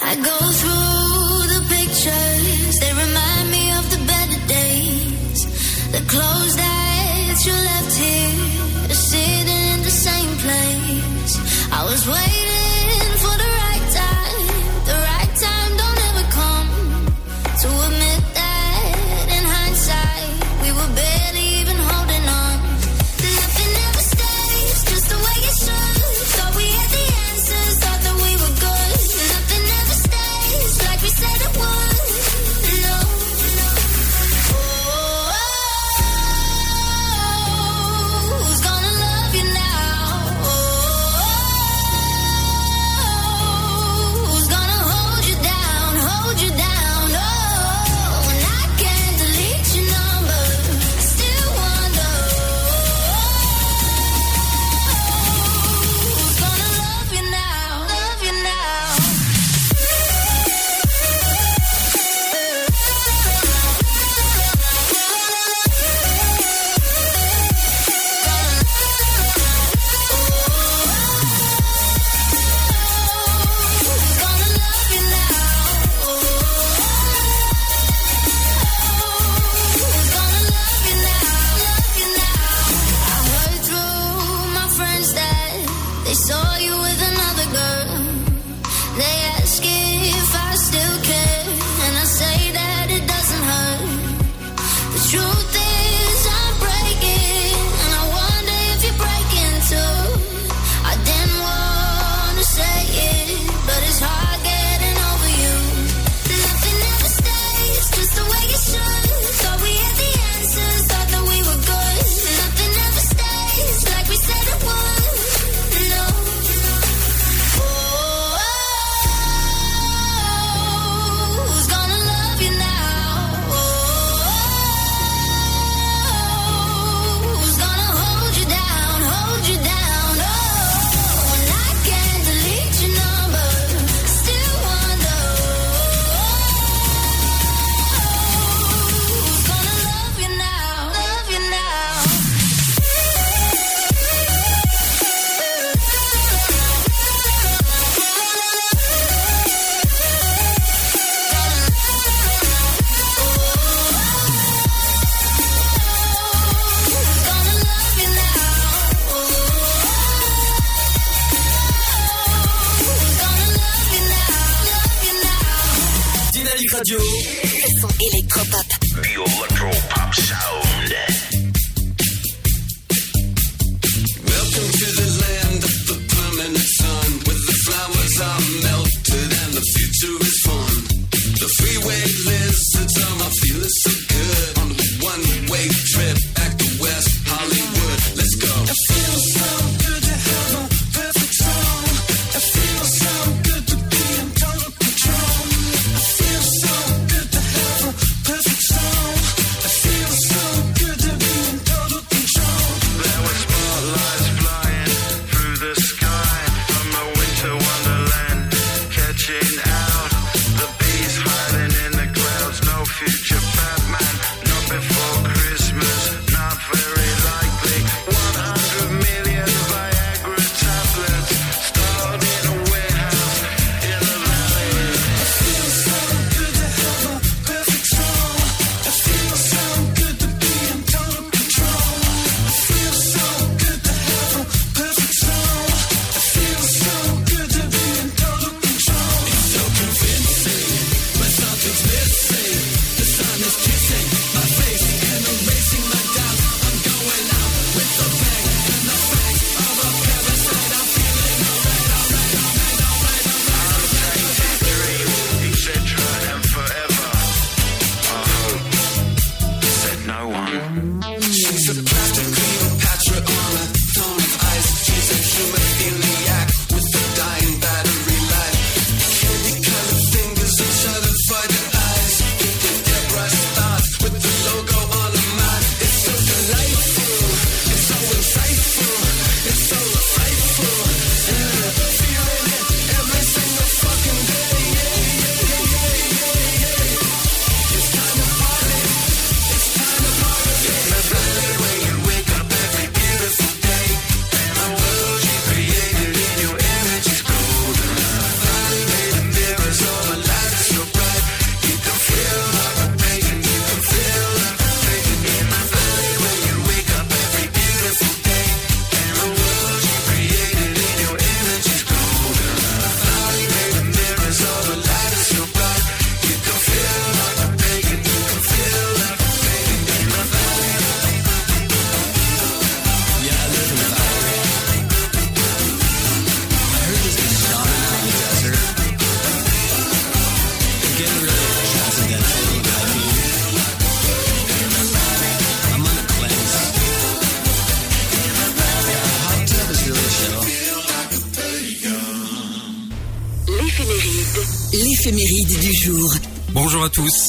I 0.00 0.16
go 0.16 0.52
through 0.52 0.97
The 5.90 6.00
clothes 6.06 6.56
that 6.56 7.36
you 7.46 7.52
left 7.52 7.96
here, 7.96 8.94
sitting 8.94 9.48
in 9.72 9.82
the 9.82 9.90
same 9.90 10.36
place. 10.44 11.34
I 11.72 11.84
was 11.84 12.06
waiting 12.06 12.37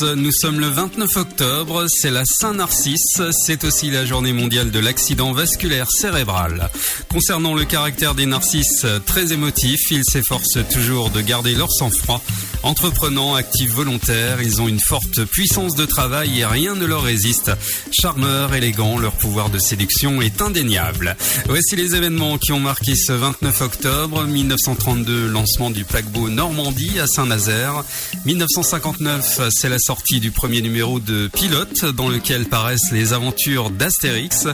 Nous 0.01 0.31
sommes 0.31 0.59
le 0.59 0.67
29 0.67 1.17
octobre, 1.17 1.85
c'est 1.89 2.11
la 2.11 2.23
Saint-Narcisse, 2.23 3.21
c'est 3.31 3.63
aussi 3.63 3.89
la 3.89 4.05
journée 4.05 4.33
mondiale 4.33 4.71
de 4.71 4.79
l'accident 4.79 5.33
vasculaire 5.33 5.89
cérébral. 5.91 6.69
Concernant 7.11 7.53
le 7.53 7.65
caractère 7.65 8.15
des 8.15 8.25
narcisses 8.25 8.85
très 9.05 9.33
émotifs, 9.33 9.91
ils 9.91 10.05
s'efforcent 10.05 10.59
toujours 10.71 11.09
de 11.09 11.21
garder 11.21 11.55
leur 11.55 11.71
sang-froid. 11.71 12.21
Entreprenants, 12.63 13.35
actifs 13.35 13.71
volontaires, 13.71 14.41
ils 14.41 14.61
ont 14.61 14.67
une 14.67 14.79
forte 14.79 15.23
puissance 15.23 15.75
de 15.75 15.85
travail 15.85 16.39
et 16.39 16.45
rien 16.45 16.75
ne 16.75 16.85
leur 16.85 17.03
résiste. 17.03 17.51
Charmeurs, 17.91 18.53
élégants, 18.53 18.99
leur 18.99 19.13
pouvoir 19.13 19.49
de 19.49 19.59
séduction 19.59 20.21
est 20.21 20.41
indéniable. 20.41 21.15
Voici 21.47 21.77
les 21.77 21.95
événements 21.95 22.37
qui 22.37 22.51
ont 22.51 22.59
marqué 22.59 22.95
ce 22.95 23.13
29 23.13 23.61
octobre. 23.61 24.23
1932, 24.23 25.27
lancement 25.27 25.69
du 25.69 25.85
paquebot 25.85 26.29
Normandie 26.29 26.99
à 26.99 27.07
Saint-Nazaire. 27.07 27.83
1959, 28.25 29.49
c'est 29.51 29.69
la 29.69 29.79
sortie 29.79 30.19
du 30.19 30.31
premier 30.31 30.61
numéro 30.61 30.99
de 30.99 31.29
Pilote 31.33 31.85
dans 31.85 32.09
lequel 32.09 32.45
paraissent 32.45 32.91
les 32.91 33.13
aventures 33.13 33.69
d'Astérix. 33.69 34.47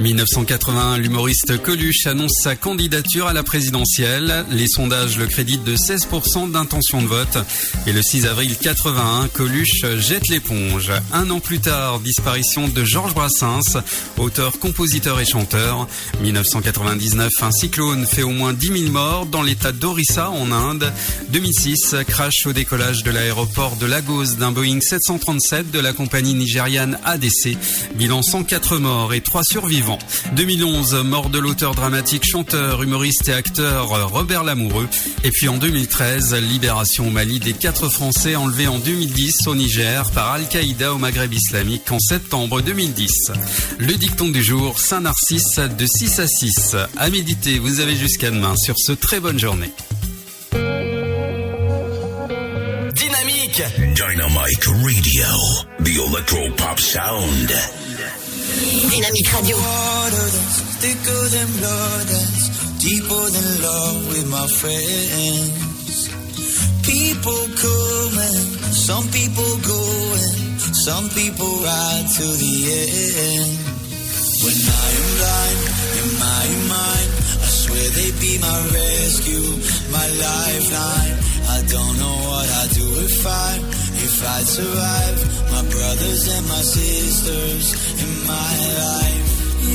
1981, 0.00 0.98
l'humoriste 0.98 1.62
Coluche 1.62 2.06
annonce 2.06 2.40
sa 2.42 2.56
candidature 2.56 3.28
à 3.28 3.32
la 3.32 3.44
présidentielle. 3.44 4.44
Les 4.50 4.68
sondages 4.68 5.16
le 5.16 5.26
créditent 5.26 5.64
de 5.64 5.76
16% 5.76 6.50
d'intention 6.50 7.02
de 7.02 7.06
vote. 7.06 7.38
Et 7.86 7.92
le 7.92 8.02
6 8.02 8.26
avril 8.26 8.56
81, 8.56 9.28
Coluche 9.28 9.84
jette 9.98 10.28
l'éponge. 10.28 10.92
Un 11.12 11.30
an 11.30 11.40
plus 11.40 11.58
tard, 11.58 12.00
disparition 12.00 12.68
de 12.68 12.84
Georges 12.84 13.14
Brassens, 13.14 13.78
auteur, 14.18 14.58
compositeur 14.58 15.18
et 15.20 15.24
chanteur. 15.24 15.88
1999, 16.22 17.32
un 17.42 17.50
cyclone 17.50 18.06
fait 18.06 18.22
au 18.22 18.30
moins 18.30 18.52
10 18.52 18.66
000 18.66 18.92
morts 18.92 19.26
dans 19.26 19.42
l'état 19.42 19.72
d'Orissa 19.72 20.30
en 20.30 20.52
Inde. 20.52 20.92
2006, 21.30 21.96
crash 22.06 22.46
au 22.46 22.52
décollage 22.52 23.02
de 23.02 23.10
l'aéroport 23.10 23.76
de 23.76 23.86
Lagos 23.86 24.36
d'un 24.38 24.52
Boeing 24.52 24.80
737 24.80 25.70
de 25.70 25.80
la 25.80 25.92
compagnie 25.92 26.34
nigériane 26.34 26.98
ADC. 27.04 27.56
Bilan 27.96 28.22
104 28.22 28.78
morts 28.78 29.14
et 29.14 29.20
3 29.20 29.42
survivants. 29.44 29.98
2011, 30.36 30.94
mort 31.04 31.30
de 31.30 31.38
l'auteur 31.38 31.74
dramatique, 31.74 32.24
chanteur, 32.24 32.82
humoriste 32.82 33.28
et 33.28 33.32
acteur 33.32 33.88
Robert 34.10 34.44
Lamoureux. 34.44 34.88
Et 35.24 35.30
puis 35.30 35.48
en 35.48 35.58
2013, 35.58 36.34
libération 36.34 37.08
au 37.08 37.10
Mali 37.10 37.40
des 37.42 37.52
quatre 37.54 37.88
Français 37.88 38.36
enlevés 38.36 38.68
en 38.68 38.78
2010 38.78 39.46
au 39.46 39.54
Niger 39.54 40.10
par 40.12 40.32
Al-Qaïda 40.32 40.92
au 40.92 40.98
Maghreb 40.98 41.32
islamique 41.32 41.90
en 41.90 41.98
septembre 41.98 42.60
2010. 42.60 43.32
Le 43.78 43.94
dicton 43.94 44.28
du 44.28 44.42
jour, 44.42 44.78
Saint-Narcisse 44.78 45.58
de 45.76 45.86
6 45.86 46.20
à 46.20 46.26
6. 46.26 46.76
À 46.96 47.10
méditer, 47.10 47.58
vous 47.58 47.80
avez 47.80 47.96
jusqu'à 47.96 48.30
demain 48.30 48.54
sur 48.56 48.74
ce 48.78 48.92
très 48.92 49.18
bonne 49.18 49.38
journée. 49.38 49.70
Dynamique 52.94 53.62
Dynamic 53.94 54.64
Radio, 54.66 55.26
the 55.82 55.96
electro 56.08 56.50
pop 56.56 56.78
sound. 56.78 57.52
Dynamique 58.90 59.28
Radio. 59.28 59.56
Water 59.56 60.28
that's 60.30 60.60
thicker 60.80 61.28
than 61.30 61.46
blood, 61.58 62.06
that's 62.06 62.78
deeper 62.78 63.30
than 63.30 63.62
love 63.62 64.08
with 64.08 64.26
my 64.30 64.46
friends. 64.48 66.21
People 66.82 67.42
coming, 67.54 68.46
some 68.74 69.06
people 69.10 69.52
going, 69.62 70.32
some 70.86 71.08
people 71.10 71.52
ride 71.62 72.06
to 72.18 72.26
the 72.42 72.54
end. 72.72 73.52
When 74.42 74.58
I 74.58 74.86
am 74.98 75.08
blind 75.18 75.60
in 76.00 76.08
my 76.18 76.46
mind, 76.74 77.08
I 77.38 77.48
swear 77.62 77.86
they 77.98 78.10
be 78.18 78.32
my 78.42 78.58
rescue, 78.74 79.48
my 79.94 80.06
lifeline. 80.26 81.16
I 81.54 81.58
don't 81.70 81.94
know 82.02 82.16
what 82.28 82.46
I'd 82.60 82.70
do 82.74 82.88
if 83.06 83.26
I, 83.26 83.50
if 84.02 84.16
I'd 84.34 84.46
survive. 84.46 85.18
My 85.54 85.62
brothers 85.62 86.22
and 86.34 86.48
my 86.48 86.62
sisters 86.62 87.66
in 88.02 88.12
my 88.26 88.54
life. 88.82 89.28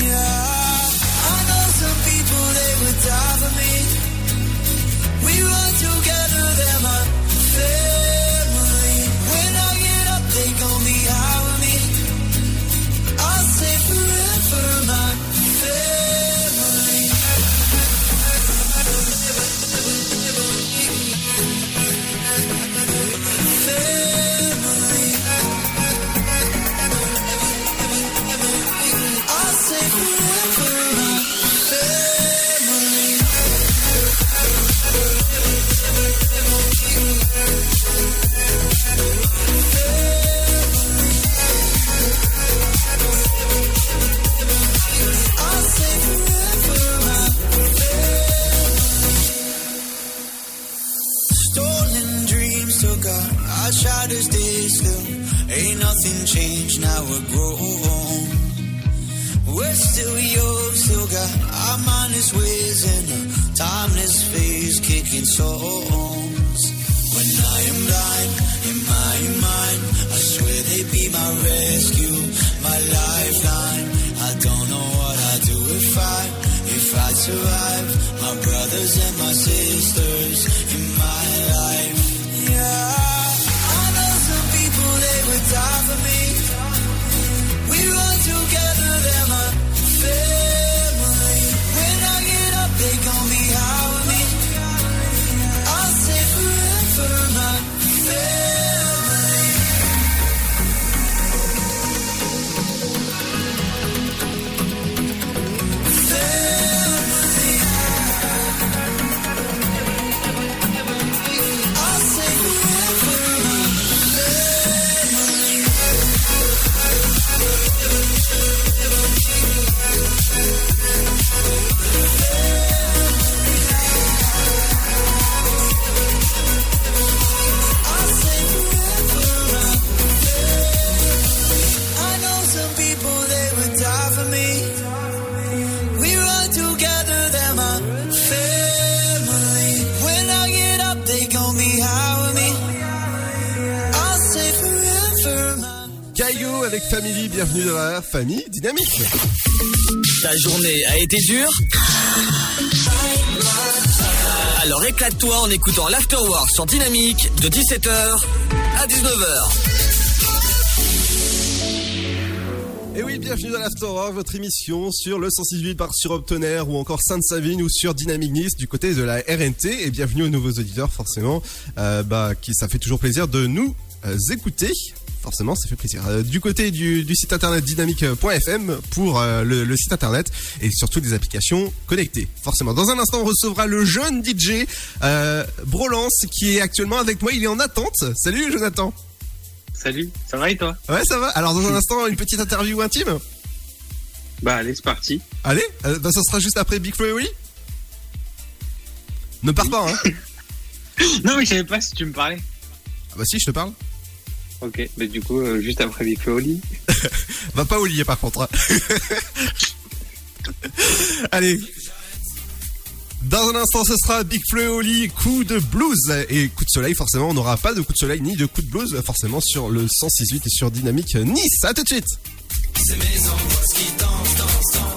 Yeah, 0.04 0.84
I 1.32 1.38
know 1.48 1.66
some 1.82 2.00
people 2.12 2.44
they 2.60 2.74
would 2.84 3.00
die 3.08 3.38
for 3.40 3.52
me. 3.56 4.07
We 5.28 5.42
run 5.42 5.72
together, 5.74 6.44
they're 6.56 6.82
my 6.88 7.04
family. 7.54 8.07
Ain't 55.68 55.80
nothing 55.82 56.26
changed. 56.26 56.80
Now 56.80 57.02
we're 57.10 57.28
grown. 57.28 58.24
We're 59.56 59.80
still 59.92 60.18
young, 60.18 60.72
still 60.86 61.08
got 61.08 61.32
our 61.66 61.78
mind 61.84 62.14
is 62.16 62.32
whizzing. 62.32 63.08
A 63.16 63.20
timeless 63.56 64.16
phase 64.32 64.80
kicking 64.80 65.26
songs. 65.26 66.62
When 67.16 67.30
I 67.56 67.60
am 67.72 67.80
blind 67.90 68.32
in 68.70 68.78
my 68.96 69.18
mind, 69.44 69.82
I 70.16 70.20
swear 70.32 70.58
they 70.72 70.84
be 70.88 71.04
my 71.12 71.30
rescue, 71.50 72.20
my 72.64 72.78
lifeline. 72.96 73.88
I 74.24 74.32
don't 74.40 74.68
know 74.72 74.88
what 75.00 75.18
I'd 75.32 75.44
do 75.52 75.60
if 75.80 75.92
I, 76.00 76.20
if 76.80 76.88
I 76.96 77.10
survive. 77.28 77.88
My 78.24 78.34
brothers 78.46 78.94
and 79.06 79.16
my 79.20 79.34
sisters 79.34 80.40
in 80.76 80.84
my 80.96 81.24
life. 81.60 82.00
Yeah, 82.56 83.17
they 92.88 92.96
gon' 93.04 93.30
be 93.30 93.47
bienvenue 147.38 147.66
dans 147.66 147.76
la 147.76 148.02
famille 148.02 148.44
dynamique. 148.50 149.00
Ta 150.24 150.36
journée 150.38 150.86
a 150.88 150.98
été 150.98 151.18
dure 151.18 151.52
Alors 154.64 154.84
éclate-toi 154.84 155.42
en 155.42 155.50
écoutant 155.52 155.88
l'Afterworld 155.88 156.50
sur 156.50 156.66
Dynamique 156.66 157.30
de 157.40 157.48
17h 157.48 158.26
à 158.80 158.88
19h. 158.88 159.78
Et 162.96 163.04
oui, 163.04 163.20
bienvenue 163.20 163.52
dans 163.52 163.60
l'Afterworld, 163.60 164.16
votre 164.16 164.34
émission 164.34 164.92
sur 164.92 165.20
le 165.20 165.30
168 165.30 165.76
par 165.76 165.94
sur 165.94 166.10
Obtenaire 166.10 166.68
ou 166.68 166.78
encore 166.78 167.04
Sainte-Savine 167.04 167.62
ou 167.62 167.70
sur 167.70 167.94
Dynamic 167.94 168.32
Nice 168.32 168.56
du 168.58 168.68
côté 168.68 168.96
de 168.96 169.04
la 169.04 169.18
RNT. 169.18 169.84
Et 169.84 169.92
bienvenue 169.92 170.24
aux 170.24 170.30
nouveaux 170.30 170.54
auditeurs, 170.54 170.92
forcément, 170.92 171.44
euh, 171.78 172.02
bah, 172.02 172.34
qui 172.34 172.56
ça 172.56 172.68
fait 172.68 172.80
toujours 172.80 172.98
plaisir 172.98 173.28
de 173.28 173.46
nous 173.46 173.76
écouter. 174.32 174.72
Forcément, 175.22 175.56
ça 175.56 175.68
fait 175.68 175.76
plaisir. 175.76 176.02
Euh, 176.08 176.22
du 176.22 176.40
côté 176.40 176.72
du, 176.72 177.04
du 177.04 177.16
site 177.16 177.34
internet 177.34 177.64
dynamique.fm 177.66 178.80
pour 178.92 179.20
euh, 179.20 179.44
le, 179.44 179.66
le 179.66 179.76
site 179.76 179.92
internet 179.92 180.32
et 180.62 180.70
surtout 180.72 181.02
des 181.02 181.12
applications 181.14 181.74
connectées. 181.86 182.30
Forcément. 182.44 182.74
Dans 182.74 182.90
un 182.90 182.98
instant, 182.98 183.22
on 183.22 183.26
recevra 183.26 183.66
le 183.66 183.84
jeune 183.84 184.24
DJ 184.24 184.66
euh, 185.04 185.46
Brolance 185.66 186.26
qui 186.32 186.56
est 186.56 186.62
actuellement 186.62 186.98
avec 187.00 187.22
moi. 187.22 187.32
Il 187.34 187.44
est 187.44 187.48
en 187.48 187.60
attente. 187.60 188.06
Salut 188.16 188.52
Jonathan. 188.52 188.94
Salut, 189.74 190.10
ça 190.28 190.38
va 190.38 190.50
et 190.50 190.56
toi? 190.58 190.76
Ouais, 190.88 191.04
ça 191.04 191.20
va. 191.20 191.28
Alors, 191.30 191.54
dans 191.54 191.68
un 191.68 191.76
instant, 191.76 192.08
une 192.08 192.16
petite 192.16 192.40
interview 192.40 192.82
intime? 192.82 193.20
Bah 194.42 194.56
allez, 194.56 194.76
c'est 194.76 194.84
parti. 194.84 195.22
Allez, 195.44 195.66
euh, 195.86 196.00
bah, 196.00 196.12
ça 196.12 196.22
sera 196.24 196.40
juste 196.40 196.58
après 196.58 196.80
Big 196.80 196.96
Flo 196.96 197.06
et 197.06 197.12
Oli. 197.12 197.28
Ne 199.44 199.52
pars 199.52 199.70
pas, 199.70 199.88
hein. 199.92 200.10
non 201.24 201.38
mais 201.38 201.46
je 201.46 201.50
savais 201.50 201.64
pas 201.64 201.80
si 201.82 201.94
tu 201.94 202.06
me 202.06 202.12
parlais. 202.12 202.40
Ah 203.18 203.22
bah 203.22 203.26
si, 203.26 203.40
je 203.40 203.46
te 203.46 203.52
parle. 203.52 203.72
Ok, 204.62 204.88
mais 204.98 205.08
du 205.08 205.22
coup, 205.22 205.40
euh, 205.40 205.60
juste 205.60 205.82
après 205.82 206.06
Big 206.06 206.20
Flo 206.20 206.36
au 206.36 206.40
lit. 206.40 206.62
Va 207.56 207.66
pas 207.66 207.80
au 207.80 207.86
lit 207.86 208.04
par 208.04 208.20
contre. 208.20 208.42
hein. 208.42 208.48
Allez. 211.32 211.60
Dans 213.24 213.50
un 213.50 213.56
instant, 213.56 213.84
ce 213.84 213.96
sera 213.98 214.24
Big 214.24 214.42
Flo 214.50 214.62
et 214.62 214.68
Oli, 214.68 215.10
coup 215.10 215.44
de 215.44 215.58
blues 215.58 216.12
et 216.30 216.50
coup 216.50 216.64
de 216.64 216.70
soleil. 216.70 216.94
Forcément, 216.94 217.30
on 217.30 217.34
n'aura 217.34 217.58
pas 217.58 217.74
de 217.74 217.82
coup 217.82 217.92
de 217.92 217.98
soleil 217.98 218.22
ni 218.22 218.36
de 218.36 218.46
coup 218.46 218.62
de 218.62 218.70
blues, 218.70 219.02
forcément, 219.04 219.42
sur 219.42 219.70
le 219.70 219.88
168 219.88 220.44
et 220.46 220.50
sur 220.50 220.70
Dynamique 220.72 221.16
Nice. 221.16 221.64
À 221.64 221.74
tout 221.74 221.82
de 221.84 221.88
suite. 221.90 222.06
C'est 222.76 222.96
mes 222.98 223.28
angoisses 223.28 223.74
qui 223.74 223.92
dansent, 223.98 224.36
dansent, 224.38 224.74
dansent, 224.74 224.74
dansent, 224.74 224.97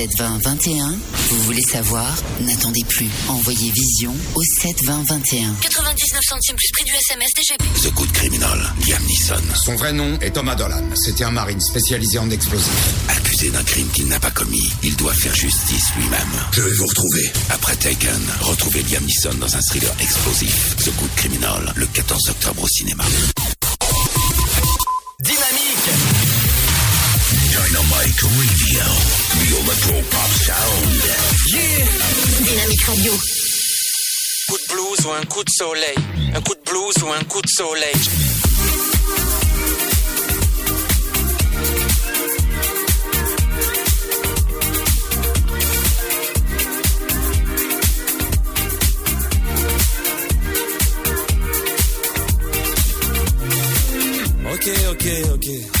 72021. 0.01 0.97
Vous 1.29 1.39
voulez 1.43 1.61
savoir? 1.61 2.11
N'attendez 2.39 2.83
plus. 2.89 3.07
Envoyez 3.27 3.71
Vision 3.71 4.15
au 4.33 4.41
72021. 4.61 5.53
99 5.61 6.21
centimes 6.27 6.55
plus 6.55 6.69
prix 6.73 6.85
du 6.85 6.91
SMS 6.91 7.29
DGP. 7.35 7.63
The 7.83 7.93
Good 7.93 8.11
Criminal, 8.11 8.73
Liam 8.87 9.03
Neeson. 9.03 9.43
Son 9.63 9.75
vrai 9.75 9.93
nom 9.93 10.17
est 10.21 10.31
Thomas 10.31 10.55
Dolan. 10.55 10.81
C'était 10.95 11.23
un 11.23 11.29
marine 11.29 11.61
spécialisé 11.61 12.17
en 12.17 12.31
explosifs. 12.31 12.95
Accusé 13.09 13.51
d'un 13.51 13.63
crime 13.63 13.89
qu'il 13.89 14.07
n'a 14.07 14.19
pas 14.19 14.31
commis, 14.31 14.71
il 14.81 14.95
doit 14.95 15.13
faire 15.13 15.35
justice 15.35 15.93
lui-même. 15.95 16.31
Je 16.51 16.61
vais 16.61 16.73
vous 16.73 16.87
retrouver. 16.87 17.31
Après 17.51 17.75
Taken, 17.75 18.21
retrouvez 18.39 18.81
Liam 18.81 19.03
Neeson 19.05 19.37
dans 19.39 19.55
un 19.55 19.61
thriller 19.61 19.93
explosif. 19.99 20.77
The 20.77 20.95
Good 20.97 21.15
Criminal, 21.15 21.73
le 21.75 21.85
14 21.85 22.29
octobre 22.29 22.63
au 22.63 22.67
cinéma. 22.67 23.03
Electro 29.61 29.93
pop 29.93 30.31
sound. 30.45 31.03
Yeah 31.53 31.85
Dynamique 32.41 32.83
Radio. 32.85 33.13
coup 34.47 34.57
de 34.57 34.73
blues 34.73 35.05
ou 35.05 35.11
un 35.11 35.25
coup 35.25 35.43
de 35.43 35.49
soleil. 35.49 35.95
Un 36.33 36.41
coup 36.41 36.55
de 36.55 36.61
blues 36.69 37.03
ou 37.03 37.11
un 37.11 37.23
coup 37.25 37.41
de 37.41 37.47
soleil. 37.47 37.93
Ok, 54.53 54.67
ok, 54.91 55.05
ok. 55.33 55.80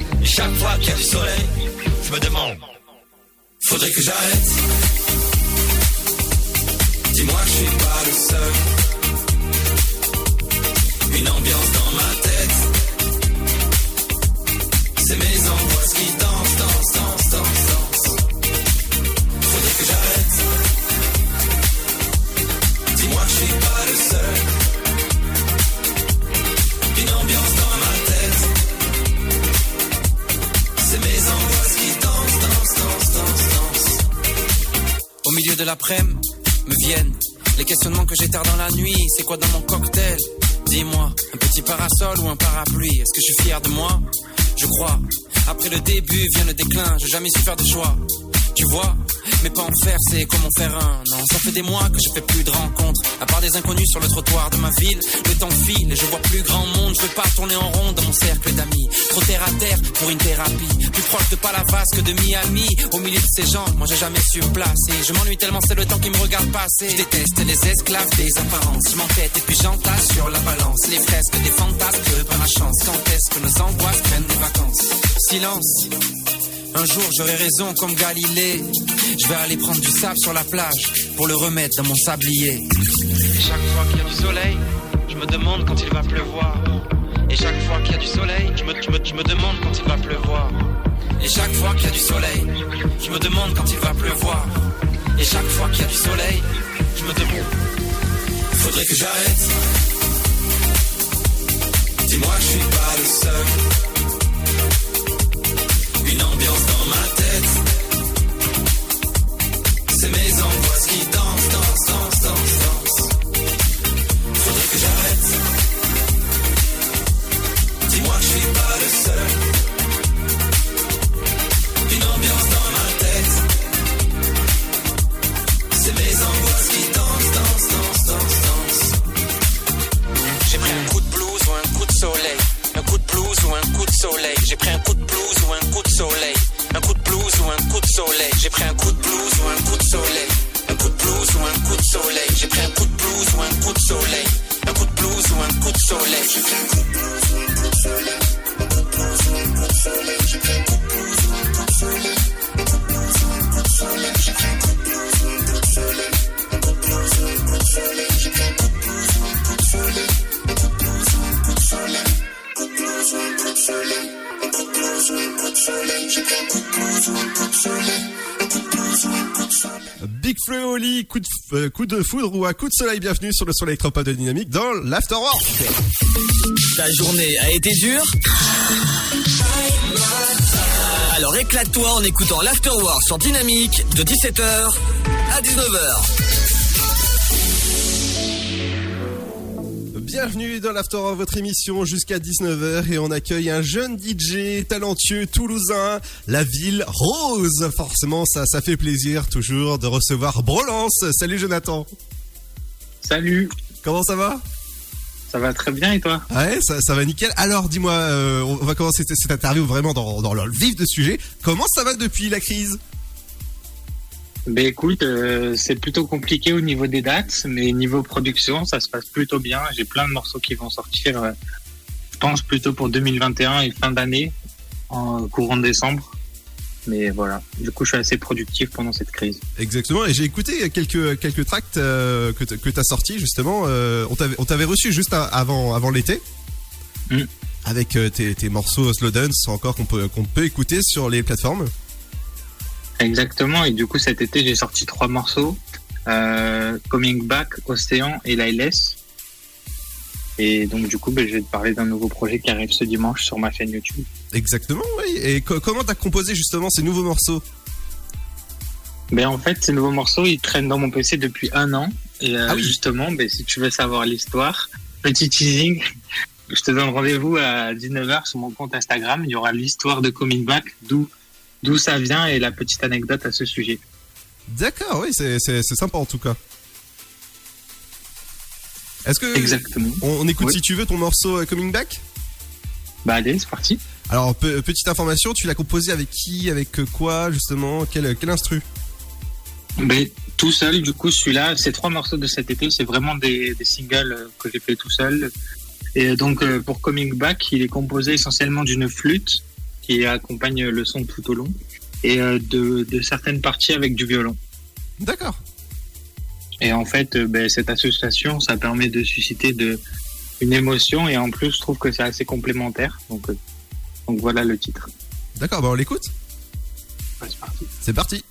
Chaque 0.23 0.53
fois 0.55 0.75
qu'il 0.79 0.89
y 0.89 0.91
a 0.91 0.95
du 0.95 1.03
soleil, 1.03 1.45
je 2.03 2.11
me 2.11 2.19
demande. 2.19 2.57
Faudrait 3.67 3.91
que 3.91 4.01
j'arrête. 4.01 4.49
Dis-moi 7.13 7.39
que 7.43 7.47
je 7.47 7.53
suis 7.53 7.77
pas 7.77 8.03
le 8.05 8.13
seul. 8.29 8.53
Une 11.19 11.29
ambiance 11.29 11.71
dans 11.73 11.80
de 35.61 35.65
l'après-midi, 35.65 36.29
me 36.65 36.75
viennent 36.87 37.13
les 37.59 37.65
questionnements 37.65 38.05
que 38.05 38.15
j'éterre 38.15 38.41
dans 38.41 38.55
la 38.55 38.71
nuit. 38.71 38.95
C'est 39.15 39.23
quoi 39.23 39.37
dans 39.37 39.47
mon 39.49 39.61
cocktail? 39.61 40.17
Dis-moi, 40.65 41.11
un 41.33 41.37
petit 41.37 41.61
parasol 41.61 42.19
ou 42.19 42.29
un 42.29 42.35
parapluie 42.35 42.99
Est-ce 42.99 43.13
que 43.13 43.21
je 43.21 43.33
suis 43.33 43.43
fier 43.43 43.61
de 43.61 43.69
moi? 43.69 44.01
Je 44.57 44.65
crois. 44.65 44.99
Après 45.47 45.69
le 45.69 45.79
début 45.81 46.27
vient 46.35 46.45
le 46.45 46.53
déclin, 46.55 46.97
j'ai 46.97 47.07
jamais 47.07 47.29
su 47.29 47.43
faire 47.43 47.55
de 47.55 47.63
choix. 47.63 47.95
Tu 48.55 48.65
vois 48.71 48.95
mais 49.43 49.49
pas 49.49 49.61
en 49.61 49.71
faire, 49.83 49.97
c'est 50.09 50.25
comment 50.25 50.49
faire 50.57 50.75
un. 50.75 51.03
Non, 51.11 51.23
ça 51.31 51.39
fait 51.39 51.51
des 51.51 51.61
mois 51.61 51.89
que 51.89 51.99
je 51.99 52.13
fais 52.13 52.21
plus 52.21 52.43
de 52.43 52.51
rencontres. 52.51 53.01
À 53.19 53.25
part 53.25 53.41
des 53.41 53.55
inconnus 53.55 53.87
sur 53.89 53.99
le 53.99 54.07
trottoir 54.07 54.49
de 54.49 54.57
ma 54.57 54.69
ville, 54.79 54.99
le 55.25 55.35
temps 55.35 55.49
file 55.49 55.91
et 55.91 55.95
je 55.95 56.05
vois 56.05 56.19
plus 56.19 56.41
grand 56.43 56.65
monde. 56.65 56.93
Je 56.95 57.01
veux 57.01 57.13
pas 57.13 57.27
tourner 57.35 57.55
en 57.55 57.71
rond 57.71 57.91
dans 57.93 58.03
mon 58.03 58.13
cercle 58.13 58.51
d'amis. 58.53 58.89
Trop 59.09 59.21
terre 59.21 59.43
à 59.43 59.51
terre 59.59 59.77
pour 59.99 60.09
une 60.09 60.17
thérapie. 60.17 60.89
Plus 60.91 61.03
proche 61.03 61.29
de 61.29 61.35
Palavas 61.35 61.83
que 61.93 62.01
de 62.01 62.13
Miami. 62.21 62.67
Au 62.91 62.99
milieu 62.99 63.19
de 63.19 63.31
ces 63.35 63.45
gens, 63.45 63.65
moi 63.77 63.87
j'ai 63.87 63.97
jamais 63.97 64.21
su 64.31 64.39
placer. 64.39 64.93
Je 65.07 65.13
m'ennuie 65.13 65.37
tellement, 65.37 65.61
c'est 65.61 65.75
le 65.75 65.85
temps 65.85 65.99
qui 65.99 66.09
me 66.09 66.17
regarde 66.17 66.51
passer. 66.51 66.89
Je 66.89 66.97
déteste 66.97 67.39
les 67.45 67.67
esclaves 67.69 68.15
des 68.17 68.37
apparences. 68.37 68.83
Je 68.91 68.95
m'entête 68.97 69.37
et 69.37 69.41
puis 69.41 69.57
j'entasse 69.61 70.13
sur 70.13 70.29
la 70.29 70.39
balance. 70.39 70.87
Les 70.89 70.99
fresques 70.99 71.43
des 71.43 71.51
fantasmes, 71.51 72.25
pas 72.27 72.37
la 72.37 72.47
chance. 72.47 72.77
Quand 72.85 73.11
est-ce 73.13 73.35
que 73.35 73.39
nos 73.45 73.61
angoisses 73.61 74.01
prennent 74.01 74.25
des 74.25 74.35
vacances? 74.35 74.89
Silence. 75.29 76.40
Un 76.73 76.85
jour 76.85 77.03
j'aurai 77.17 77.35
raison 77.35 77.73
comme 77.79 77.93
Galilée. 77.95 78.63
Je 79.21 79.27
vais 79.27 79.35
aller 79.35 79.57
prendre 79.57 79.79
du 79.79 79.89
sable 79.91 80.17
sur 80.17 80.33
la 80.33 80.43
plage 80.43 81.11
pour 81.15 81.27
le 81.27 81.35
remettre 81.35 81.75
dans 81.81 81.87
mon 81.87 81.95
sablier. 81.95 82.53
Et 82.53 83.39
chaque 83.41 83.61
fois 83.73 83.85
qu'il 83.89 83.97
y 83.97 84.01
a 84.01 84.09
du 84.09 84.15
soleil, 84.15 84.57
je 85.09 85.15
me 85.15 85.25
demande 85.25 85.65
quand 85.67 85.81
il 85.81 85.89
va 85.93 86.01
pleuvoir. 86.01 86.57
Et 87.29 87.35
chaque 87.35 87.61
fois 87.63 87.79
qu'il 87.81 87.91
y 87.93 87.95
a 87.95 87.99
du 87.99 88.07
soleil, 88.07 88.51
je 88.55 88.63
me, 88.63 88.73
je 88.81 88.89
me- 88.89 89.05
je 89.05 89.13
me 89.13 89.23
demande 89.23 89.55
quand 89.63 89.77
il 89.77 89.85
va 89.89 89.97
pleuvoir. 89.97 90.49
Et 91.23 91.27
chaque 91.29 91.53
fois 91.53 91.73
qu'il 91.75 91.83
y 91.85 91.87
a 91.87 91.91
du 91.91 91.99
soleil, 91.99 92.47
je 93.03 93.09
me 93.11 93.19
demande 93.19 93.53
quand 93.55 93.71
il 93.71 93.77
va 93.79 93.93
pleuvoir. 93.93 94.45
Et 95.19 95.23
chaque 95.23 95.47
fois 95.47 95.69
qu'il 95.69 95.81
y 95.81 95.85
a 95.85 95.87
du 95.87 95.95
soleil, 95.95 96.41
je 96.97 97.03
me 97.03 97.13
demande. 97.13 97.45
Faudrait 98.53 98.85
que 98.85 98.95
j'arrête. 98.95 99.49
Dis-moi 102.07 102.33
que 102.35 102.41
je 102.41 102.47
suis 102.47 102.59
pas 102.59 102.93
le 102.97 103.05
seul. 103.05 103.45
Une 106.11 106.21
ambiance 106.23 106.65
dans 106.65 106.85
ma 106.89 107.07
tête. 107.15 107.70
Coup 171.71 171.85
de, 171.85 172.03
foudre 172.03 172.35
ou 172.35 172.45
à 172.45 172.53
coup 172.53 172.67
de 172.67 172.73
soleil, 172.73 172.99
bienvenue 172.99 173.33
sur 173.33 173.45
le 173.45 173.53
son 173.53 173.65
électropop 173.65 174.03
de 174.03 174.13
Dynamique 174.13 174.49
dans 174.49 174.71
l'Afterwork. 174.83 175.43
Ta 176.75 176.91
journée 176.91 177.37
a 177.39 177.51
été 177.51 177.71
dure 177.81 178.03
Alors 181.15 181.35
éclate-toi 181.37 181.89
en 181.93 182.03
écoutant 182.03 182.41
l'Afterwork 182.41 183.03
sur 183.03 183.17
Dynamique 183.17 183.85
de 183.95 184.03
17h 184.03 184.41
à 185.31 185.41
19h. 185.41 186.30
Bienvenue 190.23 190.59
dans 190.59 190.71
l'Afterwork, 190.71 191.17
votre 191.17 191.37
émission 191.37 191.83
jusqu'à 191.83 192.19
19h 192.19 192.91
et 192.91 192.99
on 192.99 193.09
accueille 193.09 193.49
un 193.49 193.63
jeune 193.63 193.97
DJ 193.97 194.67
talentueux 194.67 195.25
toulousain, 195.25 195.99
la 196.27 196.43
ville 196.43 196.85
rose. 196.85 197.71
Forcément, 197.75 198.23
ça, 198.27 198.45
ça 198.45 198.61
fait 198.61 198.77
plaisir 198.77 199.27
toujours 199.27 199.79
de 199.79 199.87
recevoir 199.87 200.43
Brolance. 200.43 201.05
Salut 201.17 201.39
Jonathan. 201.39 201.87
Salut. 203.01 203.49
Comment 203.81 204.03
ça 204.03 204.15
va? 204.15 204.39
Ça 205.31 205.39
va 205.39 205.55
très 205.55 205.71
bien 205.71 205.93
et 205.93 205.99
toi? 205.99 206.21
Ouais, 206.29 206.59
ça, 206.61 206.79
ça 206.81 206.93
va 206.93 207.03
nickel. 207.03 207.31
Alors, 207.35 207.67
dis-moi, 207.67 207.93
euh, 207.93 208.41
on 208.43 208.57
va 208.57 208.75
commencer 208.75 209.03
cette, 209.07 209.17
cette 209.17 209.31
interview 209.31 209.65
vraiment 209.65 209.95
dans, 209.95 210.21
dans 210.21 210.35
le 210.35 210.51
vif 210.51 210.75
de 210.75 210.85
sujet. 210.85 211.19
Comment 211.41 211.65
ça 211.73 211.83
va 211.83 211.95
depuis 211.95 212.29
la 212.29 212.39
crise? 212.39 212.77
Ben 214.47 214.65
écoute, 214.65 215.03
euh, 215.03 215.55
c'est 215.55 215.75
plutôt 215.75 216.07
compliqué 216.07 216.51
au 216.53 216.61
niveau 216.61 216.87
des 216.87 217.01
dates, 217.01 217.43
mais 217.47 217.71
niveau 217.71 218.01
production, 218.01 218.65
ça 218.65 218.79
se 218.79 218.89
passe 218.89 219.05
plutôt 219.05 219.39
bien. 219.39 219.61
J'ai 219.77 219.85
plein 219.85 220.07
de 220.07 220.13
morceaux 220.13 220.39
qui 220.39 220.55
vont 220.55 220.69
sortir, 220.69 221.21
euh, 221.21 221.31
je 222.11 222.17
pense 222.17 222.41
plutôt 222.41 222.73
pour 222.73 222.89
2021 222.89 223.61
et 223.61 223.71
fin 223.71 223.91
d'année, 223.91 224.31
en 224.89 225.27
courant 225.27 225.57
de 225.57 225.63
décembre. 225.63 226.11
Mais 226.87 227.11
voilà, 227.11 227.43
du 227.59 227.69
coup, 227.71 227.85
je 227.85 227.89
suis 227.91 227.97
assez 227.99 228.17
productif 228.17 228.71
pendant 228.71 228.91
cette 228.91 229.11
crise. 229.11 229.39
Exactement, 229.59 230.05
et 230.05 230.13
j'ai 230.15 230.23
écouté 230.23 230.67
quelques, 230.71 231.19
quelques 231.19 231.45
tracts 231.45 231.77
euh, 231.77 232.33
que 232.33 232.43
tu 232.69 232.79
as 232.79 232.83
sortis 232.83 233.19
justement. 233.19 233.65
Euh, 233.67 234.07
on 234.09 234.15
t'avait- 234.15 234.35
on 234.39 234.45
t'avait 234.45 234.65
reçu 234.65 234.91
juste 234.91 235.13
avant, 235.13 235.75
avant 235.75 235.91
l'été. 235.91 236.19
Mm. 237.11 237.21
Avec 237.65 237.89
tes, 237.89 238.33
tes 238.33 238.49
morceaux 238.49 238.91
Slow 238.91 239.11
Dance 239.11 239.47
encore 239.47 239.75
qu'on 239.75 239.85
peut, 239.85 240.07
qu'on 240.07 240.23
peut 240.23 240.45
écouter 240.45 240.79
sur 240.81 241.11
les 241.11 241.21
plateformes. 241.21 241.67
Exactement, 243.01 243.63
et 243.65 243.71
du 243.71 243.87
coup, 243.87 243.97
cet 243.97 244.21
été, 244.21 244.43
j'ai 244.43 244.55
sorti 244.55 244.85
trois 244.85 245.07
morceaux 245.07 245.57
euh, 246.07 246.77
Coming 246.89 247.25
Back, 247.27 247.49
Océan 247.67 248.19
et 248.25 248.35
Lailes. 248.35 248.71
Et 250.37 250.65
donc, 250.65 250.87
du 250.87 250.97
coup, 250.97 251.11
ben, 251.11 251.27
je 251.27 251.33
vais 251.33 251.41
te 251.41 251.51
parler 251.51 251.73
d'un 251.73 251.85
nouveau 251.85 252.07
projet 252.07 252.39
qui 252.39 252.49
arrive 252.49 252.71
ce 252.71 252.83
dimanche 252.83 253.23
sur 253.23 253.37
ma 253.37 253.51
chaîne 253.51 253.69
YouTube. 253.69 254.03
Exactement, 254.33 254.83
oui. 254.97 255.17
Et 255.21 255.41
co- 255.41 255.59
comment 255.59 255.83
t'as 255.83 255.93
composé 255.95 256.33
justement 256.35 256.69
ces 256.69 256.81
nouveaux 256.81 257.03
morceaux? 257.03 257.43
Ben 259.11 259.27
en 259.27 259.37
fait, 259.37 259.61
ces 259.63 259.73
nouveaux 259.73 259.91
morceaux, 259.91 260.25
ils 260.25 260.39
traînent 260.39 260.69
dans 260.69 260.77
mon 260.79 260.89
PC 260.89 261.17
depuis 261.17 261.49
un 261.53 261.73
an. 261.73 261.89
Et 262.21 262.35
Ah 262.35 262.53
euh, 262.53 262.57
justement, 262.57 263.11
ben, 263.11 263.27
si 263.27 263.43
tu 263.43 263.59
veux 263.59 263.69
savoir 263.69 264.05
l'histoire, 264.05 264.69
petit 265.01 265.27
teasing, 265.29 265.83
je 266.49 266.61
te 266.61 266.71
donne 266.71 266.89
rendez-vous 266.89 267.35
à 267.37 267.73
19h 267.73 268.25
sur 268.27 268.39
mon 268.39 268.51
compte 268.51 268.73
Instagram. 268.73 269.23
Il 269.25 269.31
y 269.31 269.35
aura 269.35 269.51
l'histoire 269.51 270.01
de 270.01 270.09
Coming 270.09 270.45
Back, 270.45 270.63
d'où 270.87 271.09
d'où 271.63 271.77
ça 271.77 271.99
vient 271.99 272.25
et 272.25 272.39
la 272.39 272.51
petite 272.51 272.83
anecdote 272.83 273.25
à 273.25 273.31
ce 273.31 273.45
sujet. 273.45 273.79
D'accord, 274.47 275.01
oui, 275.03 275.09
c'est 275.13 275.63
sympa 275.63 275.97
en 275.97 276.05
tout 276.05 276.17
cas. 276.17 276.35
Est-ce 279.05 279.19
que. 279.19 279.35
Exactement. 279.35 279.89
On, 280.01 280.09
on 280.21 280.27
écoute 280.27 280.47
Oui. 280.47 280.53
si 280.53 280.61
tu 280.61 280.75
veux 280.75 280.85
ton 280.85 280.97
morceau 280.97 281.37
euh, 281.41 281.45
Coming 281.45 281.71
Back? 281.71 281.99
Bah 283.05 283.15
allez, 283.15 283.39
c'est 283.39 283.49
parti. 283.49 283.79
Alors, 284.09 284.35
pe- 284.35 284.61
petite 284.61 284.87
information, 284.87 285.33
tu 285.33 285.47
l'as 285.47 285.55
composé 285.55 285.91
avec 285.91 286.09
qui 286.11 286.49
Avec 286.51 286.79
euh, 286.79 286.85
quoi 286.85 287.31
justement? 287.31 287.85
Quel, 287.85 288.15
quel 288.15 288.29
instru? 288.29 288.61
Ben, 289.77 290.05
tout 290.37 290.51
seul, 290.51 290.81
du 290.81 290.93
coup, 290.93 291.09
celui-là, 291.09 291.55
ces 291.57 291.71
trois 291.71 291.89
morceaux 291.89 292.17
de 292.17 292.27
cet 292.27 292.51
été, 292.51 292.69
c'est 292.69 292.83
vraiment 292.83 293.15
des, 293.15 293.55
des 293.55 293.65
singles 293.65 294.11
euh, 294.13 294.27
que 294.37 294.49
j'ai 294.53 294.59
fait 294.59 294.75
tout 294.75 294.89
seul. 294.89 295.31
Et 295.95 296.09
euh, 296.09 296.15
donc, 296.15 296.43
euh, 296.43 296.61
pour 296.61 296.79
Coming 296.81 297.15
Back, 297.15 297.51
il 297.51 297.61
est 297.63 297.67
composé 297.67 298.13
essentiellement 298.13 298.63
d'une 298.63 298.87
flûte 298.89 299.43
qui 299.91 300.05
accompagne 300.05 300.67
le 300.67 300.85
son 300.85 301.03
tout 301.03 301.29
au 301.29 301.33
long 301.33 301.51
et 302.03 302.19
euh, 302.19 302.39
de, 302.39 302.83
de 302.89 303.01
certaines 303.01 303.41
parties 303.41 303.73
avec 303.73 303.95
du 303.95 304.05
violon. 304.05 304.35
D'accord. 304.99 305.37
Et 306.61 306.71
en 306.71 306.85
fait, 306.85 307.15
euh, 307.15 307.27
ben, 307.27 307.49
cette 307.49 307.69
association, 307.69 308.39
ça 308.39 308.55
permet 308.57 308.87
de 308.87 309.03
susciter 309.03 309.51
de, 309.53 309.79
une 310.39 310.53
émotion 310.53 311.09
et 311.09 311.17
en 311.17 311.29
plus, 311.29 311.51
je 311.51 311.59
trouve 311.59 311.77
que 311.77 311.91
c'est 311.91 312.03
assez 312.03 312.25
complémentaire. 312.25 312.99
Donc, 313.09 313.29
euh, 313.29 313.37
donc 314.07 314.19
voilà 314.19 314.43
le 314.43 314.57
titre. 314.57 314.89
D'accord, 315.37 315.61
bah 315.61 315.69
on 315.69 315.75
l'écoute 315.75 316.07
Ouais, 317.21 317.27
c'est 317.29 317.39
parti. 317.39 317.65
C'est 317.81 317.93
parti. 317.93 318.23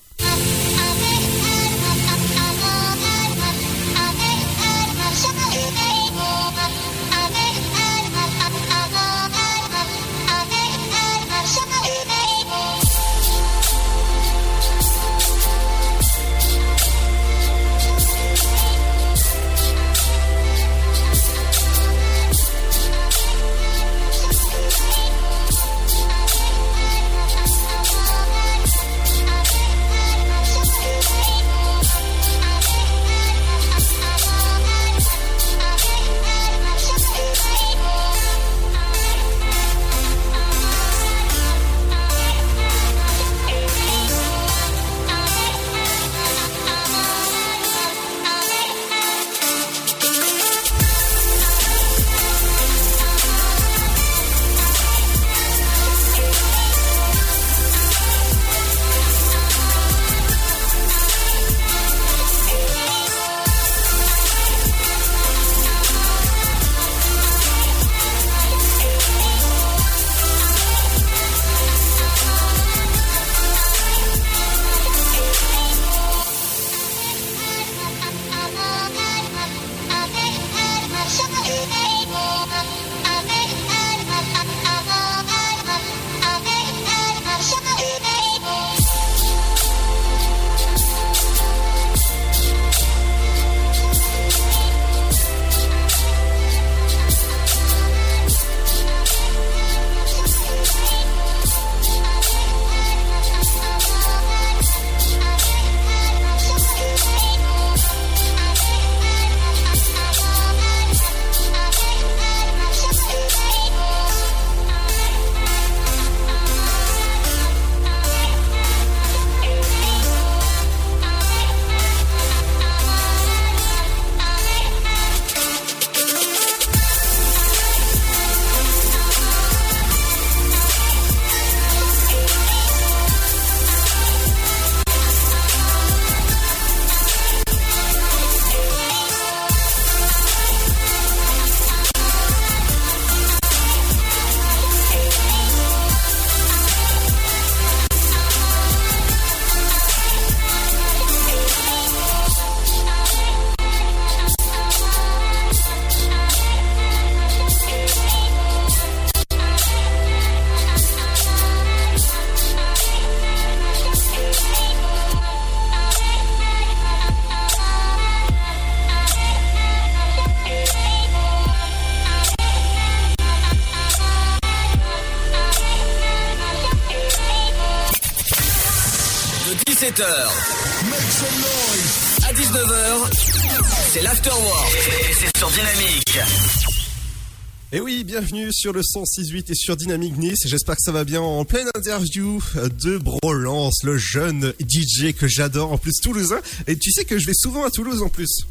Sur 188.61 188.75
le 188.75 188.83
106.8 188.83 189.51
et 189.51 189.55
sur 189.55 189.75
Dynamique 189.75 190.19
Nice. 190.19 190.41
J'espère 190.45 190.77
que 190.77 190.83
ça 190.83 190.93
va 190.93 191.05
bien 191.05 191.23
en 191.23 191.47
pleine 191.47 191.67
interview 191.75 192.43
de 192.85 192.99
Brolance, 192.99 193.83
le 193.85 193.97
jeune 193.97 194.53
DJ 194.61 195.15
que 195.15 195.27
j'adore, 195.27 195.73
en 195.73 195.79
plus 195.79 195.95
toulousain. 196.03 196.41
Et 196.67 196.77
tu 196.77 196.91
sais 196.91 197.07
que 197.07 197.19
je 197.19 197.27
vais 197.27 197.33
souvent 197.35 197.65
à 197.65 197.71
Toulouse 197.71 198.03
en 198.03 198.11
plus. 198.11 198.43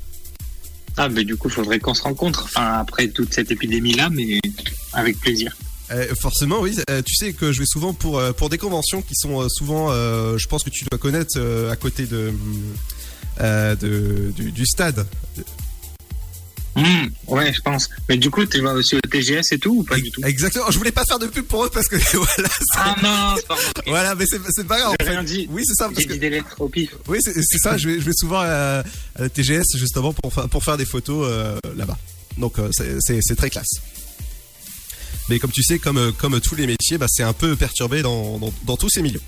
Ah, 0.98 1.10
mais 1.10 1.24
du 1.24 1.38
coup, 1.38 1.48
faudrait 1.48 1.78
qu'on 1.78 1.94
se 1.94 2.02
rencontre. 2.02 2.46
Enfin, 2.46 2.80
après 2.80 3.10
toute 3.10 3.32
cette 3.36 3.52
épidémie-là, 3.52 4.10
mais 4.10 4.40
avec 4.94 5.20
plaisir. 5.20 5.56
Euh, 5.92 6.08
forcément, 6.20 6.60
oui. 6.62 6.76
Euh, 6.90 7.04
tu 7.06 7.14
sais 7.14 7.34
que 7.34 7.52
je 7.52 7.60
vais 7.60 7.68
souvent 7.68 7.94
pour, 7.94 8.18
euh, 8.18 8.32
pour 8.32 8.50
des 8.50 8.58
conventions 8.58 9.04
qui 9.04 9.14
sont 9.14 9.42
euh, 9.42 9.48
souvent, 9.48 9.92
euh, 9.92 10.40
je 10.40 10.48
pense 10.48 10.64
que 10.64 10.72
tu 10.72 10.86
dois 10.90 10.98
connaître, 10.98 11.40
à 11.72 11.76
côté 11.76 12.08
de, 12.08 12.34
de 13.40 14.32
du, 14.36 14.52
du 14.52 14.66
stade. 14.66 15.06
Hmm, 16.80 17.10
ouais, 17.28 17.52
je 17.54 17.62
pense. 17.62 17.90
Mais 18.08 18.18
du 18.18 18.30
coup, 18.30 18.46
tu 18.46 18.62
vas 18.62 18.74
aussi 18.74 18.96
au 18.96 19.02
TGS 19.02 19.52
et 19.52 19.60
tout 19.60 19.80
ou 19.80 19.84
pas 19.84 19.98
du 19.98 20.10
tout? 20.12 20.22
Exactement. 20.24 20.66
Je 20.72 20.78
voulais 20.78 20.92
pas 20.92 21.04
faire 21.06 21.20
de 21.20 21.28
pub 21.28 21.46
pour 21.46 21.66
eux 21.66 21.70
parce 21.70 21.88
que 21.88 21.96
voilà. 22.18 22.50
Ah 22.78 22.96
non, 23.02 23.36
c'est 23.38 23.48
pas. 23.48 23.58
Voilà, 23.88 24.16
mais 24.16 24.26
c'est 24.28 24.40
pas 24.68 24.80
grave. 24.80 24.96
J'ai 25.00 25.06
en 25.06 25.06
fait. 25.06 25.12
rien 25.12 25.24
dit. 25.24 25.48
Oui, 25.50 25.64
c'est 25.66 25.74
ça. 25.76 25.90
J'ai 25.98 26.06
que... 26.06 26.14
dit 26.14 26.20
des 26.20 26.30
lettres 26.30 26.56
au 26.60 26.70
pif. 26.70 26.92
Oui, 27.08 27.20
c'est 27.22 27.34
ça. 27.60 27.78
Je 27.78 27.90
vais, 27.90 27.96
je 28.00 28.06
vais 28.06 28.14
souvent 28.14 28.40
à, 28.42 28.84
à 29.16 29.30
TGS 29.30 29.76
justement 29.78 30.14
pour, 30.14 30.32
pour 30.32 30.64
faire 30.64 30.78
des 30.78 30.86
photos 30.86 31.28
euh, 31.30 31.58
là-bas. 31.76 31.98
Donc 32.38 32.60
euh, 32.60 32.70
c'est- 32.72 33.36
très 33.36 33.50
classe. 33.50 33.82
Mais 35.30 35.40
comme 35.40 35.52
tu 35.52 35.62
sais, 35.64 35.78
comme, 35.80 35.98
euh, 35.98 36.12
comme 36.12 36.40
tous 36.42 36.56
les 36.56 36.66
métiers, 36.68 36.98
bah, 36.98 37.08
c'est 37.10 37.24
un 37.24 37.34
peu 37.34 37.56
perturbé 37.56 38.02
dans, 38.02 38.40
dans, 38.40 38.54
dans 38.66 38.78
tous 38.78 38.90
ces 38.90 39.02
milieux. 39.02 39.22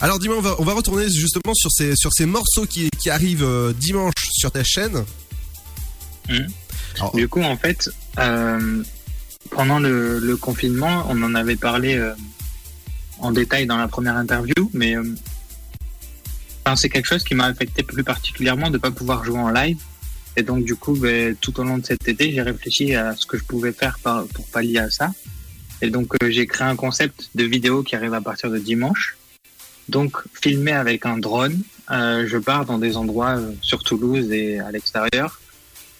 Alors 0.00 0.18
dis-moi, 0.18 0.36
on 0.38 0.42
va, 0.42 0.56
on 0.58 0.64
va 0.64 0.74
retourner 0.74 1.08
justement 1.08 1.54
sur 1.54 1.70
ces, 1.72 1.96
sur 1.96 2.12
ces 2.12 2.26
morceaux 2.26 2.66
qui, 2.66 2.90
qui 3.00 3.10
arrivent 3.10 3.46
dimanche 3.78 4.12
sur 4.32 4.50
ta 4.50 4.62
chaîne. 4.64 5.04
Hmm. 6.28 6.46
Du 7.14 7.28
coup, 7.28 7.42
en 7.42 7.56
fait, 7.56 7.90
euh, 8.18 8.82
pendant 9.50 9.78
le, 9.78 10.18
le 10.18 10.36
confinement, 10.36 11.04
on 11.08 11.22
en 11.22 11.34
avait 11.34 11.56
parlé 11.56 11.96
euh, 11.96 12.12
en 13.18 13.32
détail 13.32 13.66
dans 13.66 13.76
la 13.76 13.88
première 13.88 14.16
interview, 14.16 14.70
mais 14.72 14.96
euh, 14.96 15.02
enfin, 16.64 16.76
c'est 16.76 16.88
quelque 16.88 17.06
chose 17.06 17.24
qui 17.24 17.34
m'a 17.34 17.46
affecté 17.46 17.82
plus 17.82 18.04
particulièrement 18.04 18.68
de 18.68 18.74
ne 18.74 18.78
pas 18.78 18.90
pouvoir 18.90 19.24
jouer 19.24 19.38
en 19.38 19.50
live. 19.50 19.78
Et 20.36 20.42
donc, 20.42 20.64
du 20.64 20.74
coup, 20.74 20.94
ben, 20.96 21.36
tout 21.36 21.60
au 21.60 21.64
long 21.64 21.78
de 21.78 21.86
cet 21.86 22.08
été, 22.08 22.32
j'ai 22.32 22.42
réfléchi 22.42 22.94
à 22.94 23.14
ce 23.14 23.26
que 23.26 23.38
je 23.38 23.44
pouvais 23.44 23.72
faire 23.72 23.98
par- 24.00 24.26
pour 24.26 24.46
pallier 24.46 24.78
à 24.78 24.90
ça. 24.90 25.12
Et 25.82 25.90
donc, 25.90 26.14
euh, 26.22 26.30
j'ai 26.30 26.46
créé 26.46 26.66
un 26.66 26.76
concept 26.76 27.30
de 27.34 27.44
vidéo 27.44 27.82
qui 27.82 27.94
arrive 27.94 28.14
à 28.14 28.20
partir 28.20 28.50
de 28.50 28.58
dimanche. 28.58 29.16
Donc, 29.88 30.16
filmé 30.32 30.72
avec 30.72 31.06
un 31.06 31.18
drone, 31.18 31.62
euh, 31.90 32.26
je 32.26 32.38
pars 32.38 32.64
dans 32.64 32.78
des 32.78 32.96
endroits 32.96 33.36
euh, 33.36 33.52
sur 33.60 33.82
Toulouse 33.82 34.32
et 34.32 34.58
à 34.58 34.70
l'extérieur 34.72 35.40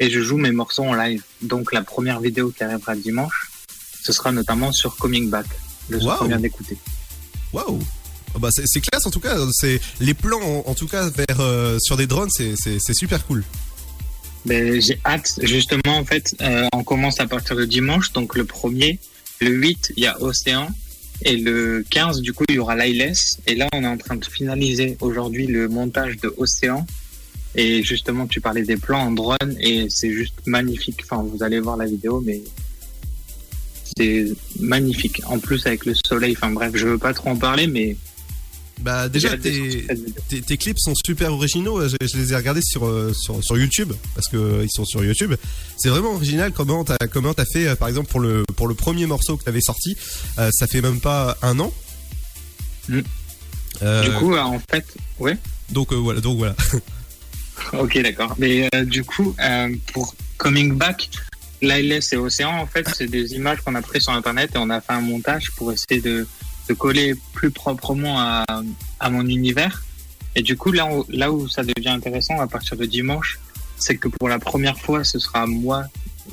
et 0.01 0.11
je 0.11 0.21
joue 0.21 0.37
mes 0.37 0.53
morceaux 0.53 0.85
en 0.85 0.95
live. 0.95 1.23
Donc 1.43 1.73
la 1.73 1.83
première 1.83 2.21
vidéo 2.21 2.51
qui 2.51 2.65
arrivera 2.65 2.95
dimanche, 2.97 3.51
ce 4.03 4.13
sera 4.13 4.33
notamment 4.33 4.73
sur 4.73 4.97
Coming 4.97 5.31
Back, 5.31 5.47
le 5.89 6.01
son 6.01 6.07
Waouh. 6.07 6.19
qu'on 6.19 6.25
vient 6.27 6.41
d'écouter. 6.41 6.77
Waouh 7.53 7.81
Ah 8.35 8.39
bah, 8.39 8.49
c'est 8.53 8.81
classe 8.81 9.07
en 9.07 9.11
tout 9.11 9.21
cas. 9.21 9.37
C'est 9.53 9.81
les 10.01 10.15
plans 10.15 10.41
en, 10.43 10.71
en 10.71 10.75
tout 10.75 10.89
cas 10.89 11.09
vers 11.09 11.41
euh, 11.41 11.79
sur 11.79 11.97
des 11.97 12.07
drones, 12.07 12.31
c'est 12.31 12.95
super 12.95 13.27
cool. 13.27 13.45
Ben, 14.45 14.79
j'ai 14.81 15.01
hâte, 15.07 15.39
justement, 15.43 15.97
en 15.97 16.05
fait, 16.05 16.37
euh, 16.43 16.67
on 16.75 16.85
commence 16.85 17.19
à 17.19 17.27
partir 17.27 17.57
de 17.57 17.65
dimanche, 17.65 18.13
donc 18.13 18.37
le 18.37 18.45
premier, 18.45 18.99
le 19.41 19.49
8, 19.49 19.95
il 19.97 20.03
y 20.03 20.07
a 20.07 20.21
Océan, 20.21 20.69
et 21.23 21.39
le 21.39 21.83
15, 21.89 22.21
du 22.21 22.35
coup, 22.35 22.45
il 22.51 22.57
y 22.57 22.59
aura 22.59 22.77
Liles, 22.77 23.15
et 23.47 23.55
là, 23.55 23.69
on 23.73 23.83
est 23.83 23.87
en 23.87 23.97
train 23.97 24.17
de 24.17 24.25
finaliser 24.25 24.99
aujourd'hui 25.01 25.47
le 25.47 25.69
montage 25.69 26.19
de 26.19 26.35
Océan, 26.37 26.87
et 27.55 27.83
justement, 27.83 28.27
tu 28.27 28.41
parlais 28.41 28.63
des 28.63 28.77
plans 28.77 29.07
en 29.07 29.13
drone, 29.13 29.57
et 29.61 29.87
c'est 29.89 30.13
juste 30.13 30.35
magnifique, 30.47 31.01
enfin, 31.05 31.23
vous 31.23 31.43
allez 31.43 31.61
voir 31.61 31.77
la 31.77 31.87
vidéo, 31.87 32.23
mais 32.25 32.43
c'est 33.97 34.27
magnifique, 34.61 35.23
en 35.27 35.39
plus 35.39 35.67
avec 35.67 35.87
le 35.87 35.95
soleil, 36.07 36.35
enfin 36.37 36.51
bref, 36.51 36.73
je 36.75 36.87
veux 36.87 36.99
pas 36.99 37.15
trop 37.15 37.31
en 37.31 37.37
parler, 37.37 37.67
mais 37.67 37.97
Bah 38.81 39.09
déjà 39.09 39.37
tes, 39.37 40.57
clips 40.57 40.81
sont 40.81 40.95
super 41.07 41.33
originaux. 41.33 41.87
Je, 41.89 41.97
je 42.03 42.17
les 42.17 42.33
ai 42.33 42.37
regardés 42.37 42.61
sur 42.63 42.87
euh, 42.87 43.13
sur, 43.15 43.43
sur 43.43 43.57
YouTube 43.57 43.93
parce 44.17 44.27
que 44.29 44.37
euh, 44.37 44.67
sont 44.69 44.85
sur 44.85 45.05
YouTube. 45.05 45.35
C'est 45.77 45.91
vraiment 45.91 46.15
original 46.15 46.51
comment 46.53 46.85
t'as 46.85 46.99
comment 47.09 47.35
t'as 47.35 47.45
fait 47.45 47.69
euh, 47.69 47.77
par 47.77 47.87
exemple 47.89 48.11
pour 48.11 48.19
le 48.19 48.43
pour 48.57 48.67
le 48.67 48.75
premier 48.75 49.07
morceau 49.07 49.37
que 49.37 49.45
t'avais 49.45 49.61
sorti. 49.61 49.97
euh, 50.39 50.51
ça 50.53 50.67
fait 50.67 50.81
même 50.81 50.99
pas 50.99 51.39
un 51.43 51.61
an. 51.61 51.73
Mm. 52.89 53.01
Euh, 53.83 54.05
du 54.05 54.13
coup, 54.13 54.37
en 54.37 54.61
fait, 54.71 54.85
ouais. 55.19 55.37
donc 55.71 55.93
euh, 55.93 55.97
voilà 55.97 56.21
donc 56.21 56.39
voilà. 56.39 56.57
Ok, 57.73 57.99
d'accord. 58.03 58.35
Mais 58.39 58.69
euh, 58.75 58.85
du 58.85 59.05
coup, 59.05 59.35
euh, 59.41 59.75
pour 59.93 60.15
Coming 60.39 60.75
Back, 60.75 61.11
Liles 61.63 62.01
et 62.13 62.17
Océan, 62.17 62.59
en 62.59 62.67
fait, 62.67 62.89
c'est 62.95 63.07
des 63.07 63.35
images 63.35 63.61
qu'on 63.61 63.75
a 63.75 63.83
prises 63.83 64.03
sur 64.05 64.13
Internet 64.13 64.51
et 64.55 64.59
on 64.59 64.71
a 64.71 64.81
fait 64.81 64.93
un 64.93 65.01
montage 65.01 65.51
pour 65.53 65.73
essayer 65.73 66.01
de, 66.01 66.27
de 66.69 66.75
coller 66.75 67.15
plus 67.33 67.51
proprement 67.51 68.21
à, 68.21 68.45
à 69.01 69.11
mon 69.11 69.27
univers. 69.27 69.85
Et 70.37 70.43
du 70.43 70.57
coup, 70.57 70.73
là 70.73 70.87
où, 70.87 71.05
là 71.09 71.31
où 71.31 71.49
ça 71.49 71.63
devient 71.63 71.91
intéressant 71.91 72.41
à 72.41 72.47
partir 72.47 72.77
de 72.77 72.85
dimanche, 72.87 73.39
c'est 73.77 73.97
que 73.97 74.09
pour 74.09 74.29
la 74.29 74.39
première 74.39 74.79
fois, 74.79 75.05
ce 75.05 75.19
sera 75.19 75.47
moi 75.47 75.85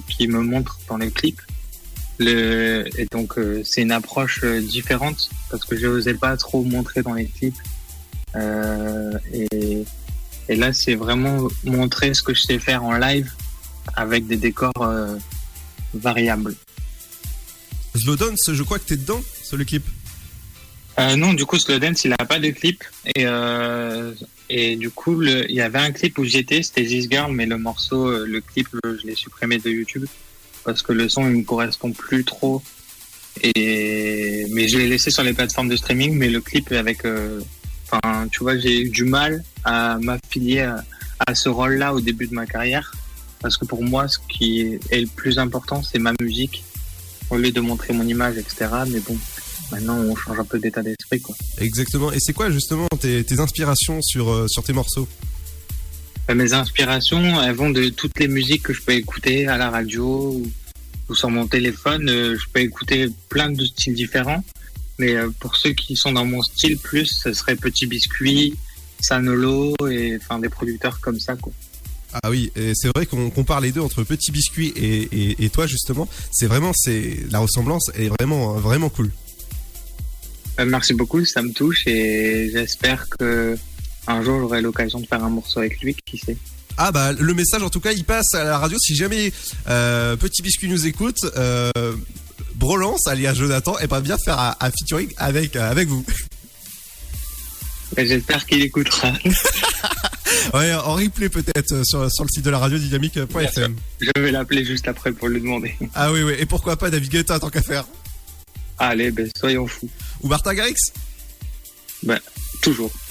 qui 0.07 0.27
me 0.27 0.41
montre 0.41 0.79
dans 0.87 0.97
les 0.97 1.11
clips. 1.11 1.41
Le, 2.17 2.85
et 2.97 3.07
donc, 3.11 3.37
euh, 3.37 3.61
c'est 3.63 3.81
une 3.81 3.91
approche 3.91 4.41
euh, 4.43 4.61
différente 4.61 5.29
parce 5.49 5.65
que 5.65 5.75
je 5.75 5.87
n'osais 5.87 6.13
pas 6.13 6.37
trop 6.37 6.63
montrer 6.63 7.01
dans 7.01 7.13
les 7.13 7.25
clips. 7.25 7.57
Euh, 8.35 9.17
et, 9.33 9.83
et 10.49 10.55
là, 10.55 10.73
c'est 10.73 10.95
vraiment 10.95 11.47
montrer 11.63 12.13
ce 12.13 12.21
que 12.21 12.33
je 12.33 12.41
sais 12.41 12.59
faire 12.59 12.83
en 12.83 12.97
live 12.97 13.31
avec 13.95 14.27
des 14.27 14.37
décors 14.37 14.71
euh, 14.81 15.15
variables. 15.93 16.55
Slowdance, 17.95 18.51
je 18.53 18.63
crois 18.63 18.79
que 18.79 18.85
t'es 18.85 18.97
dedans 18.97 19.21
sur 19.43 19.57
le 19.57 19.65
clip? 19.65 19.83
Euh, 20.99 21.15
non, 21.15 21.33
du 21.33 21.45
coup, 21.45 21.57
Slowdance, 21.57 22.05
il 22.05 22.11
n'a 22.11 22.17
pas 22.17 22.39
de 22.39 22.49
clip. 22.49 22.83
Et, 23.15 23.25
euh, 23.25 24.13
et 24.49 24.75
du 24.75 24.89
coup, 24.89 25.15
le- 25.15 25.49
il 25.49 25.55
y 25.55 25.61
avait 25.61 25.79
un 25.79 25.91
clip 25.91 26.17
où 26.17 26.23
j'étais, 26.23 26.63
c'était 26.63 26.85
This 26.85 27.07
Girl, 27.09 27.33
mais 27.33 27.45
le 27.45 27.57
morceau, 27.57 28.25
le 28.25 28.41
clip, 28.41 28.67
je 28.83 29.07
l'ai 29.07 29.15
supprimé 29.15 29.57
de 29.57 29.69
YouTube 29.69 30.05
parce 30.63 30.81
que 30.81 30.93
le 30.93 31.09
son, 31.09 31.27
il 31.27 31.37
me 31.37 31.43
correspond 31.43 31.91
plus 31.91 32.23
trop. 32.23 32.61
Et, 33.43 34.45
mais 34.51 34.67
je 34.67 34.77
l'ai 34.77 34.87
laissé 34.87 35.09
sur 35.09 35.23
les 35.23 35.33
plateformes 35.33 35.69
de 35.69 35.75
streaming, 35.77 36.15
mais 36.17 36.29
le 36.29 36.41
clip 36.41 36.71
avec, 36.73 37.05
enfin, 37.91 38.27
tu 38.31 38.39
vois, 38.39 38.57
j'ai 38.57 38.81
eu 38.81 38.89
du 38.89 39.03
mal 39.05 39.43
à 39.63 39.97
m'affilier 39.99 40.61
à, 40.61 40.83
à 41.27 41.35
ce 41.35 41.49
rôle-là 41.49 41.93
au 41.93 42.01
début 42.01 42.27
de 42.27 42.33
ma 42.33 42.45
carrière. 42.45 42.91
Parce 43.41 43.57
que 43.57 43.65
pour 43.65 43.83
moi, 43.83 44.07
ce 44.07 44.17
qui 44.29 44.61
est 44.91 45.01
le 45.01 45.07
plus 45.07 45.39
important, 45.39 45.81
c'est 45.81 45.97
ma 45.99 46.13
musique, 46.21 46.63
au 47.29 47.37
lieu 47.37 47.51
de 47.51 47.59
montrer 47.59 47.93
mon 47.93 48.07
image, 48.07 48.37
etc. 48.37 48.67
Mais 48.87 48.99
bon, 48.99 49.17
maintenant, 49.71 49.97
on 49.97 50.15
change 50.15 50.39
un 50.39 50.45
peu 50.45 50.59
d'état 50.59 50.83
d'esprit, 50.83 51.19
quoi. 51.21 51.35
Exactement. 51.59 52.11
Et 52.11 52.19
c'est 52.19 52.33
quoi 52.33 52.51
justement 52.51 52.87
tes, 52.99 53.23
tes 53.23 53.39
inspirations 53.39 53.99
sur 54.01 54.29
euh, 54.29 54.47
sur 54.47 54.63
tes 54.63 54.73
morceaux? 54.73 55.07
Euh, 56.29 56.35
Mes 56.35 56.53
inspirations, 56.53 57.41
elles 57.41 57.55
vont 57.55 57.71
de 57.71 57.89
toutes 57.89 58.19
les 58.19 58.27
musiques 58.27 58.61
que 58.63 58.73
je 58.73 58.81
peux 58.83 58.93
écouter 58.93 59.47
à 59.47 59.57
la 59.57 59.71
radio 59.71 60.05
ou, 60.35 60.51
ou 61.09 61.15
sur 61.15 61.31
mon 61.31 61.47
téléphone. 61.47 62.07
Euh, 62.09 62.37
Je 62.37 62.45
peux 62.53 62.59
écouter 62.59 63.07
plein 63.29 63.49
de 63.49 63.65
styles 63.65 63.95
différents. 63.95 64.43
Mais 64.97 65.15
euh, 65.15 65.29
pour 65.39 65.55
ceux 65.55 65.71
qui 65.71 65.95
sont 65.95 66.11
dans 66.11 66.25
mon 66.25 66.41
style 66.41 66.77
plus, 66.77 67.05
ce 67.23 67.33
serait 67.33 67.55
Petit 67.55 67.87
Biscuit, 67.87 68.55
Sanolo 68.99 69.73
et 69.89 70.17
enfin 70.17 70.39
des 70.39 70.49
producteurs 70.49 70.99
comme 70.99 71.19
ça, 71.19 71.35
quoi. 71.35 71.51
Ah 72.23 72.29
oui, 72.29 72.51
c'est 72.55 72.89
vrai 72.93 73.05
qu'on 73.05 73.29
compare 73.29 73.61
les 73.61 73.71
deux 73.71 73.79
entre 73.79 74.03
Petit 74.03 74.31
Biscuit 74.31 74.73
et, 74.75 75.03
et, 75.03 75.45
et 75.45 75.49
toi 75.49 75.65
justement. 75.65 76.09
C'est 76.31 76.47
vraiment 76.47 76.73
c'est 76.75 77.19
la 77.31 77.39
ressemblance 77.39 77.89
est 77.95 78.09
vraiment 78.19 78.53
vraiment 78.55 78.89
cool. 78.89 79.11
Euh, 80.59 80.65
Merci 80.65 80.93
beaucoup, 80.93 81.23
ça 81.25 81.41
me 81.41 81.51
touche 81.51 81.87
et 81.87 82.49
j'espère 82.51 83.07
que 83.09 83.57
un 84.07 84.23
jour 84.23 84.39
j'aurai 84.39 84.61
l'occasion 84.61 84.99
de 84.99 85.05
faire 85.05 85.23
un 85.23 85.29
morceau 85.29 85.59
avec 85.59 85.79
lui, 85.81 85.95
qui 86.05 86.17
sait. 86.17 86.37
Ah 86.77 86.91
bah 86.91 87.13
le 87.13 87.33
message 87.33 87.63
en 87.63 87.69
tout 87.69 87.79
cas 87.79 87.91
il 87.91 88.03
passe 88.03 88.33
à 88.33 88.43
la 88.43 88.57
radio 88.57 88.77
si 88.79 88.95
jamais 88.95 89.31
euh, 89.67 90.15
Petit 90.15 90.41
Biscuit 90.41 90.67
nous 90.67 90.87
écoute 90.87 91.19
euh, 91.37 91.71
Brolance 92.61 93.07
alias 93.07 93.33
Jonathan 93.33 93.77
et 93.79 93.87
pas 93.87 94.01
bien 94.01 94.17
faire 94.23 94.39
un, 94.39 94.55
un 94.59 94.69
featuring 94.69 95.11
avec 95.17 95.55
euh, 95.55 95.69
avec 95.69 95.87
vous. 95.87 96.05
J'espère 97.97 98.45
qu'il 98.45 98.61
écoutera. 98.61 99.11
Ouais 100.53 100.73
en 100.73 100.93
replay 100.95 101.29
peut-être 101.29 101.73
euh, 101.73 101.83
sur, 101.83 102.09
sur 102.09 102.23
le 102.23 102.29
site 102.29 102.45
de 102.45 102.49
la 102.49 102.57
radio 102.57 102.77
dynamique.fm. 102.77 103.75
Je 103.99 104.21
vais 104.21 104.31
l'appeler 104.31 104.63
juste 104.63 104.87
après 104.87 105.11
pour 105.11 105.27
lui 105.27 105.41
demander. 105.41 105.75
Ah 105.93 106.11
oui 106.11 106.23
oui 106.23 106.33
et 106.39 106.45
pourquoi 106.45 106.77
pas 106.77 106.89
David 106.89 107.11
Guetta 107.11 107.39
tant 107.39 107.49
qu'à 107.49 107.61
faire. 107.61 107.85
Allez, 108.79 109.11
ben 109.11 109.29
soyons 109.37 109.67
fous. 109.67 109.89
Ou 110.21 110.29
Martin 110.29 110.53
Garrix 110.53 110.77
Ben 112.03 112.19
toujours. 112.61 112.91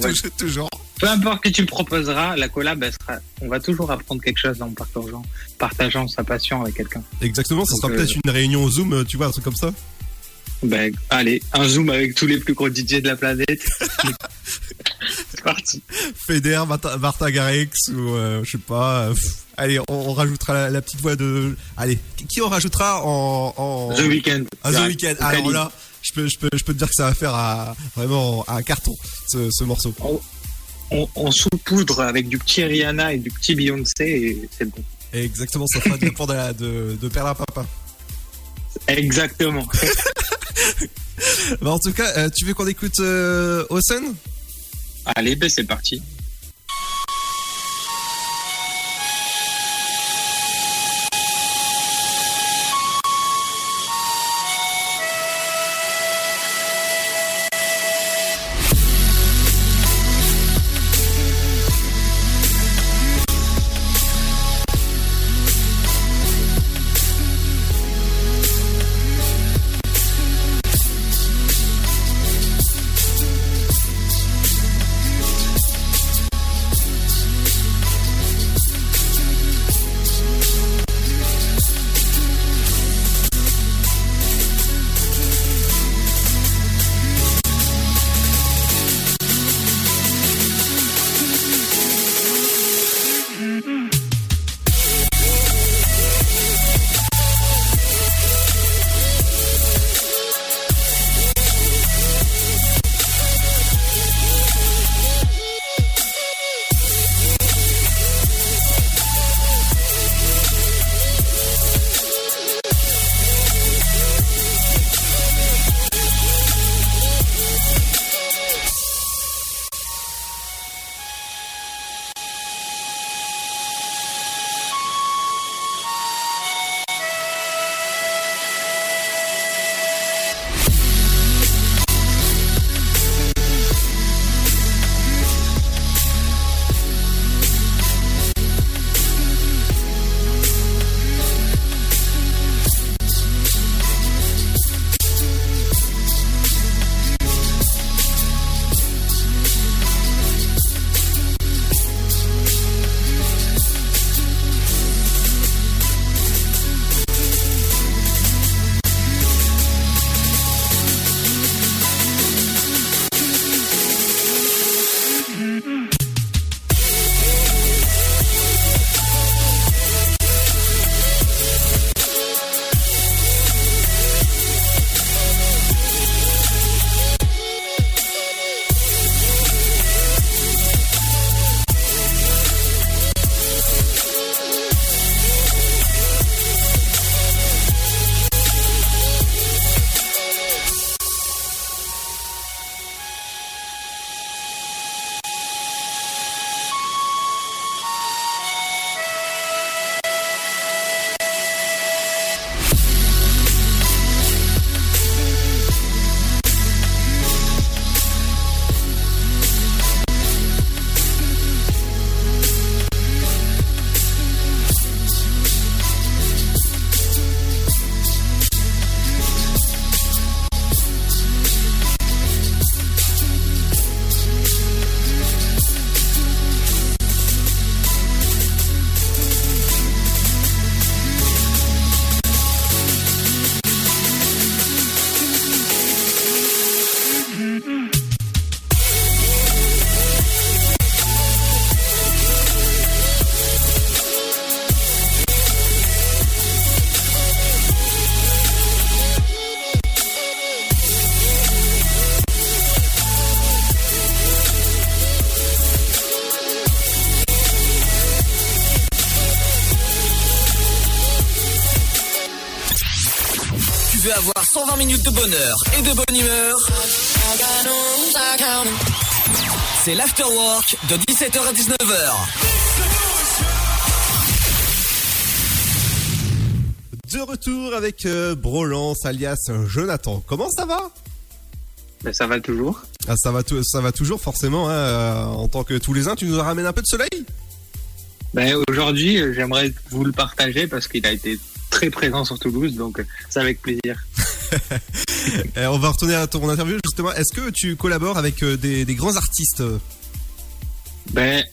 Va- 0.00 0.12
toujours. 0.36 0.68
Peu 1.00 1.08
importe 1.08 1.42
que 1.42 1.48
tu 1.48 1.62
me 1.62 1.66
proposeras, 1.66 2.36
la 2.36 2.48
collab, 2.48 2.82
elle 2.84 2.92
sera... 2.92 3.18
on 3.40 3.48
va 3.48 3.58
toujours 3.58 3.90
apprendre 3.90 4.22
quelque 4.22 4.38
chose 4.38 4.60
en 4.62 4.70
partageant, 4.70 5.22
partageant 5.58 6.06
sa 6.06 6.22
passion 6.22 6.62
avec 6.62 6.76
quelqu'un. 6.76 7.02
Exactement, 7.20 7.64
ça 7.64 7.72
Donc, 7.72 7.80
sera 7.82 7.92
euh, 7.92 7.96
peut-être 7.96 8.16
une 8.24 8.30
réunion 8.30 8.62
au 8.62 8.70
Zoom, 8.70 8.92
euh, 8.92 9.04
tu 9.04 9.16
vois, 9.16 9.26
un 9.26 9.30
truc 9.30 9.42
comme 9.44 9.56
ça. 9.56 9.72
Ben, 10.62 10.94
allez, 11.10 11.42
un 11.54 11.66
zoom 11.66 11.90
avec 11.90 12.14
tous 12.14 12.28
les 12.28 12.38
plus 12.38 12.54
gros 12.54 12.68
DJ 12.68 13.02
de 13.02 13.08
la 13.08 13.16
planète. 13.16 13.66
C'est 15.28 15.42
parti. 15.42 15.82
Feder, 16.26 16.62
Martha, 17.00 17.30
Garrix 17.32 17.70
ou 17.92 18.10
euh, 18.14 18.42
je 18.44 18.52
sais 18.52 18.58
pas. 18.58 19.06
euh, 19.08 19.14
pff. 19.14 19.24
allez, 19.56 19.80
on, 19.80 19.84
on 19.88 20.12
rajoutera 20.12 20.54
la, 20.54 20.70
la 20.70 20.80
petite 20.82 21.00
voix 21.00 21.16
de. 21.16 21.56
Allez, 21.76 21.98
qui- 22.28 22.40
on 22.40 22.48
rajoutera 22.48 23.02
en, 23.04 23.52
en... 23.56 23.94
The 23.94 24.02
Weeknd. 24.02 24.44
Ah, 24.62 24.72
The. 24.72 24.86
Weeknd. 24.86 25.16
Alors 25.18 25.50
là, 25.50 25.72
je 26.14 26.20
peux, 26.20 26.28
je 26.28 26.38
peux, 26.38 26.48
je 26.56 26.64
peux 26.64 26.72
te 26.74 26.78
dire 26.78 26.88
que 26.88 26.94
ça 26.94 27.04
va 27.08 27.14
faire 27.14 27.34
à- 27.34 27.74
vraiment 27.96 28.44
un 28.48 28.62
carton 28.62 28.94
ce, 29.28 29.48
ce 29.50 29.64
morceau. 29.64 29.94
On, 30.90 31.08
on 31.14 31.30
saupoudre 31.30 32.00
avec 32.00 32.28
du 32.28 32.38
petit 32.38 32.64
Rihanna 32.64 33.14
et 33.14 33.18
du 33.18 33.30
petit 33.30 33.54
Beyoncé 33.54 33.92
et 34.00 34.48
c'est 34.56 34.66
bon. 34.66 34.82
Exactement, 35.12 35.66
ça 35.66 35.80
fera 35.80 35.96
du 35.96 36.06
rapport 36.08 36.26
de, 36.26 36.34
la- 36.34 36.52
de, 36.52 36.96
de 37.00 37.08
Perla 37.08 37.34
Papa. 37.34 37.66
Exactement. 38.88 39.66
Bah, 41.60 41.70
en 41.70 41.78
tout 41.78 41.92
cas, 41.92 42.10
euh, 42.16 42.30
tu 42.34 42.44
veux 42.44 42.54
qu'on 42.54 42.66
écoute 42.66 42.98
euh, 43.00 43.64
Osen 43.70 44.14
Allez, 45.14 45.36
ben 45.36 45.48
c'est 45.48 45.64
parti. 45.64 46.02
120 264.66 264.76
minutes 264.76 265.04
de 265.04 265.10
bonheur 265.10 265.56
et 265.76 265.82
de 265.82 265.92
bonne 265.92 266.20
humeur 266.20 266.56
C'est 269.82 269.94
l'afterwork 269.94 270.76
de 270.88 270.96
17h 270.96 271.38
à 271.48 271.52
19h. 271.52 272.12
De 277.12 277.20
retour 277.20 277.74
avec 277.74 278.06
euh, 278.06 278.34
Brolance 278.36 279.04
alias 279.04 279.50
Jonathan. 279.66 280.22
Comment 280.26 280.48
ça 280.50 280.64
va? 280.64 280.90
Ben, 282.04 282.12
ça 282.12 282.26
va 282.28 282.38
toujours. 282.38 282.82
ah, 283.08 283.16
ça, 283.16 283.32
va 283.32 283.40
ça 283.64 283.80
va 283.80 283.90
toujours 283.90 284.20
forcément. 284.20 284.68
hein, 284.68 284.72
euh, 284.72 285.24
en 285.24 285.48
tant 285.48 285.64
que 285.64 285.74
Toulousain, 285.78 286.14
tu 286.14 286.26
nous 286.26 286.38
ramènes 286.38 286.66
un 286.66 286.72
peu 286.72 286.82
de 286.82 286.86
soleil? 286.86 287.24
Ben, 288.34 288.54
aujourd'hui, 288.68 289.20
euh, 289.20 289.32
j'aimerais 289.34 289.72
vous 289.90 290.04
le 290.04 290.12
partager 290.12 290.68
parce 290.68 290.86
qu'il 290.86 291.04
a 291.06 291.10
été 291.12 291.38
très 291.70 291.90
présent 291.90 292.24
sur 292.24 292.38
Toulouse, 292.38 292.76
donc 292.76 293.04
c'est 293.28 293.40
avec 293.40 293.60
plaisir. 293.60 294.04
Euh, 295.56 295.66
On 295.66 295.78
va 295.78 295.90
retourner 295.90 296.14
à 296.14 296.26
ton 296.26 296.48
interview 296.48 296.78
justement. 296.84 297.12
Est-ce 297.12 297.32
que 297.32 297.50
tu 297.50 297.76
collabores 297.76 298.18
avec 298.18 298.42
euh, 298.42 298.56
des, 298.56 298.84
grands 298.94 299.16
artistes? 299.16 299.62
Ben, 301.12 301.44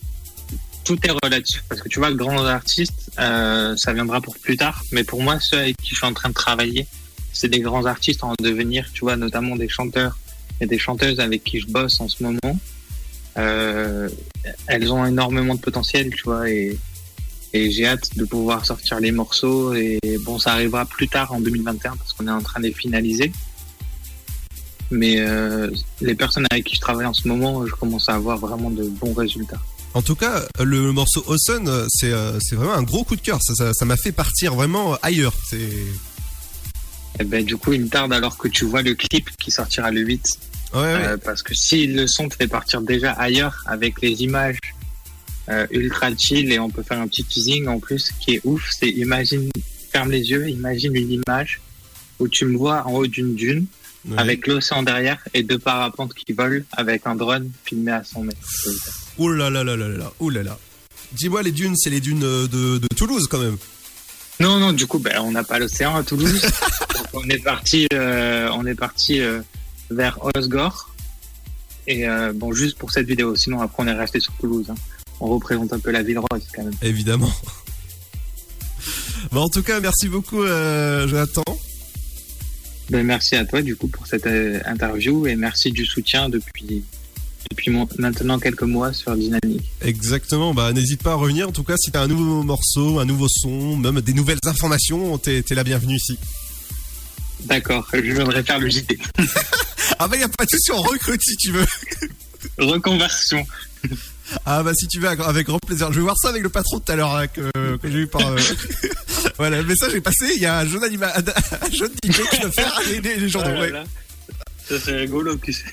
tout 0.83 0.97
est 1.05 1.11
relatif 1.23 1.63
parce 1.69 1.81
que 1.81 1.89
tu 1.89 1.99
vois, 1.99 2.11
grands 2.13 2.45
artistes, 2.45 3.11
euh, 3.19 3.75
ça 3.77 3.93
viendra 3.93 4.21
pour 4.21 4.37
plus 4.37 4.57
tard. 4.57 4.83
Mais 4.91 5.03
pour 5.03 5.21
moi, 5.21 5.39
ceux 5.39 5.59
avec 5.59 5.77
qui 5.77 5.91
je 5.91 5.95
suis 5.95 6.05
en 6.05 6.13
train 6.13 6.29
de 6.29 6.33
travailler, 6.33 6.87
c'est 7.31 7.47
des 7.47 7.59
grands 7.59 7.85
artistes 7.85 8.23
en 8.23 8.33
devenir. 8.41 8.89
Tu 8.93 9.01
vois, 9.01 9.15
notamment 9.15 9.55
des 9.55 9.69
chanteurs 9.69 10.17
et 10.61 10.65
des 10.65 10.79
chanteuses 10.79 11.19
avec 11.19 11.43
qui 11.43 11.59
je 11.59 11.67
bosse 11.67 11.99
en 11.99 12.07
ce 12.09 12.23
moment. 12.23 12.59
euh, 13.37 14.09
elles 14.67 14.91
ont 14.91 15.05
énormément 15.05 15.55
de 15.55 15.59
potentiel, 15.59 16.09
tu 16.15 16.23
vois, 16.23 16.49
et 17.53 17.71
j'ai 17.71 17.87
hâte 17.87 18.15
de 18.17 18.25
pouvoir 18.25 18.65
sortir 18.65 18.99
les 18.99 19.11
morceaux. 19.11 19.73
Et 19.73 19.99
bon, 20.21 20.37
ça 20.39 20.53
arrivera 20.53 20.85
plus 20.85 21.07
tard 21.07 21.31
en 21.33 21.39
2021 21.39 21.95
parce 21.97 22.13
qu'on 22.13 22.27
est 22.27 22.31
en 22.31 22.41
train 22.41 22.59
de 22.59 22.65
les 22.67 22.73
finaliser. 22.73 23.31
Mais 24.91 25.19
euh, 25.19 25.69
les 26.01 26.15
personnes 26.15 26.45
avec 26.49 26.65
qui 26.65 26.75
je 26.75 26.81
travaille 26.81 27.05
en 27.05 27.13
ce 27.13 27.27
moment, 27.27 27.65
je 27.67 27.73
commence 27.73 28.09
à 28.09 28.15
avoir 28.15 28.37
vraiment 28.39 28.71
de 28.71 28.83
bons 28.83 29.13
résultats. 29.13 29.59
En 29.93 30.01
tout 30.01 30.15
cas, 30.15 30.43
le 30.59 30.91
morceau 30.91 31.23
Awesome, 31.27 31.67
euh, 31.67 31.85
c'est 31.89 32.11
euh, 32.11 32.39
c'est 32.39 32.55
vraiment 32.55 32.73
un 32.73 32.83
gros 32.83 33.03
coup 33.03 33.15
de 33.15 33.21
cœur. 33.21 33.39
Ça- 33.41 33.85
m'a 33.85 33.97
fait 33.97 34.11
partir 34.11 34.53
vraiment 34.55 34.95
ailleurs. 35.01 35.33
Et 37.19 37.23
ben, 37.23 37.43
du 37.43 37.57
coup, 37.57 37.73
il 37.73 37.81
me 37.81 37.89
tarde 37.89 38.13
alors 38.13 38.37
que 38.37 38.47
tu 38.47 38.65
vois 38.65 38.81
le 38.81 38.93
clip 38.95 39.29
qui 39.37 39.51
sortira 39.51 39.91
le 39.91 40.01
8. 40.01 40.23
Ouais, 40.73 40.79
Euh, 40.81 41.17
parce 41.17 41.41
que 41.41 41.53
si 41.55 41.87
le 41.87 42.05
son 42.07 42.29
te 42.29 42.35
fait 42.35 42.47
partir 42.47 42.81
déjà 42.81 43.11
ailleurs 43.13 43.63
avec 43.65 44.01
les 44.01 44.21
images 44.21 44.59
euh, 45.49 45.65
ultra 45.71 46.15
chill 46.15 46.51
et 46.51 46.59
on 46.59 46.69
peut 46.69 46.83
faire 46.83 46.99
un 46.99 47.07
petit 47.07 47.23
teasing 47.23 47.67
en 47.67 47.79
plus 47.79 48.11
qui 48.19 48.35
est 48.35 48.41
ouf, 48.43 48.69
c'est 48.79 48.89
imagine, 48.89 49.49
ferme 49.91 50.11
les 50.11 50.29
yeux, 50.29 50.47
imagine 50.49 50.95
une 50.95 51.11
image 51.11 51.59
où 52.19 52.27
tu 52.27 52.45
me 52.45 52.57
vois 52.57 52.85
en 52.87 52.93
haut 52.93 53.07
d'une 53.07 53.35
dune 53.35 53.65
Ouais. 54.07 54.17
avec 54.17 54.47
l'océan 54.47 54.81
derrière 54.81 55.21
et 55.33 55.43
deux 55.43 55.59
parapentes 55.59 56.13
qui 56.13 56.31
volent 56.31 56.63
avec 56.71 57.01
un 57.05 57.15
drone 57.15 57.51
filmé 57.65 57.91
à 57.91 58.01
100 58.01 58.21
mètres. 58.23 58.39
Ouh 59.17 59.27
là 59.27 59.49
là 59.49 59.61
là 59.65 59.75
là 59.75 59.89
là 59.89 59.97
là. 59.97 60.13
Ouh 60.21 60.29
là 60.29 60.41
là. 60.41 60.57
Dis-moi 61.11 61.43
les 61.43 61.51
dunes, 61.51 61.75
c'est 61.75 61.89
les 61.89 61.99
dunes 61.99 62.23
euh, 62.23 62.47
de, 62.47 62.77
de 62.77 62.87
Toulouse 62.95 63.27
quand 63.29 63.39
même. 63.39 63.57
Non, 64.39 64.57
non, 64.57 64.71
du 64.71 64.87
coup, 64.87 64.99
ben, 64.99 65.19
on 65.19 65.31
n'a 65.33 65.43
pas 65.43 65.59
l'océan 65.59 65.97
à 65.97 66.03
Toulouse. 66.03 66.41
Donc, 66.95 67.07
on 67.25 67.29
est 67.29 67.43
parti, 67.43 67.87
euh, 67.91 68.49
on 68.53 68.65
est 68.65 68.73
parti 68.73 69.19
euh, 69.19 69.41
vers 69.91 70.17
Osgore. 70.33 70.95
Et 71.85 72.05
bon, 72.35 72.53
juste 72.53 72.77
pour 72.77 72.91
cette 72.91 73.07
vidéo. 73.07 73.35
Sinon, 73.35 73.59
après, 73.61 73.83
on 73.83 73.87
est 73.87 73.91
resté 73.93 74.21
sur 74.21 74.31
Toulouse. 74.33 74.67
hein. 74.69 74.75
On 75.19 75.27
représente 75.27 75.73
un 75.73 75.79
peu 75.79 75.91
la 75.91 76.01
ville 76.03 76.19
rose 76.19 76.43
quand 76.53 76.63
même. 76.63 76.73
Évidemment. 76.81 77.31
Bon, 79.31 79.41
en 79.41 79.49
tout 79.49 79.61
cas, 79.63 79.79
merci 79.79 80.07
beaucoup, 80.07 80.41
euh, 80.43 81.07
Jonathan. 81.07 81.43
Ben, 82.89 83.05
merci 83.05 83.35
à 83.35 83.45
toi, 83.45 83.61
du 83.61 83.75
coup, 83.75 83.87
pour 83.87 84.07
cette 84.07 84.25
euh, 84.25 84.59
interview 84.65 85.27
et 85.27 85.35
merci 85.35 85.71
du 85.71 85.85
soutien 85.85 86.29
depuis 86.29 86.83
depuis 87.51 87.69
mon- 87.71 87.87
maintenant 87.97 88.39
quelques 88.39 88.63
mois 88.63 88.93
sur 88.93 89.15
Dynamique. 89.15 89.63
Exactement. 89.81 90.53
Bah, 90.53 90.71
n'hésite 90.73 91.03
pas 91.03 91.11
à 91.11 91.15
revenir. 91.15 91.49
En 91.49 91.51
tout 91.51 91.63
cas, 91.63 91.75
si 91.77 91.91
t'as 91.91 92.01
un 92.03 92.07
nouveau 92.07 92.43
morceau, 92.43 92.99
un 92.99 93.05
nouveau 93.05 93.27
son, 93.29 93.75
même 93.77 94.01
des 94.01 94.13
nouvelles 94.13 94.39
informations, 94.45 95.17
t'es 95.17 95.41
t'es 95.43 95.55
la 95.55 95.63
bienvenue 95.63 95.95
ici. 95.95 96.17
D'accord, 97.45 97.87
je 97.93 97.99
viendrai 97.99 98.43
faire 98.43 98.59
le 98.59 98.69
JT. 98.69 98.97
ah 99.99 100.07
bah, 100.07 100.17
y 100.17 100.23
a 100.23 100.27
pas 100.29 100.45
de 100.45 100.49
souci, 100.49 100.71
on 100.71 100.81
recrute 100.81 101.21
si 101.23 101.35
tu 101.37 101.51
veux. 101.51 101.65
Reconversion. 102.57 103.45
Ah 104.45 104.63
bah 104.63 104.71
si 104.75 104.87
tu 104.87 104.99
veux, 104.99 105.07
avec- 105.07 105.47
grand 105.47 105.59
plaisir. 105.59 105.91
Je 105.91 105.97
vais 105.97 106.03
voir 106.03 106.17
ça 106.17 106.29
avec 106.29 106.43
le 106.43 106.49
patron 106.49 106.79
tout 106.79 106.91
à 106.91 106.95
l'heure 106.95 107.15
hein, 107.15 107.27
que, 107.27 107.49
que 107.77 107.89
j'ai 107.91 107.99
eu 107.99 108.07
par... 108.07 108.25
euh, 108.27 108.37
voilà, 109.37 109.57
le 109.57 109.63
message 109.67 109.93
est 109.95 110.01
passé. 110.01 110.31
Il 110.35 110.41
y 110.41 110.45
a 110.45 110.59
un 110.59 110.67
jeune, 110.67 110.83
anima... 110.83 111.11
un 111.15 111.71
jeune 111.71 111.91
DJ 112.03 112.21
qui 112.29 112.51
faire 112.51 112.79
les, 112.87 113.01
les, 113.01 113.15
les 113.17 113.29
journaux. 113.29 113.49
Là 113.53 113.61
ouais. 113.61 113.69
là. 113.71 113.83
Ça 114.67 114.75
c'est 114.79 114.95
rigolo, 114.97 115.35
tu 115.37 115.51
sais. 115.51 115.63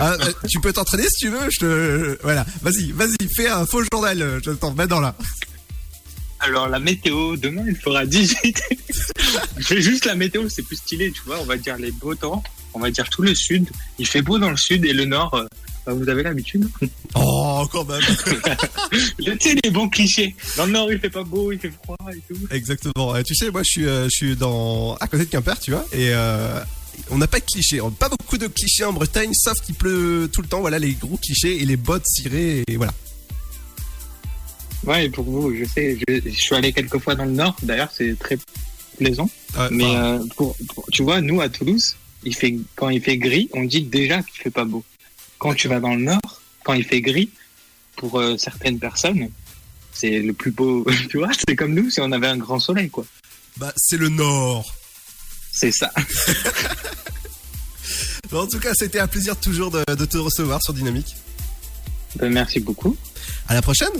Ah, 0.00 0.14
euh, 0.20 0.32
tu 0.48 0.58
peux 0.60 0.72
t'entraîner 0.72 1.04
si 1.04 1.26
tu 1.26 1.28
veux. 1.28 1.48
Je 1.50 1.58
te... 1.60 2.18
Voilà, 2.24 2.44
vas-y, 2.62 2.90
vas-y, 2.92 3.16
fais 3.34 3.48
un 3.48 3.64
faux 3.66 3.82
journal. 3.92 4.20
euh, 4.20 4.40
Je 4.44 4.50
t'entends 4.50 4.74
maintenant 4.74 5.00
là. 5.00 5.14
Alors 6.40 6.68
la 6.68 6.80
météo, 6.80 7.36
demain 7.36 7.62
il 7.68 7.76
fera 7.76 8.04
18. 8.04 8.62
Je 9.58 9.62
fais 9.64 9.80
juste 9.80 10.06
la 10.06 10.16
météo, 10.16 10.48
c'est 10.48 10.62
plus 10.62 10.74
stylé, 10.76 11.12
tu 11.12 11.20
vois. 11.24 11.38
On 11.40 11.44
va 11.44 11.56
dire 11.56 11.76
les 11.76 11.92
beaux 11.92 12.16
temps, 12.16 12.42
on 12.74 12.80
va 12.80 12.90
dire 12.90 13.08
tout 13.10 13.22
le 13.22 13.32
sud. 13.32 13.70
Il 14.00 14.08
fait 14.08 14.22
beau 14.22 14.40
dans 14.40 14.50
le 14.50 14.56
sud 14.56 14.84
et 14.84 14.92
le 14.92 15.04
nord, 15.04 15.40
vous 15.86 16.08
avez 16.08 16.22
l'habitude. 16.22 16.68
Oh, 17.14 17.66
quand 17.72 17.84
même. 17.88 18.00
tu 19.18 19.36
sais, 19.40 19.56
les 19.64 19.70
bons 19.70 19.88
clichés. 19.88 20.34
Dans 20.56 20.66
le 20.66 20.72
nord 20.72 20.92
il 20.92 20.98
fait 21.00 21.10
pas 21.10 21.24
beau, 21.24 21.50
il 21.52 21.58
fait 21.58 21.72
froid 21.82 21.96
et 22.12 22.20
tout. 22.32 22.40
Exactement. 22.50 23.16
Et 23.16 23.24
tu 23.24 23.34
sais, 23.34 23.50
moi, 23.50 23.62
je 23.64 23.68
suis, 23.70 23.86
euh, 23.86 24.04
je 24.04 24.10
suis 24.10 24.36
dans 24.36 24.94
à 24.96 25.08
côté 25.08 25.24
de 25.24 25.30
Quimper, 25.30 25.58
tu 25.58 25.72
vois, 25.72 25.84
et 25.92 26.10
euh, 26.14 26.60
on 27.10 27.18
n'a 27.18 27.26
pas 27.26 27.40
de 27.40 27.44
clichés. 27.44 27.80
On 27.80 27.90
n'a 27.90 27.96
pas 27.96 28.08
beaucoup 28.08 28.38
de 28.38 28.46
clichés 28.46 28.84
en 28.84 28.92
Bretagne, 28.92 29.32
sauf 29.34 29.60
qu'il 29.60 29.74
pleut 29.74 30.28
tout 30.32 30.42
le 30.42 30.48
temps. 30.48 30.60
Voilà, 30.60 30.78
les 30.78 30.92
gros 30.92 31.16
clichés 31.16 31.60
et 31.60 31.64
les 31.64 31.76
bottes 31.76 32.06
cirées, 32.06 32.62
et 32.68 32.76
voilà. 32.76 32.92
Ouais, 34.84 35.06
et 35.06 35.10
pour 35.10 35.24
vous, 35.24 35.54
je 35.54 35.64
sais, 35.64 35.96
je, 36.08 36.20
je 36.24 36.30
suis 36.30 36.54
allé 36.56 36.72
quelques 36.72 36.98
fois 36.98 37.14
dans 37.14 37.24
le 37.24 37.30
nord, 37.32 37.54
d'ailleurs 37.62 37.90
c'est 37.96 38.18
très 38.18 38.36
plaisant. 38.98 39.30
Ouais, 39.56 39.68
Mais 39.70 39.96
euh, 39.96 40.18
pour, 40.36 40.56
pour- 40.74 40.84
tu 40.90 41.02
vois, 41.04 41.20
nous 41.20 41.40
à 41.40 41.48
Toulouse, 41.48 41.96
il 42.24 42.34
fait, 42.34 42.56
quand 42.74 42.88
il 42.88 43.00
fait 43.00 43.16
gris, 43.16 43.48
on 43.52 43.62
dit 43.64 43.82
déjà 43.82 44.22
qu'il 44.22 44.40
fait 44.42 44.50
pas 44.50 44.64
beau. 44.64 44.82
Quand 45.42 45.54
tu 45.54 45.66
vas 45.66 45.80
dans 45.80 45.96
le 45.96 46.02
nord, 46.02 46.40
quand 46.62 46.72
il 46.72 46.84
fait 46.84 47.00
gris, 47.00 47.28
pour 47.96 48.20
euh, 48.20 48.36
certaines 48.36 48.78
personnes, 48.78 49.28
c'est 49.92 50.20
le 50.20 50.32
plus 50.32 50.52
beau. 50.52 50.86
Tu 51.10 51.18
vois, 51.18 51.30
c'est 51.36 51.56
comme 51.56 51.74
nous 51.74 51.90
si 51.90 52.00
on 52.00 52.12
avait 52.12 52.28
un 52.28 52.36
grand 52.36 52.60
soleil, 52.60 52.88
quoi. 52.90 53.04
bah, 53.56 53.72
c'est 53.76 53.96
le 53.96 54.08
Nord. 54.08 54.72
C'est 55.50 55.72
ça. 55.72 55.90
En 58.32 58.46
tout 58.46 58.60
cas, 58.60 58.72
c'était 58.72 58.98
un 58.98 59.08
plaisir 59.08 59.36
toujours 59.36 59.70
de, 59.70 59.84
de 59.94 60.04
te 60.06 60.16
recevoir 60.16 60.62
sur 60.62 60.72
Dynamique. 60.72 61.16
Ben, 62.16 62.32
merci 62.32 62.60
beaucoup. 62.60 62.96
À 63.46 63.52
la 63.52 63.60
prochaine. 63.60 63.92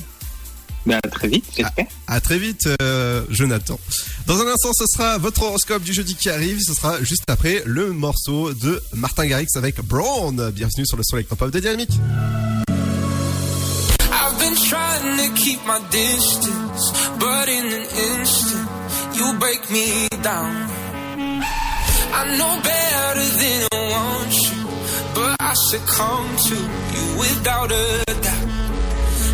Ben, 0.84 0.98
à 1.02 1.08
très 1.08 1.28
vite, 1.28 1.44
j'espère. 1.56 1.86
À 2.08 2.20
très 2.20 2.38
vite, 2.38 2.68
euh, 2.82 3.24
Jonathan. 3.30 3.78
Dans 4.26 4.40
un 4.40 4.46
instant, 4.46 4.72
ce 4.72 4.84
sera 4.86 5.18
votre 5.18 5.42
horoscope 5.42 5.82
du 5.82 5.92
jeudi 5.92 6.16
qui 6.16 6.28
arrive. 6.28 6.60
Ce 6.60 6.74
sera 6.74 7.02
juste 7.02 7.24
après 7.28 7.62
le 7.64 7.92
morceau 7.92 8.52
de 8.52 8.82
Martin 8.94 9.26
Garrix 9.26 9.46
avec 9.54 9.80
Brown. 9.82 10.50
Bienvenue 10.50 10.86
sur 10.86 10.96
le 10.96 11.02
son 11.04 11.16
électropop 11.16 11.50
de 11.50 11.60
Dynamique. 11.60 11.92
I've 14.10 14.38
been 14.38 14.54
trying 14.56 15.16
to 15.18 15.34
keep 15.34 15.60
my 15.66 15.78
distance, 15.90 16.92
but 17.18 17.48
in 17.48 17.66
an 17.66 17.86
instant, 18.18 18.68
you 19.14 19.32
break 19.38 19.70
me 19.70 20.08
down. 20.22 20.68
I 22.14 22.36
know 22.36 22.60
better 22.62 23.20
than 23.38 23.68
I 23.72 23.90
want 23.90 24.32
you, 24.32 24.66
but 25.14 25.36
I 25.40 25.54
succumb 25.54 26.26
to 26.48 26.54
you 26.54 27.18
without 27.18 27.72
a 27.72 28.04
doubt. 28.04 28.71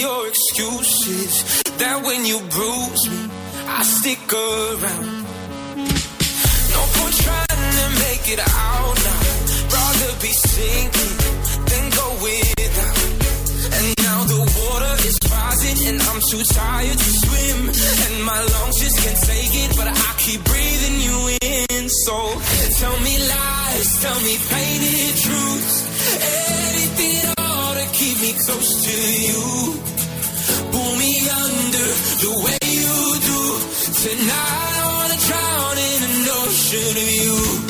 Your 0.00 0.28
excuses 0.28 1.62
that 1.76 2.00
when 2.02 2.24
you 2.24 2.40
bruise 2.48 3.04
me, 3.12 3.20
I 3.68 3.82
stick 3.84 4.24
around. 4.32 5.28
No 6.72 6.80
point 6.96 7.16
trying 7.20 7.72
to 7.80 7.86
make 8.04 8.24
it 8.32 8.40
out 8.40 8.96
now. 9.04 9.22
Rather 9.76 10.12
be 10.24 10.32
sinking 10.32 11.14
than 11.68 11.84
go 12.00 12.06
without. 12.24 12.98
And 13.76 13.88
now 14.00 14.18
the 14.24 14.40
water 14.40 14.94
is 15.04 15.16
rising 15.28 15.78
and 15.92 16.00
I'm 16.00 16.20
too 16.32 16.44
tired 16.48 16.98
to 17.04 17.10
swim. 17.20 17.58
And 17.68 18.16
my 18.24 18.40
lungs 18.40 18.76
just 18.80 18.96
can't 19.04 19.20
take 19.20 19.54
it, 19.64 19.70
but 19.76 19.88
I 19.88 20.10
keep 20.16 20.40
breathing 20.48 20.96
you 21.04 21.18
in. 21.44 21.84
So 22.08 22.16
tell 22.80 22.96
me 23.04 23.14
lies, 23.20 23.88
tell 24.00 24.18
me 24.24 24.34
painted 24.48 25.12
truths. 25.28 25.76
Anything 26.72 27.39
close 28.34 28.84
to 28.84 28.96
you. 29.26 29.42
Pull 30.72 30.96
me 30.96 31.14
under 31.44 31.86
the 32.22 32.32
way 32.44 32.58
you 32.62 32.96
do. 33.30 33.42
Tonight 34.04 34.74
I 34.76 34.86
wanna 34.94 35.18
drown 35.26 35.76
in 35.78 36.00
an 36.10 36.28
ocean 36.42 36.96
of 36.96 37.10
you. 37.24 37.69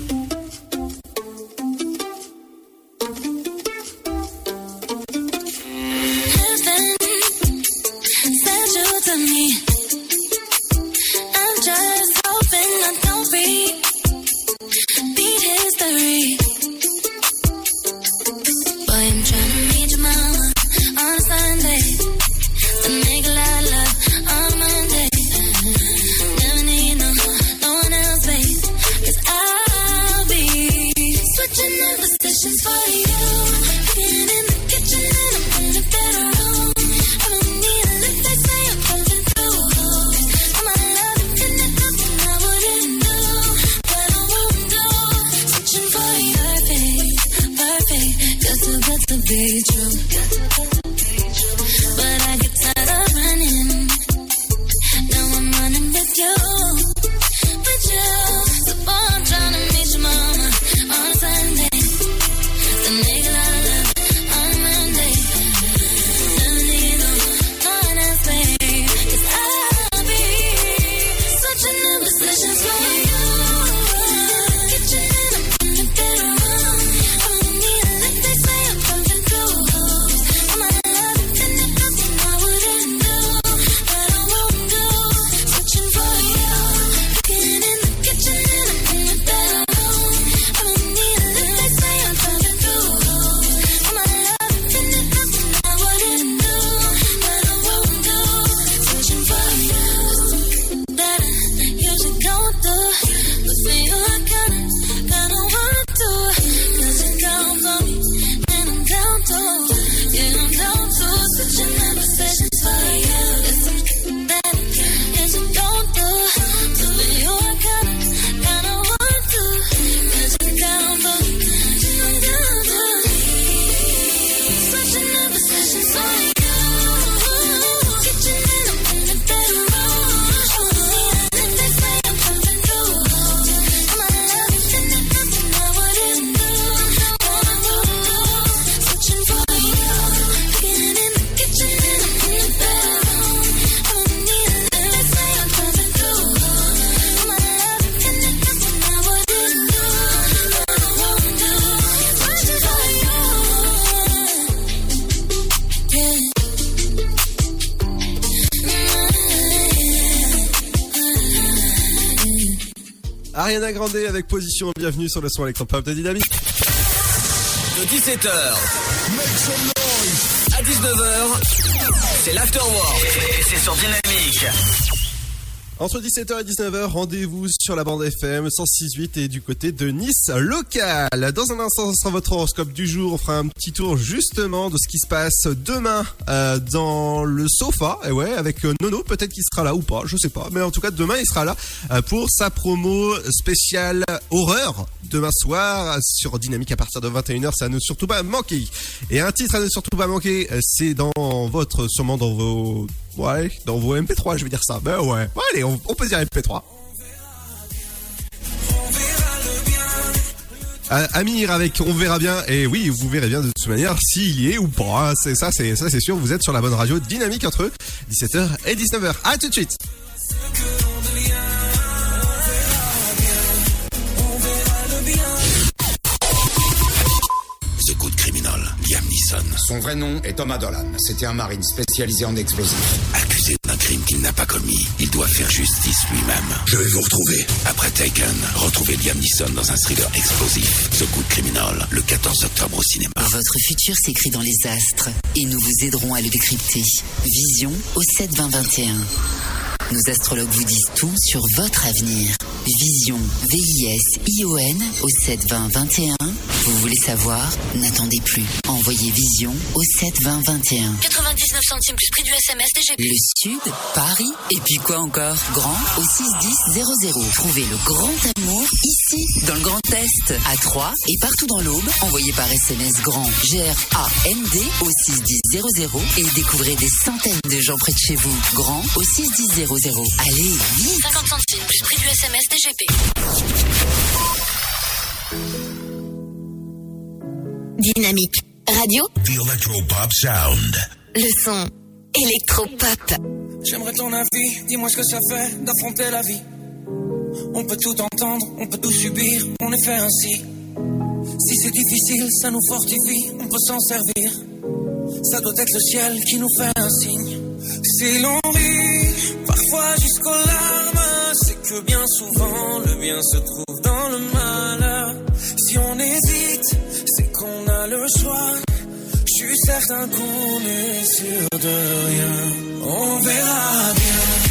Ariana 163.51 163.73
Grande 163.73 163.97
avec 164.07 164.27
position, 164.27 164.71
bienvenue 164.79 165.09
sur 165.09 165.19
le 165.19 165.27
son 165.27 165.43
électropop 165.43 165.83
de 165.83 165.93
Dynamique. 165.93 166.23
De 166.29 167.85
17h 167.85 168.29
à 170.53 170.61
19h, 170.63 171.41
c'est 172.23 172.31
l'Afterwork 172.31 173.03
et 173.03 173.43
c'est 173.43 173.59
sur 173.59 173.75
Dynamique. 173.75 175.00
Entre 175.81 175.99
17h 175.99 176.41
et 176.41 176.43
19h, 176.43 176.83
rendez-vous 176.85 177.47
sur 177.59 177.75
la 177.75 177.83
bande 177.83 178.03
FM 178.03 178.49
106.8 178.49 179.19
et 179.19 179.27
du 179.27 179.41
côté 179.41 179.71
de 179.71 179.87
Nice 179.87 180.29
local. 180.29 181.09
Dans 181.33 181.51
un 181.51 181.59
instant, 181.59 181.91
ce 181.91 182.01
sera 182.01 182.11
votre 182.11 182.33
horoscope 182.33 182.71
du 182.71 182.85
jour. 182.85 183.13
On 183.13 183.17
fera 183.17 183.39
un 183.39 183.47
petit 183.47 183.71
tour 183.71 183.97
justement 183.97 184.69
de 184.69 184.77
ce 184.77 184.87
qui 184.87 184.99
se 184.99 185.07
passe 185.07 185.47
demain 185.47 186.05
euh, 186.29 186.59
dans 186.59 187.23
le 187.23 187.47
sofa. 187.49 187.97
Et 188.05 188.11
ouais, 188.11 188.31
avec 188.31 188.63
euh, 188.63 188.75
Nono, 188.79 189.01
peut-être 189.01 189.31
qu'il 189.31 189.41
sera 189.51 189.63
là 189.63 189.73
ou 189.73 189.81
pas, 189.81 190.03
je 190.05 190.17
sais 190.17 190.29
pas. 190.29 190.49
Mais 190.51 190.61
en 190.61 190.69
tout 190.69 190.81
cas, 190.81 190.91
demain, 190.91 191.15
il 191.17 191.25
sera 191.25 191.45
là 191.45 191.55
euh, 191.89 192.03
pour 192.03 192.29
sa 192.29 192.51
promo 192.51 193.15
spéciale 193.31 194.05
horreur. 194.29 194.85
Demain 195.09 195.31
soir, 195.33 195.97
sur 196.03 196.37
Dynamique 196.37 196.71
à 196.71 196.77
partir 196.77 197.01
de 197.01 197.09
21h, 197.09 197.53
ça 197.55 197.69
ne 197.69 197.79
surtout 197.79 198.05
pas 198.05 198.21
manquer. 198.21 198.67
Et 199.09 199.19
un 199.19 199.31
titre 199.31 199.55
à 199.55 199.59
ne 199.59 199.67
surtout 199.67 199.97
pas 199.97 200.05
manquer, 200.05 200.47
euh, 200.51 200.59
c'est 200.61 200.93
dans 200.93 201.11
votre, 201.47 201.87
sûrement 201.87 202.19
dans 202.19 202.35
vos 202.35 202.85
Ouais, 203.17 203.51
dans 203.65 203.77
vos 203.77 203.95
MP3, 203.95 204.37
je 204.37 204.43
vais 204.43 204.49
dire 204.49 204.63
ça. 204.63 204.79
Ben 204.81 204.99
ouais. 204.99 205.29
Bon, 205.35 205.41
allez, 205.51 205.63
on, 205.63 205.77
peut 205.77 206.07
dire 206.07 206.19
MP3. 206.19 206.61
Ah, 210.89 211.07
Amir 211.13 211.51
avec 211.51 211.79
On 211.85 211.93
verra 211.93 212.19
bien. 212.19 212.43
Et 212.47 212.65
oui, 212.67 212.89
vous 212.89 213.09
verrez 213.09 213.27
bien 213.27 213.41
de 213.41 213.51
toute 213.55 213.67
manière 213.67 213.97
s'il 214.01 214.39
y 214.41 214.51
est 214.51 214.57
ou 214.57 214.67
pas. 214.67 215.11
hein. 215.11 215.13
C'est 215.21 215.35
ça, 215.35 215.49
c'est 215.51 215.75
ça, 215.75 215.89
c'est 215.89 216.01
sûr. 216.01 216.15
Vous 216.17 216.33
êtes 216.33 216.43
sur 216.43 216.53
la 216.53 216.61
bonne 216.61 216.73
radio 216.73 216.99
dynamique 216.99 217.45
entre 217.45 217.69
17h 218.11 218.47
et 218.65 218.75
19h. 218.75 219.13
À 219.23 219.37
tout 219.37 219.47
de 219.47 219.53
suite. 219.53 219.77
Son 229.71 229.79
vrai 229.79 229.95
nom 229.95 230.21
est 230.23 230.33
Thomas 230.33 230.57
Dolan. 230.57 230.83
C'était 230.97 231.27
un 231.27 231.31
marine 231.31 231.63
spécialisé 231.63 232.25
en 232.25 232.35
explosifs. 232.35 232.99
Accusé 233.13 233.55
d'un 233.65 233.77
crime 233.77 234.01
qu'il 234.03 234.19
n'a 234.19 234.33
pas 234.33 234.45
commis, 234.45 234.85
il 234.99 235.09
doit 235.11 235.29
faire 235.29 235.49
justice 235.49 236.09
lui-même. 236.11 236.43
Je 236.65 236.75
vais 236.75 236.89
vous 236.89 236.99
retrouver. 236.99 237.45
Après 237.65 237.89
Taken, 237.89 238.35
retrouvez 238.55 238.97
Liam 238.97 239.17
Neeson 239.17 239.49
dans 239.55 239.71
un 239.71 239.77
thriller 239.77 240.09
explosif. 240.13 240.89
The 240.89 241.09
Good 241.15 241.27
Criminal, 241.29 241.87
le 241.89 242.01
14 242.01 242.43
octobre 242.43 242.79
au 242.79 242.83
cinéma. 242.83 243.13
Votre 243.15 243.55
futur 243.65 243.95
s'écrit 243.95 244.31
dans 244.31 244.41
les 244.41 244.57
astres 244.67 245.09
et 245.37 245.45
nous 245.45 245.59
vous 245.61 245.85
aiderons 245.85 246.15
à 246.15 246.21
le 246.21 246.27
décrypter. 246.27 246.83
Vision 247.23 247.71
au 247.95 248.01
7 248.01 248.35
20 248.35 248.49
21. 248.49 248.93
Nos 249.91 250.09
astrologues 250.09 250.49
vous 250.49 250.63
disent 250.63 250.89
tout 250.95 251.11
sur 251.17 251.41
votre 251.57 251.85
avenir. 251.85 252.33
Vision, 252.65 253.17
V-I-S-I-O-N 253.49 254.83
au 255.01 255.07
7 255.25 255.49
20 255.49 255.67
21. 255.73 256.15
Vous 256.63 256.77
voulez 256.77 256.95
savoir? 256.95 257.49
N'attendez 257.75 258.21
plus. 258.23 258.45
Envoyez 258.69 259.11
Vision 259.11 259.53
au 259.73 259.81
7 259.83 260.21
20 260.21 260.45
21. 260.45 260.93
99 261.01 261.59
centimes 261.67 261.95
plus 261.95 262.07
prix 262.11 262.23
du 262.23 262.31
SMS 262.31 262.67
DGP. 262.73 262.99
Le 262.99 263.17
Sud, 263.35 263.73
Paris, 263.93 264.31
et 264.51 264.59
puis 264.63 264.75
quoi 264.75 264.99
encore? 264.99 265.35
Grand 265.53 265.77
au 265.97 266.03
61000. 266.03 267.31
Trouvez 267.33 267.65
le 267.65 267.77
grand 267.83 268.13
amour 268.37 268.63
ici, 268.85 269.25
dans 269.47 269.55
le 269.55 269.61
Grand 269.61 269.81
Est, 269.91 270.33
à 270.45 270.55
Troyes 270.57 270.93
et 271.09 271.17
partout 271.19 271.47
dans 271.47 271.61
l'Aube. 271.61 271.89
Envoyez 272.01 272.31
par 272.33 272.49
SMS 272.49 272.93
grand 273.01 273.29
G-R-A-N-D 273.43 274.59
au 274.81 274.89
61000 275.05 275.61
et 276.17 276.23
découvrez 276.35 276.75
des 276.75 276.89
centaines 277.03 277.41
de 277.49 277.59
gens 277.59 277.77
près 277.77 277.91
de 277.91 277.97
chez 277.97 278.15
vous. 278.15 278.37
Grand 278.53 278.83
au 278.95 279.03
61000. 279.03 279.80
Allez, 279.83 280.43
vite 280.77 281.01
50 281.01 281.27
centimes 281.27 281.65
plus 281.67 281.79
prix 281.81 281.97
du 281.97 282.07
SMS 282.07 282.43
DGP. 282.51 282.81
Dynamique. 287.79 288.35
Radio, 288.67 289.07
The 289.25 289.29
Electropop 289.29 290.13
Sound. 290.13 290.75
le 291.15 291.29
son. 291.43 291.67
Electropop. 292.13 293.25
J'aimerais 293.63 293.93
ton 293.93 294.13
avis, 294.13 294.63
dis-moi 294.67 294.87
ce 294.89 294.97
que 294.97 295.03
ça 295.03 295.17
fait 295.31 295.63
d'affronter 295.63 296.11
la 296.11 296.21
vie. 296.21 296.41
On 297.55 297.63
peut 297.63 297.77
tout 297.77 297.99
entendre, 297.99 298.45
on 298.59 298.67
peut 298.67 298.77
tout 298.77 298.91
subir, 298.91 299.47
on 299.61 299.73
est 299.73 299.83
fait 299.83 299.95
ainsi. 299.95 300.43
Si 301.39 301.55
c'est 301.57 301.71
difficile, 301.71 302.27
ça 302.39 302.51
nous 302.51 302.61
fortifie, 302.69 303.31
on 303.39 303.47
peut 303.47 303.59
s'en 303.65 303.79
servir. 303.79 304.31
Ça 305.23 305.41
doit 305.41 305.53
être 305.57 305.73
le 305.73 305.79
ciel 305.79 306.23
qui 306.25 306.37
nous 306.37 306.49
fait 306.55 306.71
un 306.75 306.89
signe. 307.01 307.40
Si 307.83 308.19
l'on 308.19 308.39
rit, 308.53 309.35
parfois 309.45 309.95
jusqu'aux 309.99 310.29
larmes, 310.31 311.33
c'est 311.43 311.61
que 311.61 311.81
bien 311.81 312.05
souvent 312.07 312.79
le 312.85 312.95
bien 312.95 313.21
se 313.21 313.37
trouve 313.37 313.81
dans 313.81 314.09
le 314.09 314.19
malheur. 314.33 315.15
Si 315.57 315.77
on 315.77 315.99
hésite, 315.99 316.75
c'est 317.05 317.31
qu'on 317.31 317.67
a 317.67 317.87
le 317.87 318.05
choix. 318.19 318.55
Je 319.27 319.33
suis 319.33 319.57
certain 319.65 320.07
qu'on 320.07 320.59
est 320.65 321.03
sûr 321.05 321.47
de 321.51 322.07
rien. 322.07 322.35
On 322.83 323.19
verra 323.19 323.93
bien, 323.93 324.50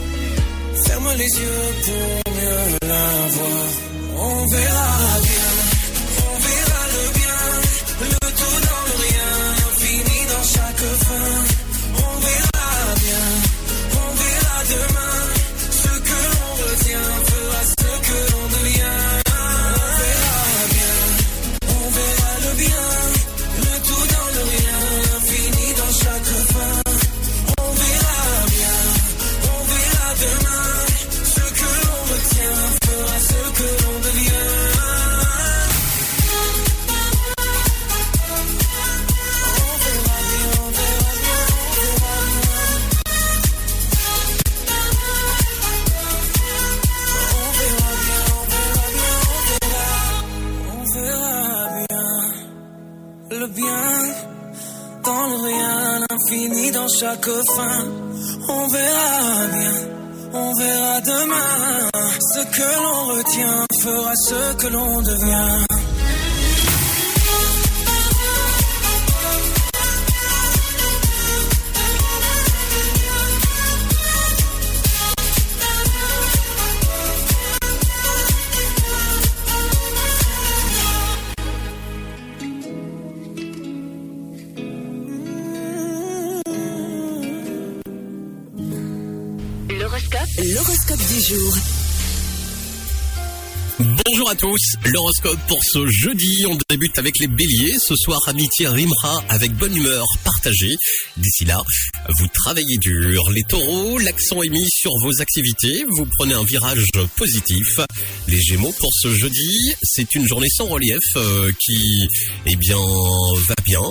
Ferme 0.75 1.09
les 1.17 1.31
yeux 1.41 1.63
pour 1.85 2.33
mieux 2.33 2.77
la 2.87 3.27
voir. 3.35 3.67
On 4.17 4.45
verra 4.47 5.19
bien, 5.23 5.49
on 6.27 6.39
verra 6.47 6.81
le 6.95 7.03
bien, 7.19 7.39
le 8.01 8.27
tout 8.39 8.57
dans 8.67 8.83
le 8.87 8.95
rien, 9.05 9.31
l'infini 9.57 10.19
dans 10.31 10.43
chaque 10.43 10.85
fin. 11.05 11.50
Bien 53.55 54.31
dans 55.03 55.27
le 55.27 55.35
rien, 55.35 55.99
l'infini 56.09 56.71
dans 56.71 56.87
chaque 56.87 57.29
fin. 57.55 57.85
On 58.49 58.67
verra 58.67 59.47
bien, 59.47 59.73
on 60.33 60.53
verra 60.53 61.01
demain. 61.01 61.89
Ce 62.33 62.41
que 62.55 62.83
l'on 62.83 63.15
retient 63.15 63.65
fera 63.81 64.15
ce 64.15 64.53
que 64.55 64.67
l'on 64.67 65.01
devient. 65.01 65.70
Bonjour 93.79 94.29
à 94.29 94.35
tous, 94.35 94.75
l'horoscope 94.85 95.39
pour 95.47 95.59
ce 95.61 95.85
jeudi, 95.87 96.45
on 96.47 96.57
débute 96.69 96.97
avec 96.97 97.19
les 97.19 97.27
béliers, 97.27 97.73
ce 97.85 97.95
soir 97.95 98.19
amitié 98.27 98.67
rimera 98.67 99.21
avec 99.27 99.51
bonne 99.53 99.75
humeur 99.75 100.05
partagée, 100.23 100.75
d'ici 101.17 101.43
là, 101.43 101.61
vous 102.17 102.27
travaillez 102.33 102.77
dur, 102.77 103.29
les 103.31 103.43
taureaux, 103.43 103.97
l'accent 103.99 104.41
est 104.43 104.49
mis 104.49 104.67
sur 104.69 104.91
vos 105.01 105.21
activités, 105.21 105.83
vous 105.89 106.05
prenez 106.17 106.33
un 106.33 106.43
virage 106.43 106.85
positif, 107.17 107.79
les 108.27 108.41
gémeaux 108.41 108.73
pour 108.79 108.89
ce 109.01 109.13
jeudi, 109.13 109.73
c'est 109.83 110.15
une 110.15 110.27
journée 110.27 110.49
sans 110.49 110.67
relief 110.67 111.03
euh, 111.15 111.51
qui, 111.59 112.07
eh 112.45 112.55
bien, 112.55 112.77
va 112.77 113.55
bien 113.65 113.81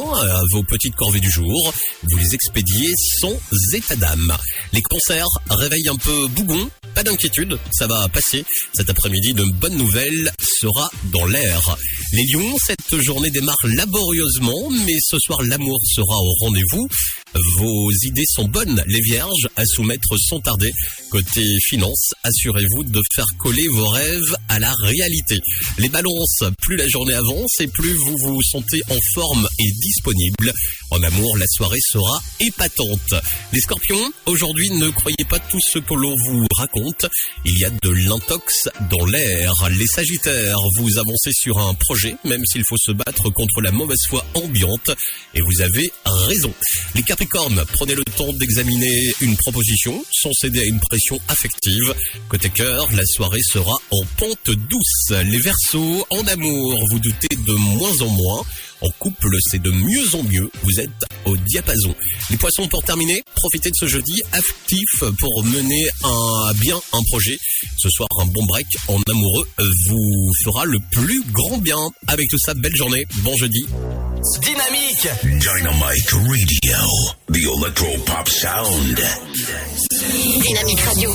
vos 0.52 0.62
petites 0.62 0.94
corvées 0.94 1.20
du 1.20 1.30
jour, 1.30 1.74
vous 2.02 2.18
les 2.18 2.34
expédiez 2.34 2.94
sans 3.20 3.34
état 3.74 3.96
d'âme. 3.96 4.36
Les 4.72 4.82
concerts 4.82 5.26
réveillent 5.50 5.88
un 5.88 5.96
peu 5.96 6.28
bougon, 6.28 6.70
pas 6.94 7.02
d'inquiétude, 7.02 7.58
ça 7.72 7.86
va 7.86 8.08
passer. 8.08 8.44
Cet 8.74 8.90
après-midi, 8.90 9.34
de 9.34 9.44
bonnes 9.60 9.76
nouvelles 9.76 10.30
sera 10.40 10.90
dans 11.12 11.26
l'air. 11.26 11.76
Les 12.12 12.24
lions, 12.32 12.56
cette 12.64 13.00
journée 13.00 13.30
démarre 13.30 13.56
laborieusement, 13.64 14.70
mais 14.86 14.96
ce 15.00 15.18
soir 15.18 15.42
l'amour 15.42 15.78
sera 15.84 16.16
au 16.16 16.32
rendez-vous. 16.40 16.88
Vos 17.56 17.90
idées 18.02 18.26
sont 18.26 18.48
bonnes, 18.48 18.82
les 18.86 19.00
vierges, 19.00 19.48
à 19.56 19.64
soumettre 19.64 20.18
sans 20.18 20.40
tarder. 20.40 20.72
Côté 21.10 21.44
finance, 21.68 22.12
assurez-vous 22.22 22.84
de 22.84 23.00
faire 23.14 23.26
coller 23.38 23.66
vos 23.68 23.88
rêves 23.88 24.36
à 24.48 24.58
la 24.58 24.72
réalité. 24.82 25.38
Les 25.78 25.88
balances, 25.88 26.44
plus 26.62 26.76
la 26.76 26.88
journée 26.88 27.14
avance 27.14 27.60
et 27.60 27.66
plus 27.68 27.94
vous 27.94 28.16
vous 28.18 28.42
sentez 28.42 28.80
en 28.88 28.98
forme 29.14 29.48
et 29.58 29.70
disponible. 29.72 30.52
En 30.90 31.02
amour, 31.02 31.36
la 31.36 31.46
soirée 31.48 31.80
sera 31.80 32.20
épatante. 32.40 33.14
Les 33.52 33.60
scorpions, 33.60 34.12
aujourd'hui, 34.26 34.70
ne 34.70 34.88
croyez 34.90 35.24
pas 35.28 35.38
tout 35.38 35.60
ce 35.60 35.78
que 35.78 35.94
l'on 35.94 36.14
vous 36.26 36.46
raconte. 36.56 37.06
Il 37.44 37.58
y 37.58 37.64
a 37.64 37.70
de 37.70 37.90
l'intox 37.90 38.68
dans 38.90 39.04
l'air. 39.04 39.52
Les 39.70 39.86
sagittaires, 39.86 40.58
vous 40.78 40.98
avancez 40.98 41.30
sur 41.32 41.58
un 41.58 41.74
projet, 41.74 42.16
même 42.24 42.44
s'il 42.46 42.64
faut 42.68 42.76
se 42.76 42.92
battre 42.92 43.30
contre 43.30 43.60
la 43.60 43.70
mauvaise 43.70 44.06
foi 44.08 44.24
ambiante. 44.34 44.90
Et 45.34 45.40
vous 45.40 45.60
avez 45.60 45.92
raison. 46.04 46.52
Les 46.94 47.02
capricornes, 47.20 47.62
prenez 47.74 47.94
le 47.94 48.04
temps 48.16 48.32
d'examiner 48.32 49.12
une 49.20 49.36
proposition 49.36 50.02
sans 50.10 50.32
céder 50.32 50.60
à 50.60 50.64
une 50.64 50.80
pression 50.80 51.18
affective. 51.28 51.94
Côté 52.28 52.48
cœur, 52.48 52.88
la 52.94 53.04
soirée 53.04 53.42
sera 53.42 53.74
en 53.90 54.00
pente 54.16 54.50
douce. 54.50 55.10
Les 55.10 55.38
versos, 55.38 56.06
en 56.10 56.26
amour, 56.26 56.82
vous 56.90 56.98
doutez 56.98 57.36
de 57.36 57.52
moins 57.52 58.00
en 58.00 58.08
moins. 58.08 58.42
En 58.80 58.90
couple, 58.98 59.36
c'est 59.50 59.60
de 59.60 59.70
mieux 59.70 60.14
en 60.14 60.22
mieux. 60.22 60.50
Vous 60.62 60.80
êtes 60.80 60.90
au 61.24 61.36
diapason. 61.36 61.94
Les 62.30 62.36
poissons, 62.36 62.66
pour 62.68 62.82
terminer, 62.82 63.22
profitez 63.34 63.70
de 63.70 63.74
ce 63.74 63.86
jeudi 63.86 64.22
actif 64.32 65.04
pour 65.18 65.44
mener 65.44 65.88
à 66.02 66.52
bien 66.54 66.80
un 66.92 67.02
projet. 67.08 67.36
Ce 67.76 67.88
soir, 67.90 68.08
un 68.20 68.26
bon 68.26 68.44
break 68.46 68.66
en 68.88 69.00
amoureux 69.08 69.48
vous 69.88 70.32
fera 70.44 70.64
le 70.64 70.78
plus 70.92 71.22
grand 71.32 71.58
bien. 71.58 71.90
Avec 72.06 72.28
tout 72.30 72.38
ça, 72.38 72.54
belle 72.54 72.74
journée. 72.76 73.04
Bon 73.22 73.36
jeudi. 73.36 73.64
Dynamique 74.42 75.08
Dynamite 75.22 76.12
Radio, 76.12 76.78
the 77.32 77.44
electro 77.56 77.96
pop 78.04 78.28
sound. 78.28 79.00
Dynamique 80.42 80.80
Radio. 80.80 81.10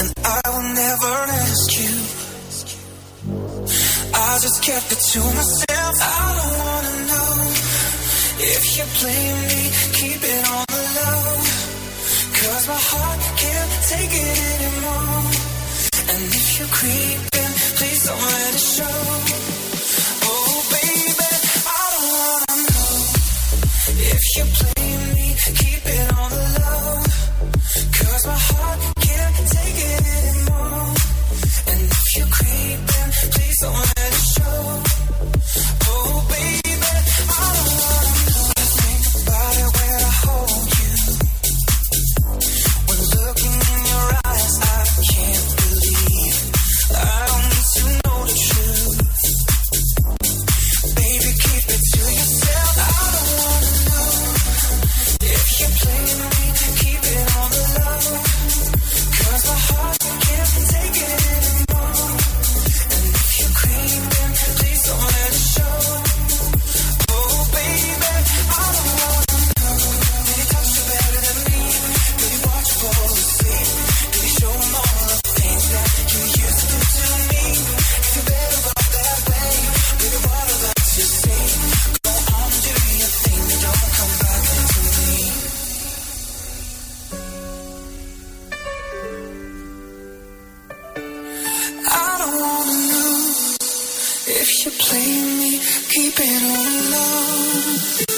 And 0.00 0.12
I 0.24 0.40
will 0.50 0.74
never 0.74 1.14
ask 1.30 1.78
you. 1.78 2.01
I 4.14 4.38
just 4.40 4.62
kept 4.62 4.92
it 4.92 5.00
to 5.12 5.20
myself. 5.20 5.94
I 6.00 6.28
don't 6.38 6.56
wanna 6.64 6.94
know 7.10 7.32
if 8.54 8.62
you 8.76 8.84
blame 9.00 9.38
me. 9.50 9.62
Keep 9.98 10.20
it 10.22 10.42
on 10.56 10.64
the 10.68 10.82
low. 10.98 11.26
Cause 12.40 12.64
my 12.68 12.80
heart 12.90 13.20
can't 13.42 13.72
take 13.92 14.12
it 14.12 14.36
anymore. 14.54 15.22
And 16.12 16.22
if 16.40 16.48
you're 16.58 16.72
creeping, 16.78 17.52
please 17.78 18.00
don't 18.06 18.20
let 18.20 18.54
it 18.54 18.64
show. 18.76 19.00
Oh, 20.28 20.54
baby, 20.74 21.30
I 21.64 21.82
don't 21.92 22.08
wanna 22.18 22.56
know 22.68 22.94
if 24.12 24.22
you 24.36 24.44
blame 24.58 25.04
me. 25.16 25.26
Keep 25.62 25.82
it 25.96 26.06
on 26.20 26.30
the 26.36 26.46
low. 26.60 27.02
Cause 27.98 28.22
my 28.26 28.40
heart 28.50 28.80
can't 29.06 29.36
take 29.56 29.78
it 29.92 30.02
anymore. 30.20 30.88
And 31.70 31.80
if 31.96 32.16
you're 32.16 32.32
creeping, 32.38 33.10
please 33.32 33.58
don't 33.60 33.91
Keep 55.62 55.70
playing 55.76 56.18
me. 56.18 56.51
You 94.64 94.70
play 94.70 95.22
me, 95.40 95.58
keep 95.88 96.14
it 96.20 96.42
all 96.44 98.06
low. 98.06 98.11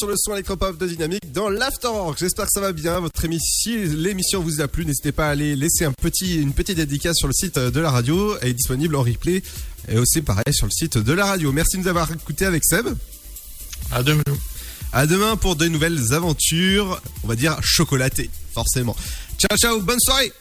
sur 0.00 0.08
le 0.08 0.14
son 0.16 0.32
électropop 0.32 0.78
de 0.78 0.86
Dynamique 0.86 1.30
dans 1.30 1.50
l'Afterwork. 1.50 2.18
J'espère 2.18 2.46
que 2.46 2.52
ça 2.54 2.62
va 2.62 2.72
bien. 2.72 3.00
Votre 3.00 3.22
émission, 3.26 3.74
l'émission 3.94 4.40
vous 4.40 4.62
a 4.62 4.66
plu. 4.66 4.86
N'hésitez 4.86 5.12
pas 5.12 5.26
à 5.26 5.32
aller 5.32 5.54
laisser 5.54 5.84
un 5.84 5.92
petit, 5.92 6.40
une 6.40 6.54
petite 6.54 6.78
dédicace 6.78 7.18
sur 7.18 7.26
le 7.26 7.34
site 7.34 7.58
de 7.58 7.80
la 7.80 7.90
radio. 7.90 8.34
Elle 8.40 8.48
est 8.48 8.54
disponible 8.54 8.96
en 8.96 9.02
replay 9.02 9.42
et 9.88 9.98
aussi 9.98 10.22
pareil 10.22 10.54
sur 10.54 10.64
le 10.64 10.70
site 10.70 10.96
de 10.96 11.12
la 11.12 11.26
radio. 11.26 11.52
Merci 11.52 11.76
de 11.76 11.82
nous 11.82 11.88
avoir 11.88 12.10
écoutés 12.10 12.46
avec 12.46 12.64
Seb. 12.64 12.86
À 13.90 14.02
demain. 14.02 14.22
À 14.94 15.06
demain 15.06 15.36
pour 15.36 15.54
de 15.54 15.68
nouvelles 15.68 16.14
aventures, 16.14 17.02
on 17.22 17.28
va 17.28 17.36
dire 17.36 17.58
chocolatées, 17.60 18.30
forcément. 18.54 18.96
Ciao, 19.36 19.58
ciao, 19.58 19.82
bonne 19.82 20.00
soirée. 20.00 20.32